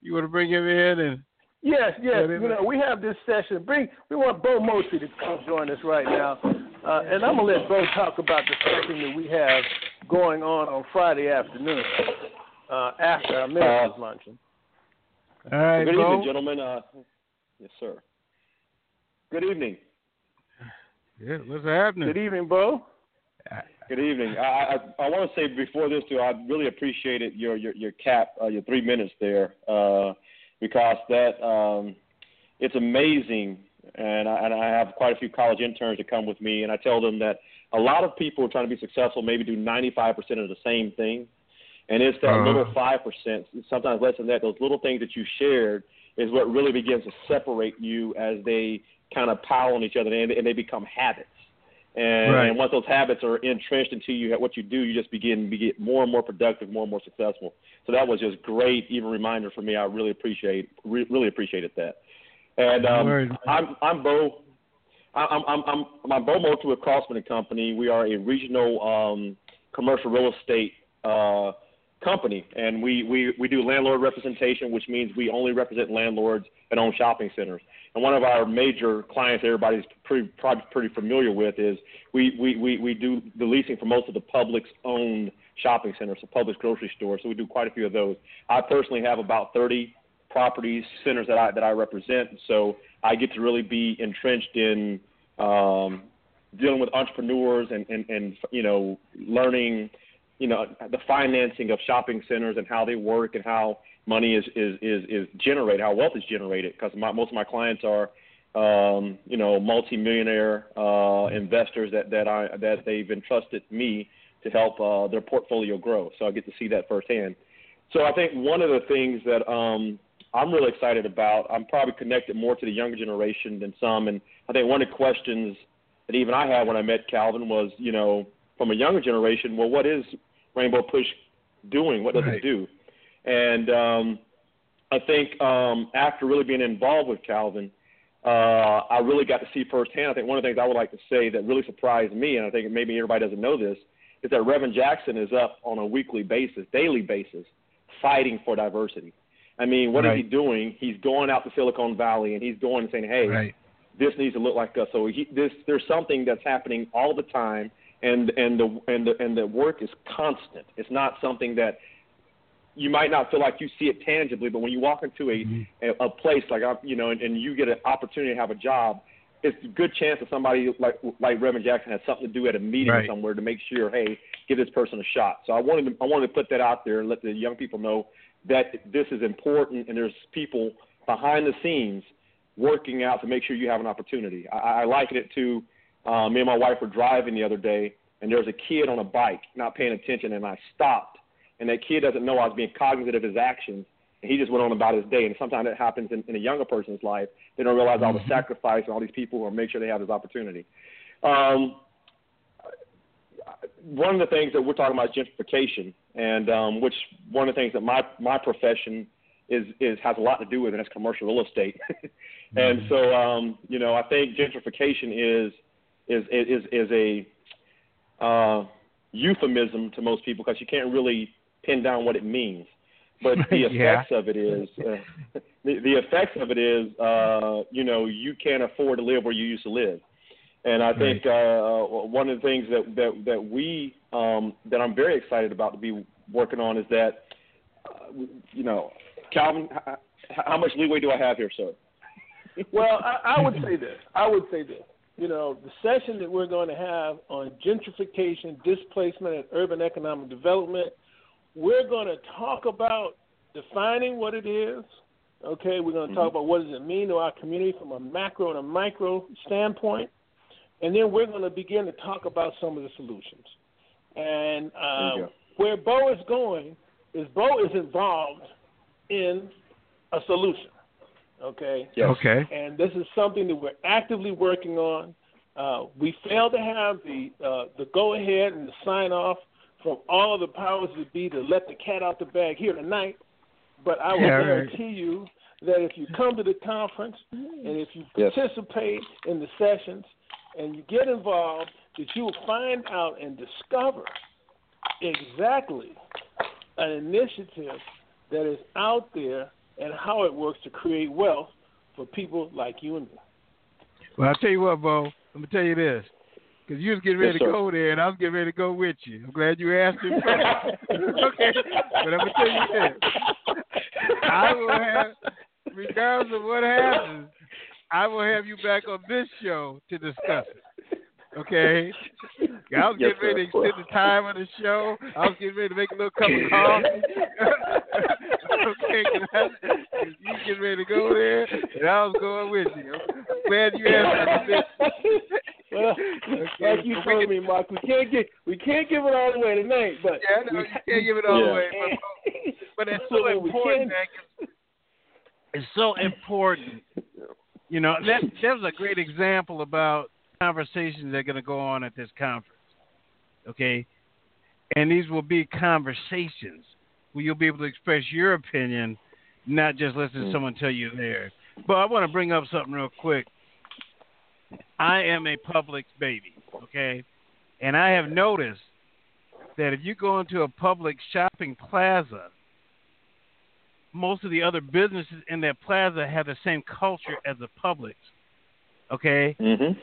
You 0.00 0.14
want 0.14 0.24
to 0.24 0.28
bring 0.28 0.50
him 0.50 0.66
in 0.66 1.00
and 1.00 1.22
Yes, 1.60 1.92
yes. 2.00 2.28
You 2.28 2.48
know, 2.48 2.62
we 2.64 2.78
have 2.78 3.02
this 3.02 3.16
session. 3.26 3.64
Bring 3.64 3.88
we 4.10 4.16
want 4.16 4.42
Bo 4.44 4.60
Mosley 4.60 5.00
to 5.00 5.08
come 5.18 5.40
join 5.44 5.68
us 5.70 5.78
right 5.82 6.04
now, 6.04 6.38
uh, 6.86 7.02
and 7.04 7.24
I'm 7.24 7.36
gonna 7.36 7.42
let 7.42 7.68
Bo 7.68 7.84
talk 7.96 8.18
about 8.18 8.42
the 8.46 8.54
session 8.62 9.02
that 9.02 9.16
we 9.16 9.26
have 9.26 9.64
going 10.08 10.44
on 10.44 10.68
on 10.68 10.84
Friday 10.92 11.28
afternoon 11.28 11.82
uh, 12.70 12.92
after 13.00 13.40
our 13.40 13.48
ministers 13.48 13.92
uh, 13.96 14.00
luncheon. 14.00 14.38
All 15.50 15.58
right, 15.58 15.84
good 15.84 15.96
Bo. 15.96 16.12
evening, 16.12 16.26
gentlemen. 16.26 16.60
Uh, 16.60 16.80
yes, 17.58 17.70
sir. 17.80 17.96
Good 19.32 19.42
evening. 19.42 19.78
Yeah, 21.20 21.38
what's 21.38 21.64
happening? 21.64 22.06
Good 22.06 22.18
evening, 22.18 22.46
Bo. 22.46 22.86
Good 23.88 24.00
evening. 24.00 24.36
I 24.38 24.76
I, 24.98 25.04
I 25.04 25.08
want 25.08 25.30
to 25.30 25.40
say 25.40 25.46
before 25.48 25.88
this 25.88 26.02
too, 26.08 26.20
I 26.20 26.32
really 26.48 26.66
appreciated 26.66 27.34
your 27.34 27.56
your 27.56 27.74
your 27.74 27.92
cap, 27.92 28.28
uh, 28.40 28.46
your 28.46 28.62
three 28.62 28.80
minutes 28.80 29.12
there. 29.20 29.54
Uh, 29.66 30.12
because 30.60 30.96
that 31.08 31.42
um, 31.44 31.96
it's 32.60 32.74
amazing. 32.74 33.58
And 33.94 34.28
I, 34.28 34.44
and 34.44 34.54
I 34.54 34.66
have 34.66 34.88
quite 34.96 35.16
a 35.16 35.16
few 35.16 35.30
college 35.30 35.60
interns 35.60 35.96
that 35.96 36.10
come 36.10 36.26
with 36.26 36.40
me, 36.40 36.62
and 36.62 36.70
I 36.70 36.76
tell 36.76 37.00
them 37.00 37.18
that 37.20 37.38
a 37.72 37.78
lot 37.78 38.04
of 38.04 38.14
people 38.16 38.44
are 38.44 38.48
trying 38.48 38.68
to 38.68 38.74
be 38.74 38.78
successful 38.78 39.22
maybe 39.22 39.44
do 39.44 39.56
95% 39.56 40.16
of 40.16 40.48
the 40.48 40.56
same 40.62 40.92
thing, 40.92 41.26
and 41.88 42.02
it's 42.02 42.18
that 42.20 42.28
uh-huh. 42.28 42.44
little 42.46 42.70
five 42.74 43.00
percent, 43.02 43.46
sometimes 43.70 44.02
less 44.02 44.14
than 44.18 44.26
that. 44.26 44.42
Those 44.42 44.56
little 44.60 44.78
things 44.78 45.00
that 45.00 45.16
you 45.16 45.24
shared 45.38 45.84
is 46.18 46.30
what 46.30 46.50
really 46.50 46.72
begins 46.72 47.04
to 47.04 47.10
separate 47.26 47.80
you 47.80 48.14
as 48.16 48.44
they 48.44 48.82
kind 49.14 49.30
of 49.30 49.42
pile 49.42 49.74
on 49.74 49.82
each 49.82 49.96
other, 49.96 50.12
and, 50.12 50.30
and 50.30 50.46
they 50.46 50.52
become 50.52 50.84
habits. 50.84 51.28
And, 51.98 52.32
right. 52.32 52.46
and 52.46 52.56
once 52.56 52.70
those 52.70 52.84
habits 52.86 53.24
are 53.24 53.38
entrenched 53.38 53.92
into 53.92 54.12
you, 54.12 54.32
what 54.38 54.56
you 54.56 54.62
do, 54.62 54.82
you 54.82 54.94
just 54.94 55.10
begin 55.10 55.50
to 55.50 55.56
get 55.56 55.80
more 55.80 56.04
and 56.04 56.12
more 56.12 56.22
productive, 56.22 56.70
more 56.70 56.84
and 56.84 56.90
more 56.90 57.00
successful. 57.02 57.54
So 57.86 57.92
that 57.92 58.06
was 58.06 58.20
just 58.20 58.40
great, 58.42 58.86
even 58.88 59.08
reminder 59.08 59.50
for 59.50 59.62
me. 59.62 59.74
I 59.74 59.82
really 59.82 60.10
appreciate, 60.10 60.70
re- 60.84 61.08
really 61.10 61.26
appreciated 61.26 61.72
that. 61.76 61.96
And 62.56 62.86
um, 62.86 63.36
I'm, 63.48 63.76
I'm 63.82 64.02
Bo. 64.04 64.42
I'm, 65.14 65.42
I'm, 65.48 65.64
I'm, 65.66 66.12
I'm 66.12 66.24
Bo 66.24 66.38
Moultrie 66.38 66.70
with 66.70 66.80
Crossman 66.80 67.16
and 67.16 67.26
Company. 67.26 67.74
We 67.74 67.88
are 67.88 68.06
a 68.06 68.16
regional 68.16 68.80
um, 68.80 69.36
commercial 69.74 70.12
real 70.12 70.32
estate 70.40 70.74
uh, 71.02 71.50
company, 72.04 72.46
and 72.54 72.80
we, 72.80 73.02
we, 73.02 73.34
we 73.40 73.48
do 73.48 73.64
landlord 73.64 74.00
representation, 74.00 74.70
which 74.70 74.88
means 74.88 75.10
we 75.16 75.30
only 75.30 75.50
represent 75.50 75.90
landlords 75.90 76.46
and 76.70 76.78
own 76.78 76.92
shopping 76.96 77.30
centers. 77.34 77.62
And 77.94 78.02
one 78.02 78.14
of 78.14 78.22
our 78.22 78.46
major 78.46 79.02
clients, 79.04 79.44
everybody's 79.44 79.84
pretty 80.04 80.28
probably 80.38 80.64
pretty 80.70 80.94
familiar 80.94 81.32
with, 81.32 81.58
is 81.58 81.78
we, 82.12 82.36
we, 82.38 82.56
we, 82.56 82.78
we 82.78 82.94
do 82.94 83.22
the 83.38 83.44
leasing 83.44 83.76
for 83.76 83.86
most 83.86 84.08
of 84.08 84.14
the 84.14 84.20
Publix 84.20 84.64
owned 84.84 85.30
shopping 85.62 85.94
centers, 85.98 86.18
so 86.20 86.28
Publix 86.34 86.56
grocery 86.56 86.90
stores. 86.96 87.20
So 87.22 87.28
we 87.28 87.34
do 87.34 87.46
quite 87.46 87.66
a 87.66 87.70
few 87.70 87.86
of 87.86 87.92
those. 87.92 88.16
I 88.48 88.60
personally 88.60 89.02
have 89.02 89.18
about 89.18 89.52
30 89.54 89.94
properties, 90.30 90.84
centers 91.04 91.26
that 91.26 91.38
I 91.38 91.50
that 91.52 91.64
I 91.64 91.70
represent. 91.70 92.30
So 92.46 92.76
I 93.02 93.14
get 93.14 93.32
to 93.34 93.40
really 93.40 93.62
be 93.62 93.96
entrenched 93.98 94.54
in 94.54 95.00
um, 95.38 96.02
dealing 96.56 96.80
with 96.80 96.90
entrepreneurs 96.94 97.68
and, 97.70 97.86
and, 97.88 98.08
and 98.08 98.36
you 98.50 98.62
know 98.62 98.98
learning 99.14 99.90
you 100.38 100.46
know 100.46 100.66
the 100.90 100.98
financing 101.06 101.70
of 101.70 101.78
shopping 101.86 102.22
centers 102.28 102.56
and 102.56 102.66
how 102.66 102.84
they 102.84 102.94
work 102.94 103.34
and 103.34 103.44
how 103.44 103.78
money 104.06 104.34
is 104.34 104.44
is 104.56 104.78
is, 104.80 105.04
is 105.08 105.28
generated, 105.36 105.80
how 105.80 105.94
wealth 105.94 106.14
is 106.16 106.24
generated. 106.28 106.72
Because 106.72 106.92
most 106.96 107.28
of 107.28 107.34
my 107.34 107.44
clients 107.44 107.82
are, 107.84 108.10
um, 108.54 109.18
you 109.26 109.36
know, 109.36 109.60
multimillionaire 109.60 110.66
uh, 110.76 111.26
investors 111.26 111.90
that 111.92 112.10
that 112.10 112.26
I 112.26 112.56
that 112.56 112.84
they've 112.86 113.10
entrusted 113.10 113.62
me 113.70 114.08
to 114.42 114.50
help 114.50 114.80
uh, 114.80 115.08
their 115.08 115.20
portfolio 115.20 115.76
grow. 115.76 116.10
So 116.18 116.26
I 116.26 116.30
get 116.30 116.46
to 116.46 116.52
see 116.58 116.68
that 116.68 116.88
firsthand. 116.88 117.34
So 117.92 118.04
I 118.04 118.12
think 118.12 118.32
one 118.34 118.62
of 118.62 118.70
the 118.70 118.80
things 118.86 119.20
that 119.24 119.48
um, 119.50 119.98
I'm 120.34 120.52
really 120.52 120.68
excited 120.68 121.06
about, 121.06 121.46
I'm 121.50 121.64
probably 121.66 121.94
connected 121.98 122.36
more 122.36 122.54
to 122.54 122.66
the 122.66 122.72
younger 122.72 122.96
generation 122.96 123.58
than 123.58 123.74
some, 123.80 124.08
and 124.08 124.20
I 124.48 124.52
think 124.52 124.68
one 124.68 124.82
of 124.82 124.88
the 124.88 124.94
questions 124.94 125.56
that 126.06 126.14
even 126.14 126.34
I 126.34 126.46
had 126.46 126.66
when 126.66 126.76
I 126.76 126.82
met 126.82 127.08
Calvin 127.08 127.48
was, 127.48 127.70
you 127.78 127.92
know, 127.92 128.26
from 128.56 128.70
a 128.70 128.74
younger 128.74 129.00
generation, 129.00 129.56
well, 129.56 129.70
what 129.70 129.86
is 129.86 130.04
Rainbow 130.58 130.82
Push 130.82 131.06
doing? 131.70 132.04
What 132.04 132.14
does 132.14 132.24
right. 132.24 132.34
it 132.34 132.42
do? 132.42 132.66
And 133.24 133.70
um, 133.70 134.18
I 134.90 134.98
think 134.98 135.40
um, 135.40 135.90
after 135.94 136.26
really 136.26 136.44
being 136.44 136.60
involved 136.60 137.08
with 137.08 137.22
Calvin, 137.26 137.70
uh, 138.24 138.82
I 138.90 138.98
really 138.98 139.24
got 139.24 139.38
to 139.38 139.46
see 139.54 139.64
firsthand. 139.70 140.10
I 140.10 140.14
think 140.14 140.26
one 140.26 140.38
of 140.38 140.42
the 140.42 140.48
things 140.48 140.58
I 140.60 140.66
would 140.66 140.76
like 140.76 140.90
to 140.90 140.98
say 141.10 141.28
that 141.30 141.44
really 141.44 141.64
surprised 141.66 142.14
me, 142.14 142.36
and 142.36 142.46
I 142.46 142.50
think 142.50 142.70
maybe 142.70 142.96
everybody 142.96 143.24
doesn't 143.24 143.40
know 143.40 143.56
this, 143.56 143.78
is 144.22 144.30
that 144.30 144.42
Reverend 144.42 144.74
Jackson 144.74 145.16
is 145.16 145.30
up 145.32 145.58
on 145.62 145.78
a 145.78 145.86
weekly 145.86 146.22
basis, 146.22 146.66
daily 146.72 147.02
basis, 147.02 147.44
fighting 148.02 148.40
for 148.44 148.56
diversity. 148.56 149.12
I 149.58 149.66
mean, 149.66 149.92
what 149.92 150.04
right. 150.04 150.18
is 150.18 150.24
he 150.24 150.30
doing? 150.30 150.76
He's 150.78 150.96
going 151.00 151.30
out 151.30 151.44
to 151.44 151.50
Silicon 151.54 151.96
Valley 151.96 152.34
and 152.34 152.42
he's 152.42 152.56
going 152.60 152.84
and 152.84 152.92
saying, 152.92 153.04
"Hey, 153.04 153.26
right. 153.26 153.54
this 153.98 154.12
needs 154.18 154.34
to 154.34 154.40
look 154.40 154.54
like 154.54 154.76
us." 154.78 154.88
So 154.92 155.06
he, 155.06 155.28
this, 155.34 155.50
there's 155.66 155.82
something 155.88 156.24
that's 156.24 156.42
happening 156.44 156.86
all 156.92 157.14
the 157.14 157.24
time, 157.24 157.70
and 158.02 158.30
and 158.30 158.58
the 158.58 158.80
and 158.88 159.06
the 159.06 159.12
and 159.20 159.36
the 159.36 159.46
work 159.46 159.82
is 159.82 159.90
constant. 160.16 160.66
It's 160.76 160.90
not 160.90 161.14
something 161.20 161.54
that 161.56 161.78
you 162.74 162.90
might 162.90 163.10
not 163.10 163.30
feel 163.30 163.40
like 163.40 163.56
you 163.58 163.68
see 163.78 163.86
it 163.86 164.00
tangibly, 164.04 164.48
but 164.48 164.60
when 164.60 164.70
you 164.70 164.80
walk 164.80 165.02
into 165.02 165.30
a 165.30 165.44
mm-hmm. 165.44 165.62
a, 166.00 166.06
a 166.06 166.10
place 166.10 166.44
like 166.50 166.62
you 166.82 166.96
know, 166.96 167.10
and, 167.10 167.20
and 167.20 167.40
you 167.40 167.56
get 167.56 167.68
an 167.68 167.78
opportunity 167.84 168.32
to 168.32 168.40
have 168.40 168.50
a 168.50 168.54
job, 168.54 169.00
it's 169.42 169.56
a 169.64 169.68
good 169.68 169.92
chance 169.94 170.20
that 170.20 170.30
somebody 170.30 170.68
like 170.78 170.98
like 171.20 171.40
Reverend 171.40 171.64
Jackson 171.64 171.92
has 171.92 172.00
something 172.06 172.26
to 172.26 172.32
do 172.32 172.46
at 172.46 172.54
a 172.54 172.60
meeting 172.60 172.92
right. 172.92 173.08
somewhere 173.08 173.34
to 173.34 173.42
make 173.42 173.58
sure, 173.72 173.90
hey, 173.90 174.18
give 174.48 174.58
this 174.58 174.70
person 174.70 175.00
a 175.00 175.04
shot. 175.16 175.40
So 175.46 175.52
I 175.52 175.60
wanted 175.60 175.86
to 175.86 175.96
I 176.00 176.06
wanted 176.06 176.28
to 176.28 176.32
put 176.32 176.48
that 176.50 176.60
out 176.60 176.84
there 176.84 177.00
and 177.00 177.08
let 177.08 177.20
the 177.22 177.32
young 177.32 177.56
people 177.56 177.78
know 177.78 178.06
that 178.48 178.66
this 178.92 179.06
is 179.10 179.22
important, 179.22 179.88
and 179.88 179.96
there's 179.96 180.12
people 180.32 180.70
behind 181.06 181.46
the 181.46 181.52
scenes 181.62 182.04
working 182.56 183.02
out 183.02 183.20
to 183.20 183.26
make 183.26 183.42
sure 183.44 183.56
you 183.56 183.68
have 183.68 183.80
an 183.80 183.86
opportunity. 183.86 184.48
I, 184.52 184.82
I 184.82 184.84
liken 184.84 185.16
it 185.16 185.30
to 185.34 185.62
uh, 186.06 186.28
me 186.28 186.40
and 186.40 186.46
my 186.46 186.56
wife 186.56 186.78
were 186.80 186.88
driving 186.88 187.34
the 187.34 187.44
other 187.44 187.56
day, 187.56 187.94
and 188.20 188.30
there 188.30 188.38
was 188.38 188.48
a 188.48 188.68
kid 188.68 188.88
on 188.88 188.98
a 188.98 189.04
bike 189.04 189.42
not 189.56 189.74
paying 189.74 189.92
attention, 189.92 190.32
and 190.32 190.44
I 190.46 190.58
stopped 190.74 191.18
and 191.60 191.68
that 191.68 191.86
kid 191.86 192.00
doesn't 192.00 192.24
know 192.24 192.38
I 192.38 192.46
was 192.46 192.54
being 192.56 192.70
cognizant 192.78 193.16
of 193.16 193.22
his 193.22 193.36
actions, 193.36 193.84
and 194.22 194.30
he 194.30 194.38
just 194.38 194.50
went 194.50 194.64
on 194.64 194.72
about 194.72 194.94
his 194.94 195.04
day. 195.06 195.26
And 195.26 195.34
sometimes 195.38 195.66
that 195.66 195.76
happens 195.76 196.10
in, 196.12 196.22
in 196.28 196.36
a 196.36 196.38
younger 196.38 196.64
person's 196.64 197.02
life. 197.02 197.28
They 197.56 197.64
don't 197.64 197.76
realize 197.76 198.00
all 198.02 198.12
the 198.12 198.20
mm-hmm. 198.20 198.28
sacrifice 198.28 198.84
and 198.84 198.92
all 198.92 199.00
these 199.00 199.10
people 199.14 199.40
who 199.40 199.50
make 199.50 199.70
sure 199.70 199.80
they 199.80 199.88
have 199.88 200.00
this 200.00 200.10
opportunity. 200.10 200.66
Um, 201.22 201.76
one 203.82 204.14
of 204.14 204.20
the 204.20 204.34
things 204.34 204.52
that 204.52 204.62
we're 204.62 204.74
talking 204.74 204.96
about 204.96 205.16
is 205.16 205.24
gentrification, 205.24 205.92
and 206.14 206.50
um, 206.50 206.80
which 206.80 206.94
one 207.30 207.48
of 207.48 207.54
the 207.54 207.60
things 207.60 207.72
that 207.72 207.80
my 207.80 208.02
my 208.20 208.38
profession 208.38 209.06
is 209.48 209.66
is 209.80 209.98
has 210.02 210.16
a 210.18 210.20
lot 210.20 210.36
to 210.38 210.44
do 210.44 210.60
with, 210.60 210.74
and 210.74 210.80
that's 210.80 210.92
commercial 210.92 211.26
real 211.26 211.44
estate. 211.44 211.80
and 212.56 212.80
mm-hmm. 212.80 212.88
so, 212.88 213.14
um, 213.14 213.58
you 213.68 213.78
know, 213.78 213.94
I 213.94 214.02
think 214.02 214.36
gentrification 214.36 215.46
is 215.46 215.52
is 216.08 216.24
is 216.30 216.64
is 216.72 216.90
a 216.90 217.26
uh, 218.24 218.64
euphemism 219.12 219.90
to 219.92 220.02
most 220.02 220.24
people 220.24 220.44
because 220.44 220.60
you 220.60 220.66
can't 220.66 220.92
really 220.92 221.30
pin 221.62 221.82
down 221.82 222.04
what 222.04 222.16
it 222.16 222.24
means. 222.24 222.66
But 223.22 223.38
the 223.50 223.64
effects 223.64 224.08
yeah. 224.10 224.18
of 224.18 224.28
it 224.28 224.36
is 224.36 224.68
uh, 224.78 224.96
the, 225.64 225.80
the 225.80 225.98
effects 225.98 226.36
of 226.40 226.50
it 226.50 226.58
is 226.58 226.98
uh, 226.98 227.62
you 227.70 227.84
know 227.84 228.06
you 228.06 228.34
can't 228.42 228.62
afford 228.62 228.98
to 228.98 229.04
live 229.04 229.24
where 229.24 229.34
you 229.34 229.44
used 229.44 229.64
to 229.64 229.70
live, 229.70 230.00
and 230.64 230.82
I 230.82 230.92
think 230.92 231.26
uh, 231.26 231.82
one 232.06 232.28
of 232.28 232.40
the 232.40 232.42
things 232.42 232.66
that 232.70 232.94
that 232.96 233.24
that 233.24 233.44
we 233.44 233.94
um, 234.12 234.54
that 234.70 234.80
I'm 234.80 234.94
very 234.94 235.16
excited 235.16 235.52
about 235.52 235.72
to 235.72 235.78
be 235.78 236.04
working 236.32 236.60
on 236.60 236.76
is 236.76 236.86
that 236.90 237.24
uh, 237.88 238.12
you 238.52 238.62
know 238.62 238.92
Calvin, 239.32 239.68
how, 239.84 239.98
how 240.30 240.56
much 240.56 240.70
leeway 240.76 241.00
do 241.00 241.10
I 241.10 241.16
have 241.16 241.36
here, 241.36 241.50
sir? 241.56 241.72
well, 242.72 243.00
I, 243.04 243.36
I 243.36 243.42
would 243.42 243.54
say 243.64 243.76
this. 243.76 243.98
I 244.14 244.26
would 244.26 244.44
say 244.50 244.62
this. 244.62 244.82
You 245.18 245.28
know, 245.28 245.58
the 245.62 245.70
session 245.82 246.18
that 246.20 246.30
we're 246.30 246.46
going 246.46 246.68
to 246.68 246.76
have 246.76 247.18
on 247.28 247.50
gentrification, 247.64 248.62
displacement, 248.64 249.34
and 249.34 249.44
urban 249.52 249.82
economic 249.82 250.30
development 250.30 250.92
we're 251.58 251.88
going 251.88 252.06
to 252.06 252.16
talk 252.38 252.66
about 252.66 253.16
defining 253.52 254.16
what 254.16 254.32
it 254.32 254.46
is. 254.46 254.84
Okay, 255.44 255.80
we're 255.80 255.92
going 255.92 256.08
to 256.08 256.14
talk 256.14 256.28
mm-hmm. 256.28 256.36
about 256.36 256.46
what 256.46 256.62
does 256.62 256.74
it 256.74 256.84
mean 256.84 257.08
to 257.08 257.14
our 257.16 257.32
community 257.32 257.74
from 257.78 257.92
a 257.92 258.00
macro 258.00 258.50
and 258.50 258.58
a 258.58 258.62
micro 258.62 259.26
standpoint, 259.46 260.08
and 260.82 260.94
then 260.94 261.10
we're 261.10 261.26
going 261.26 261.42
to 261.42 261.50
begin 261.50 261.84
to 261.86 261.92
talk 261.92 262.24
about 262.24 262.52
some 262.60 262.76
of 262.76 262.82
the 262.82 262.88
solutions. 262.96 263.44
And 264.16 264.70
uh, 264.80 265.28
where 265.56 265.76
Bo 265.76 266.12
is 266.12 266.18
going 266.28 266.76
is 267.14 267.26
Bo 267.34 267.64
is 267.64 267.70
involved 267.74 268.42
in 269.10 269.48
a 270.12 270.18
solution. 270.26 270.70
Okay. 271.42 271.88
Yes. 271.94 272.08
Okay. 272.10 272.48
And 272.52 272.76
this 272.76 272.90
is 272.94 273.06
something 273.14 273.46
that 273.48 273.54
we're 273.54 273.70
actively 273.84 274.30
working 274.30 274.78
on. 274.78 275.14
Uh, 275.56 275.86
we 275.98 276.16
failed 276.28 276.52
to 276.52 276.58
have 276.58 276.98
the 277.04 277.30
uh, 277.44 277.64
the 277.76 277.88
go 277.92 278.14
ahead 278.14 278.52
and 278.52 278.68
the 278.68 278.72
sign 278.84 279.12
off 279.12 279.38
from 279.82 279.98
all 280.08 280.34
of 280.34 280.40
the 280.40 280.48
powers 280.48 280.88
that 280.96 281.12
be 281.12 281.28
to 281.28 281.40
let 281.40 281.66
the 281.68 281.74
cat 281.74 282.02
out 282.02 282.18
the 282.18 282.24
bag 282.24 282.56
here 282.56 282.72
tonight. 282.72 283.16
But 283.84 284.00
I 284.00 284.14
will 284.14 284.22
Yeah, 284.22 284.28
right. 284.36 284.44
guarantee 284.70 284.88
you 284.88 285.26
that 285.62 285.80
if 285.82 285.96
you 285.96 286.06
come 286.16 286.36
to 286.36 286.42
the 286.42 286.54
conference 286.54 287.16
and 287.32 287.76
if 287.76 287.88
you 287.94 288.04
Yes. 288.16 288.34
participate 288.34 289.02
in 289.26 289.40
the 289.40 289.48
sessions 289.58 290.04
and 290.56 290.74
you 290.74 290.82
get 290.82 291.08
involved, 291.08 291.70
that 291.96 292.14
you 292.14 292.24
will 292.24 292.36
find 292.46 292.84
out 292.88 293.20
and 293.20 293.36
discover 293.36 294.04
exactly 295.00 295.92
an 296.78 296.90
initiative 296.90 297.80
that 298.30 298.46
is 298.46 298.58
out 298.76 299.12
there 299.14 299.50
and 299.80 299.92
how 299.94 300.24
it 300.24 300.34
works 300.34 300.58
to 300.64 300.70
create 300.70 301.10
wealth 301.10 301.48
for 301.96 302.06
people 302.06 302.50
like 302.52 302.76
you 302.82 302.96
and 302.96 303.06
me. 303.06 303.18
Well, 304.16 304.28
I'll 304.28 304.34
tell 304.36 304.50
you 304.50 304.60
what, 304.60 304.80
Bo. 304.80 305.06
I'm 305.34 305.42
gonna 305.42 305.46
tell 305.48 305.62
you 305.62 305.74
this, 305.74 306.04
because 306.66 306.82
you 306.82 306.90
was 306.92 307.00
getting 307.00 307.18
ready 307.18 307.34
Yes, 307.34 307.40
to 307.40 307.46
sir. 307.46 307.52
go 307.52 307.70
there, 307.70 307.92
and 307.92 308.00
I 308.00 308.06
was 308.06 308.16
getting 308.18 308.34
ready 308.34 308.50
to 308.50 308.56
go 308.56 308.72
with 308.72 308.96
you. 309.04 309.22
I'm 309.24 309.32
glad 309.32 309.60
you 309.60 309.78
asked 309.78 310.02
me. 310.02 310.10
okay, 310.16 311.52
but 311.92 312.14
I'm 312.14 312.18
gonna 312.18 312.32
tell 312.36 312.48
you 312.48 312.60
this: 312.72 312.92
I 314.24 314.52
will 314.54 314.70
have, 314.70 315.12
regardless 315.74 316.34
of 316.34 316.42
what 316.42 316.64
happens, 316.64 317.28
I 317.92 318.06
will 318.06 318.22
have 318.22 318.46
you 318.46 318.56
back 318.62 318.88
on 318.88 318.98
this 319.08 319.28
show 319.42 319.80
to 319.88 319.98
discuss 319.98 320.46
it. 320.50 320.62
Okay. 321.38 321.92
I 322.76 322.88
was 322.88 322.96
Yes, 323.00 323.12
getting 323.16 323.22
ready 323.22 323.46
to 323.46 323.48
extend 323.48 323.84
the 323.84 323.92
time 323.92 324.26
of 324.26 324.36
the 324.36 324.46
show. 324.60 324.96
I 325.16 325.26
was 325.26 325.36
getting 325.40 325.56
ready 325.56 325.70
to 325.70 325.74
make 325.74 325.90
a 325.90 325.94
little 325.94 326.10
cup 326.10 326.30
of 326.30 326.50
coffee. 326.50 327.02
okay, 328.66 329.04
I, 329.32 329.44
you 330.20 330.38
getting 330.44 330.62
ready 330.62 330.76
to 330.76 330.84
go 330.84 331.14
there, 331.14 331.48
and 331.74 331.88
I 331.88 332.04
was 332.04 332.16
going 332.20 332.50
with 332.50 332.68
you. 332.84 332.94
I'm 333.14 333.24
glad 333.46 333.78
you 333.78 333.88
asked 333.88 334.48
me. 334.48 334.54
Well, 335.70 335.94
like 336.60 336.84
you 336.84 336.96
told 337.04 337.28
me, 337.28 337.40
Mark, 337.40 337.70
we 337.70 337.78
can't 337.78 338.10
get 338.10 338.28
we 338.46 338.56
can't 338.56 338.88
give 338.88 339.04
it 339.04 339.14
all 339.14 339.32
away 339.34 339.62
tonight, 339.62 339.98
but 340.02 340.20
Yeah, 340.28 340.42
know, 340.50 340.58
we, 340.58 340.58
you 340.60 340.64
can't 340.88 341.04
give 341.04 341.16
it 341.18 341.24
all 341.24 341.44
Yeah. 341.44 341.50
away, 341.50 341.70
but, 341.78 342.54
but 342.76 342.88
it's 342.88 343.04
so 343.08 343.18
So 343.18 343.26
important. 343.28 343.92
it's 345.54 345.66
so 345.74 345.94
important. 345.96 346.82
You 347.68 347.80
know, 347.80 347.96
that 348.06 348.22
that 348.42 348.54
was 348.54 348.64
a 348.64 348.72
great 348.76 348.98
example 348.98 349.60
about 349.60 350.10
conversations 350.40 351.12
that 351.12 351.18
are 351.18 351.22
going 351.22 351.36
to 351.36 351.42
go 351.42 351.58
on 351.58 351.84
at 351.84 351.96
this 351.96 352.08
conference. 352.18 352.54
Okay, 353.48 353.86
and 354.76 354.90
these 354.90 355.08
will 355.08 355.22
be 355.22 355.46
conversations 355.46 356.64
where 357.12 357.24
you'll 357.24 357.34
be 357.34 357.46
able 357.46 357.58
to 357.58 357.64
express 357.64 358.02
your 358.10 358.34
opinion, 358.34 358.98
not 359.46 359.76
just 359.76 359.96
listen 359.96 360.26
to 360.26 360.32
someone 360.32 360.54
tell 360.54 360.70
you 360.70 360.90
theirs. 360.96 361.32
But 361.66 361.74
I 361.74 361.86
want 361.86 362.06
to 362.06 362.12
bring 362.12 362.32
up 362.32 362.44
something 362.52 362.72
real 362.72 362.90
quick. 363.00 363.26
I 364.78 365.02
am 365.02 365.26
a 365.26 365.36
Publix 365.36 365.84
baby, 365.98 366.34
okay, 366.62 367.04
and 367.60 367.76
I 367.76 367.90
have 367.90 368.10
noticed 368.10 368.60
that 369.56 369.72
if 369.72 369.80
you 369.82 369.94
go 369.94 370.20
into 370.20 370.42
a 370.42 370.48
Publix 370.48 370.96
shopping 371.12 371.56
plaza, 371.56 372.28
most 373.92 374.24
of 374.24 374.30
the 374.30 374.42
other 374.42 374.60
businesses 374.60 375.22
in 375.28 375.40
that 375.40 375.60
plaza 375.60 376.06
have 376.06 376.26
the 376.26 376.36
same 376.44 376.62
culture 376.62 377.16
as 377.26 377.36
the 377.38 377.48
Publix. 377.62 377.94
Okay, 378.90 379.36
Mm-hmm. 379.40 379.78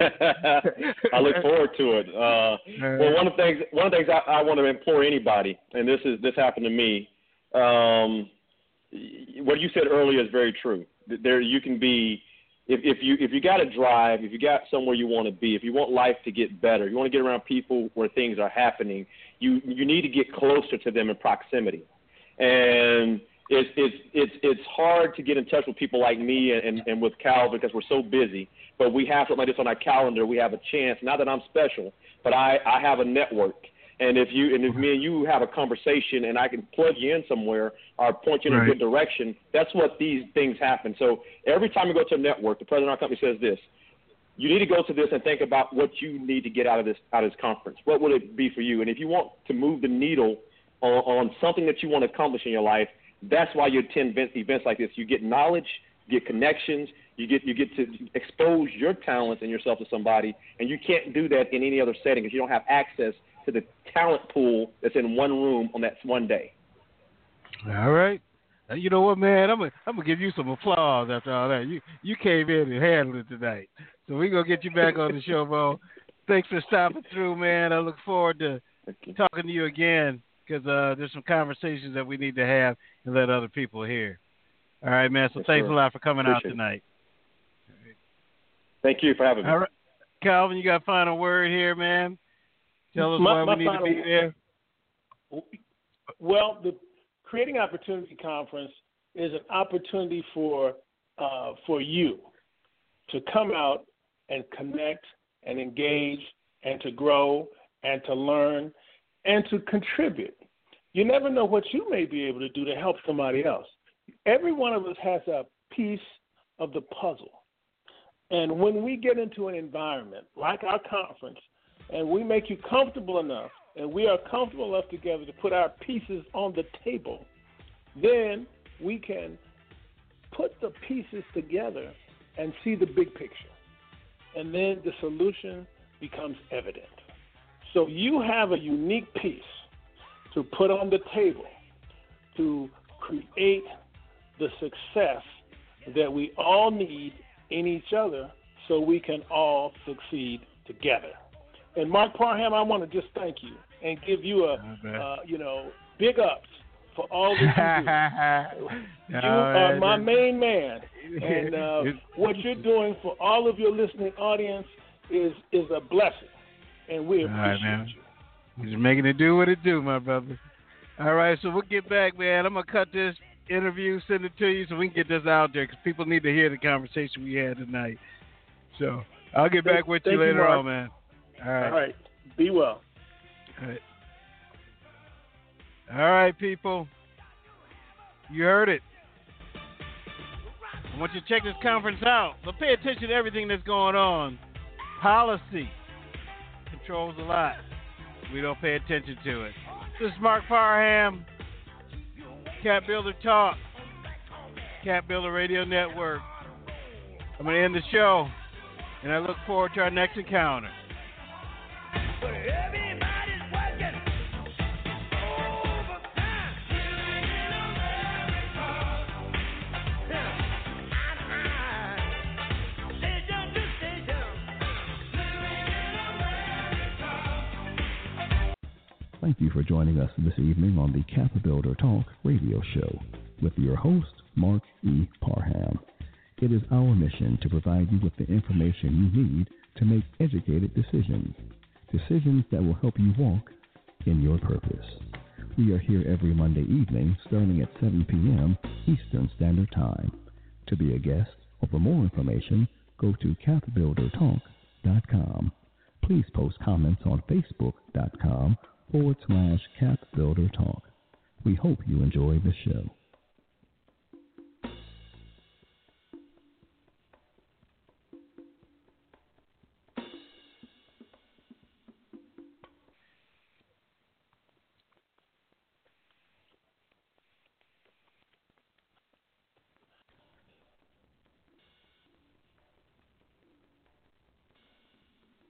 I 0.00 1.20
look 1.20 1.36
forward 1.42 1.70
to 1.76 1.98
it. 1.98 2.08
Uh, 2.08 2.56
well, 2.98 3.14
one 3.14 3.26
of 3.26 3.36
the 3.36 3.42
things, 3.42 3.60
one 3.72 3.86
of 3.86 3.92
the 3.92 3.98
things 3.98 4.08
I, 4.10 4.20
I 4.30 4.42
want 4.42 4.58
to 4.58 4.64
implore 4.64 5.02
anybody, 5.02 5.58
and 5.72 5.86
this 5.86 6.00
is 6.04 6.20
this 6.22 6.34
happened 6.36 6.64
to 6.64 6.70
me. 6.70 7.10
Um, 7.54 8.30
what 9.42 9.60
you 9.60 9.68
said 9.74 9.84
earlier 9.90 10.20
is 10.20 10.30
very 10.30 10.52
true. 10.52 10.84
There, 11.06 11.40
you 11.40 11.60
can 11.60 11.78
be 11.78 12.22
if, 12.66 12.80
if 12.82 12.98
you 13.02 13.16
if 13.20 13.30
you 13.30 13.40
got 13.40 13.58
to 13.58 13.68
drive, 13.68 14.24
if 14.24 14.32
you 14.32 14.38
got 14.38 14.62
somewhere 14.70 14.94
you 14.94 15.06
want 15.06 15.26
to 15.26 15.32
be, 15.32 15.54
if 15.54 15.62
you 15.62 15.72
want 15.72 15.90
life 15.90 16.16
to 16.24 16.32
get 16.32 16.60
better, 16.62 16.88
you 16.88 16.96
want 16.96 17.10
to 17.10 17.16
get 17.16 17.24
around 17.24 17.44
people 17.44 17.90
where 17.94 18.08
things 18.08 18.38
are 18.38 18.48
happening. 18.48 19.06
You 19.38 19.60
you 19.64 19.84
need 19.84 20.02
to 20.02 20.08
get 20.08 20.32
closer 20.32 20.78
to 20.78 20.90
them 20.90 21.10
in 21.10 21.16
proximity, 21.16 21.84
and 22.38 23.20
it's 23.50 23.68
it's 23.76 23.96
it's 24.14 24.32
it's 24.42 24.60
hard 24.74 25.14
to 25.16 25.22
get 25.22 25.36
in 25.36 25.44
touch 25.44 25.64
with 25.66 25.76
people 25.76 26.00
like 26.00 26.18
me 26.18 26.52
and, 26.52 26.80
and, 26.86 27.02
with 27.02 27.12
Calvin 27.22 27.60
because 27.60 27.74
we're 27.74 27.82
so 27.88 28.02
busy. 28.02 28.48
But 28.78 28.94
we 28.94 29.04
have 29.06 29.26
something 29.28 29.46
like 29.46 29.48
this 29.48 29.56
on 29.58 29.66
our 29.66 29.74
calendar. 29.74 30.24
We 30.24 30.38
have 30.38 30.54
a 30.54 30.60
chance. 30.70 30.98
Not 31.02 31.18
that 31.18 31.28
I'm 31.28 31.42
special, 31.50 31.92
but 32.22 32.32
I 32.32 32.58
I 32.64 32.80
have 32.80 33.00
a 33.00 33.04
network. 33.04 33.66
And 34.00 34.18
if 34.18 34.28
you 34.32 34.54
and 34.54 34.64
if 34.64 34.74
me 34.74 34.92
and 34.94 35.02
you 35.02 35.24
have 35.24 35.42
a 35.42 35.46
conversation 35.46 36.24
and 36.24 36.36
I 36.36 36.48
can 36.48 36.66
plug 36.74 36.94
you 36.96 37.14
in 37.14 37.24
somewhere 37.28 37.72
or 37.98 38.12
point 38.12 38.44
you 38.44 38.52
in 38.52 38.56
Right. 38.58 38.68
a 38.68 38.72
good 38.72 38.80
direction, 38.80 39.36
that's 39.52 39.72
what 39.74 39.98
these 39.98 40.24
things 40.34 40.56
happen. 40.58 40.96
So 40.98 41.22
every 41.46 41.68
time 41.68 41.86
you 41.88 41.94
go 41.94 42.04
to 42.08 42.14
a 42.16 42.18
network, 42.18 42.58
the 42.58 42.64
president 42.64 42.88
of 42.90 42.92
our 42.94 42.98
company 42.98 43.20
says 43.22 43.40
this: 43.40 43.58
you 44.36 44.48
need 44.48 44.58
to 44.58 44.66
go 44.66 44.82
to 44.82 44.92
this 44.92 45.06
and 45.12 45.22
think 45.22 45.40
about 45.40 45.74
what 45.74 45.90
you 46.00 46.18
need 46.18 46.42
to 46.42 46.50
get 46.50 46.66
out 46.66 46.80
of 46.80 46.86
this 46.86 46.96
out 47.12 47.22
of 47.24 47.30
this 47.30 47.40
conference. 47.40 47.78
What 47.84 48.00
would 48.00 48.12
it 48.12 48.36
be 48.36 48.50
for 48.50 48.62
you? 48.62 48.80
And 48.80 48.90
if 48.90 48.98
you 48.98 49.06
want 49.06 49.30
to 49.46 49.54
move 49.54 49.80
the 49.80 49.88
needle 49.88 50.38
on, 50.80 50.90
on 50.90 51.30
something 51.40 51.64
that 51.66 51.82
you 51.82 51.88
want 51.88 52.04
to 52.04 52.10
accomplish 52.10 52.42
in 52.44 52.52
your 52.52 52.62
life, 52.62 52.88
that's 53.22 53.54
why 53.54 53.68
you 53.68 53.78
attend 53.80 54.10
events, 54.10 54.32
events 54.36 54.66
like 54.66 54.78
this. 54.78 54.90
You 54.96 55.04
get 55.04 55.22
knowledge, 55.22 55.66
you 56.06 56.18
get 56.18 56.26
connections, 56.26 56.88
you 57.16 57.28
get 57.28 57.44
you 57.44 57.54
get 57.54 57.74
to 57.76 57.86
expose 58.14 58.68
your 58.76 58.92
talents 58.92 59.42
and 59.42 59.50
yourself 59.50 59.78
to 59.78 59.84
somebody, 59.88 60.34
and 60.58 60.68
you 60.68 60.78
can't 60.84 61.14
do 61.14 61.28
that 61.28 61.54
in 61.54 61.62
any 61.62 61.80
other 61.80 61.94
setting 62.02 62.24
because 62.24 62.34
you 62.34 62.40
don't 62.40 62.50
have 62.50 62.64
access 62.68 63.14
to 63.46 63.52
the 63.52 63.62
talent 63.92 64.22
pool 64.32 64.72
that's 64.82 64.96
in 64.96 65.16
one 65.16 65.30
room 65.30 65.70
on 65.74 65.80
that 65.82 65.94
one 66.04 66.26
day. 66.26 66.52
All 67.66 67.92
right. 67.92 68.20
You 68.74 68.88
know 68.90 69.02
what, 69.02 69.18
man? 69.18 69.50
I'm 69.50 69.58
gonna 69.58 69.70
I'm 69.86 69.96
gonna 69.96 70.06
give 70.06 70.20
you 70.20 70.32
some 70.36 70.48
applause 70.48 71.10
after 71.10 71.32
all 71.32 71.48
that. 71.50 71.66
You 71.66 71.80
you 72.02 72.16
came 72.16 72.48
in 72.48 72.72
and 72.72 72.82
handled 72.82 73.16
it 73.16 73.28
tonight, 73.28 73.68
so 74.08 74.16
we're 74.16 74.30
gonna 74.30 74.48
get 74.48 74.64
you 74.64 74.70
back 74.70 74.96
on 74.96 75.14
the 75.14 75.22
show, 75.22 75.44
Mo. 75.44 75.78
Thanks 76.26 76.48
for 76.48 76.62
stopping 76.66 77.02
through, 77.12 77.36
man. 77.36 77.72
I 77.72 77.78
look 77.78 77.96
forward 78.04 78.38
to 78.38 78.60
talking 79.16 79.44
to 79.44 79.52
you 79.52 79.66
again 79.66 80.22
because 80.46 80.66
uh, 80.66 80.94
there's 80.96 81.12
some 81.12 81.22
conversations 81.28 81.94
that 81.94 82.06
we 82.06 82.16
need 82.16 82.34
to 82.36 82.46
have 82.46 82.76
and 83.04 83.14
let 83.14 83.28
other 83.28 83.48
people 83.48 83.84
hear. 83.84 84.18
All 84.82 84.90
right, 84.90 85.12
man. 85.12 85.28
So 85.34 85.40
Yes, 85.40 85.46
thanks 85.46 85.66
sir. 85.66 85.72
a 85.72 85.74
lot 85.74 85.92
for 85.92 85.98
coming 85.98 86.26
out 86.26 86.38
Appreciate 86.38 86.50
it. 86.50 86.52
tonight. 86.54 86.82
Thank 88.82 89.02
you 89.02 89.14
for 89.14 89.24
having 89.26 89.44
me. 89.44 89.50
All 89.50 89.58
right, 89.58 89.70
Calvin, 90.22 90.56
you 90.56 90.64
got 90.64 90.82
a 90.82 90.84
final 90.84 91.18
word 91.18 91.50
here, 91.50 91.74
man. 91.74 92.18
Tell 92.96 93.14
us 93.14 93.20
My- 93.20 93.42
why 93.42 93.54
we 93.54 93.64
need 93.64 93.78
to 93.78 93.84
be 93.84 94.02
there. 94.02 94.34
Well, 96.18 96.60
the 96.62 96.76
Creating 97.24 97.58
Opportunity 97.58 98.14
Conference 98.14 98.72
is 99.14 99.32
an 99.32 99.40
opportunity 99.50 100.24
for 100.32 100.76
uh, 101.18 101.52
for 101.66 101.80
you 101.80 102.18
to 103.10 103.20
come 103.32 103.52
out 103.52 103.86
and 104.28 104.44
connect 104.50 105.04
and 105.44 105.60
engage 105.60 106.20
and 106.64 106.80
to 106.80 106.90
grow 106.90 107.48
and 107.82 108.02
to 108.04 108.14
learn 108.14 108.72
and 109.24 109.44
to 109.50 109.60
contribute. 109.60 110.36
You 110.92 111.04
never 111.04 111.28
know 111.30 111.44
what 111.44 111.64
you 111.72 111.88
may 111.90 112.04
be 112.04 112.24
able 112.24 112.40
to 112.40 112.48
do 112.50 112.64
to 112.64 112.74
help 112.74 112.96
somebody 113.06 113.44
else. 113.44 113.66
Every 114.26 114.52
one 114.52 114.72
of 114.72 114.86
us 114.86 114.96
has 115.02 115.20
a 115.28 115.44
piece 115.72 116.00
of 116.58 116.72
the 116.72 116.80
puzzle. 116.82 117.42
And 118.30 118.58
when 118.58 118.82
we 118.82 118.96
get 118.96 119.18
into 119.18 119.48
an 119.48 119.54
environment 119.54 120.24
like 120.36 120.62
our 120.64 120.80
conference 120.88 121.38
and 121.90 122.08
we 122.08 122.24
make 122.24 122.50
you 122.50 122.56
comfortable 122.68 123.20
enough 123.20 123.50
and 123.76 123.92
we 123.92 124.06
are 124.06 124.18
comfortable 124.30 124.74
enough 124.74 124.88
together 124.90 125.24
to 125.24 125.32
put 125.32 125.52
our 125.52 125.68
pieces 125.80 126.24
on 126.32 126.54
the 126.54 126.64
table, 126.84 127.24
then 128.00 128.46
we 128.80 128.98
can 128.98 129.36
put 130.32 130.60
the 130.60 130.72
pieces 130.86 131.24
together 131.32 131.92
and 132.38 132.52
see 132.62 132.74
the 132.74 132.86
big 132.86 133.14
picture. 133.14 133.48
And 134.36 134.52
then 134.52 134.80
the 134.84 134.92
solution 135.00 135.66
becomes 136.00 136.36
evident. 136.50 136.86
So 137.72 137.88
you 137.88 138.20
have 138.20 138.52
a 138.52 138.58
unique 138.58 139.12
piece 139.14 139.42
to 140.34 140.42
put 140.42 140.70
on 140.70 140.90
the 140.90 140.98
table 141.14 141.46
to 142.36 142.68
create 143.00 143.64
the 144.38 144.48
success 144.60 145.22
that 145.94 146.12
we 146.12 146.32
all 146.36 146.70
need 146.70 147.12
in 147.50 147.66
each 147.66 147.92
other 147.96 148.30
so 148.66 148.80
we 148.80 148.98
can 148.98 149.22
all 149.30 149.72
succeed 149.86 150.40
together. 150.66 151.12
And 151.76 151.90
Mark 151.90 152.14
Parham, 152.14 152.54
I 152.54 152.62
want 152.62 152.88
to 152.88 153.00
just 153.00 153.12
thank 153.14 153.36
you 153.42 153.54
and 153.82 153.98
give 154.06 154.24
you 154.24 154.44
a, 154.44 154.54
uh, 154.88 155.16
you 155.26 155.38
know, 155.38 155.70
big 155.98 156.18
ups 156.18 156.48
for 156.96 157.06
all 157.10 157.36
that 157.36 158.54
you 158.58 158.60
do. 158.60 158.68
You 159.10 159.18
are 159.18 159.76
my 159.78 159.96
main 159.98 160.40
man, 160.40 160.80
and 161.22 161.54
uh, 161.54 161.82
what 162.16 162.38
you're 162.38 162.54
doing 162.54 162.96
for 163.02 163.14
all 163.20 163.48
of 163.48 163.58
your 163.58 163.70
listening 163.70 164.12
audience 164.14 164.66
is 165.10 165.32
is 165.52 165.66
a 165.76 165.80
blessing, 165.80 166.28
and 166.88 167.06
we 167.06 167.24
All 167.24 167.28
right, 167.28 167.52
appreciate 167.52 167.68
man. 167.68 167.88
you. 168.56 168.70
He's 168.70 168.78
making 168.78 169.04
it 169.04 169.18
do 169.18 169.36
what 169.36 169.50
it 169.50 169.62
do, 169.62 169.82
my 169.82 169.98
brother. 169.98 170.40
All 170.98 171.12
right, 171.12 171.38
so 171.42 171.50
we'll 171.50 171.62
get 171.62 171.86
back, 171.86 172.18
man. 172.18 172.46
I'm 172.46 172.54
gonna 172.54 172.64
cut 172.64 172.88
this 172.94 173.14
interview, 173.50 174.00
send 174.08 174.24
it 174.24 174.32
to 174.38 174.46
you, 174.46 174.66
so 174.68 174.76
we 174.76 174.88
can 174.88 174.96
get 174.96 175.08
this 175.08 175.26
out 175.26 175.52
there 175.52 175.66
because 175.66 175.78
people 175.84 176.06
need 176.06 176.22
to 176.22 176.32
hear 176.32 176.48
the 176.48 176.56
conversation 176.56 177.24
we 177.24 177.34
had 177.34 177.58
tonight. 177.58 177.98
So 178.78 179.02
I'll 179.36 179.50
get 179.50 179.64
back 179.64 179.86
with 179.86 180.02
you 180.06 180.12
Thank 180.12 180.20
you, 180.20 180.26
later 180.26 180.46
on, 180.46 180.64
man. 180.64 180.90
All 181.44 181.52
right. 181.52 181.66
All 181.66 181.78
right, 181.78 181.94
be 182.36 182.50
well. 182.50 182.80
All 183.60 183.68
right. 183.68 183.80
All 185.92 185.98
right, 185.98 186.38
people. 186.38 186.88
You 188.30 188.44
heard 188.44 188.68
it. 188.68 188.82
I 190.94 190.98
want 190.98 191.12
you 191.12 191.20
to 191.20 191.26
check 191.28 191.42
this 191.44 191.54
conference 191.62 192.02
out. 192.04 192.36
So 192.44 192.52
pay 192.58 192.72
attention 192.72 193.08
to 193.08 193.14
everything 193.14 193.48
that's 193.48 193.62
going 193.64 193.96
on. 193.96 194.38
Policy 195.02 195.68
controls 196.70 197.16
a 197.18 197.22
lot. 197.22 197.56
We 198.32 198.40
don't 198.40 198.60
pay 198.60 198.76
attention 198.76 199.18
to 199.24 199.44
it. 199.44 199.52
This 200.00 200.10
is 200.10 200.14
Mark 200.20 200.44
Parham, 200.48 201.24
Cap 202.62 202.84
Builder 202.86 203.12
Talk, 203.22 203.56
Cap 204.82 205.06
Builder 205.06 205.32
Radio 205.32 205.64
Network. 205.64 206.20
I'm 207.38 207.44
going 207.44 207.56
to 207.56 207.62
end 207.62 207.74
the 207.74 207.80
show, 207.92 208.26
and 209.02 209.12
I 209.12 209.18
look 209.18 209.36
forward 209.46 209.72
to 209.74 209.80
our 209.80 209.90
next 209.90 210.16
encounter. 210.16 210.70
Joining 229.84 230.00
us 230.00 230.10
this 230.16 230.32
evening 230.38 230.78
on 230.78 230.92
the 230.92 231.02
Cap 231.14 231.30
Builder 231.42 231.74
Talk 231.74 232.06
radio 232.22 232.62
show 232.72 232.98
with 233.42 233.52
your 233.58 233.76
host, 233.76 234.22
Mark 234.34 234.62
E. 234.82 235.06
Parham. 235.20 235.78
It 236.40 236.52
is 236.52 236.62
our 236.72 236.94
mission 236.94 237.38
to 237.42 237.50
provide 237.50 237.92
you 237.92 238.00
with 238.02 238.16
the 238.16 238.24
information 238.24 239.12
you 239.12 239.22
need 239.22 239.50
to 239.76 239.84
make 239.84 240.04
educated 240.20 240.74
decisions, 240.74 241.34
decisions 241.92 242.46
that 242.50 242.62
will 242.62 242.78
help 242.80 242.98
you 242.98 243.12
walk 243.18 243.50
in 244.06 244.22
your 244.22 244.38
purpose. 244.38 244.86
We 245.58 245.74
are 245.74 245.78
here 245.78 246.02
every 246.08 246.32
Monday 246.32 246.62
evening 246.62 247.14
starting 247.26 247.60
at 247.60 247.68
7 247.74 248.06
p.m. 248.08 248.56
Eastern 248.86 249.30
Standard 249.36 249.70
Time. 249.72 250.10
To 250.68 250.76
be 250.76 250.94
a 250.94 250.98
guest 250.98 251.28
or 251.60 251.68
for 251.68 251.78
more 251.78 252.02
information, 252.02 252.66
go 252.98 253.12
to 253.20 253.36
capbuildertalk.com. 253.46 255.52
Please 256.02 256.24
post 256.34 256.56
comments 256.64 257.02
on 257.04 257.22
facebook.com 257.28 258.56
forward 258.90 259.16
slash 259.26 259.60
capbuildertalk. 259.80 260.82
We 261.44 261.54
hope 261.54 261.80
you 261.86 262.02
enjoy 262.02 262.40
the 262.40 262.52
show. 262.64 262.90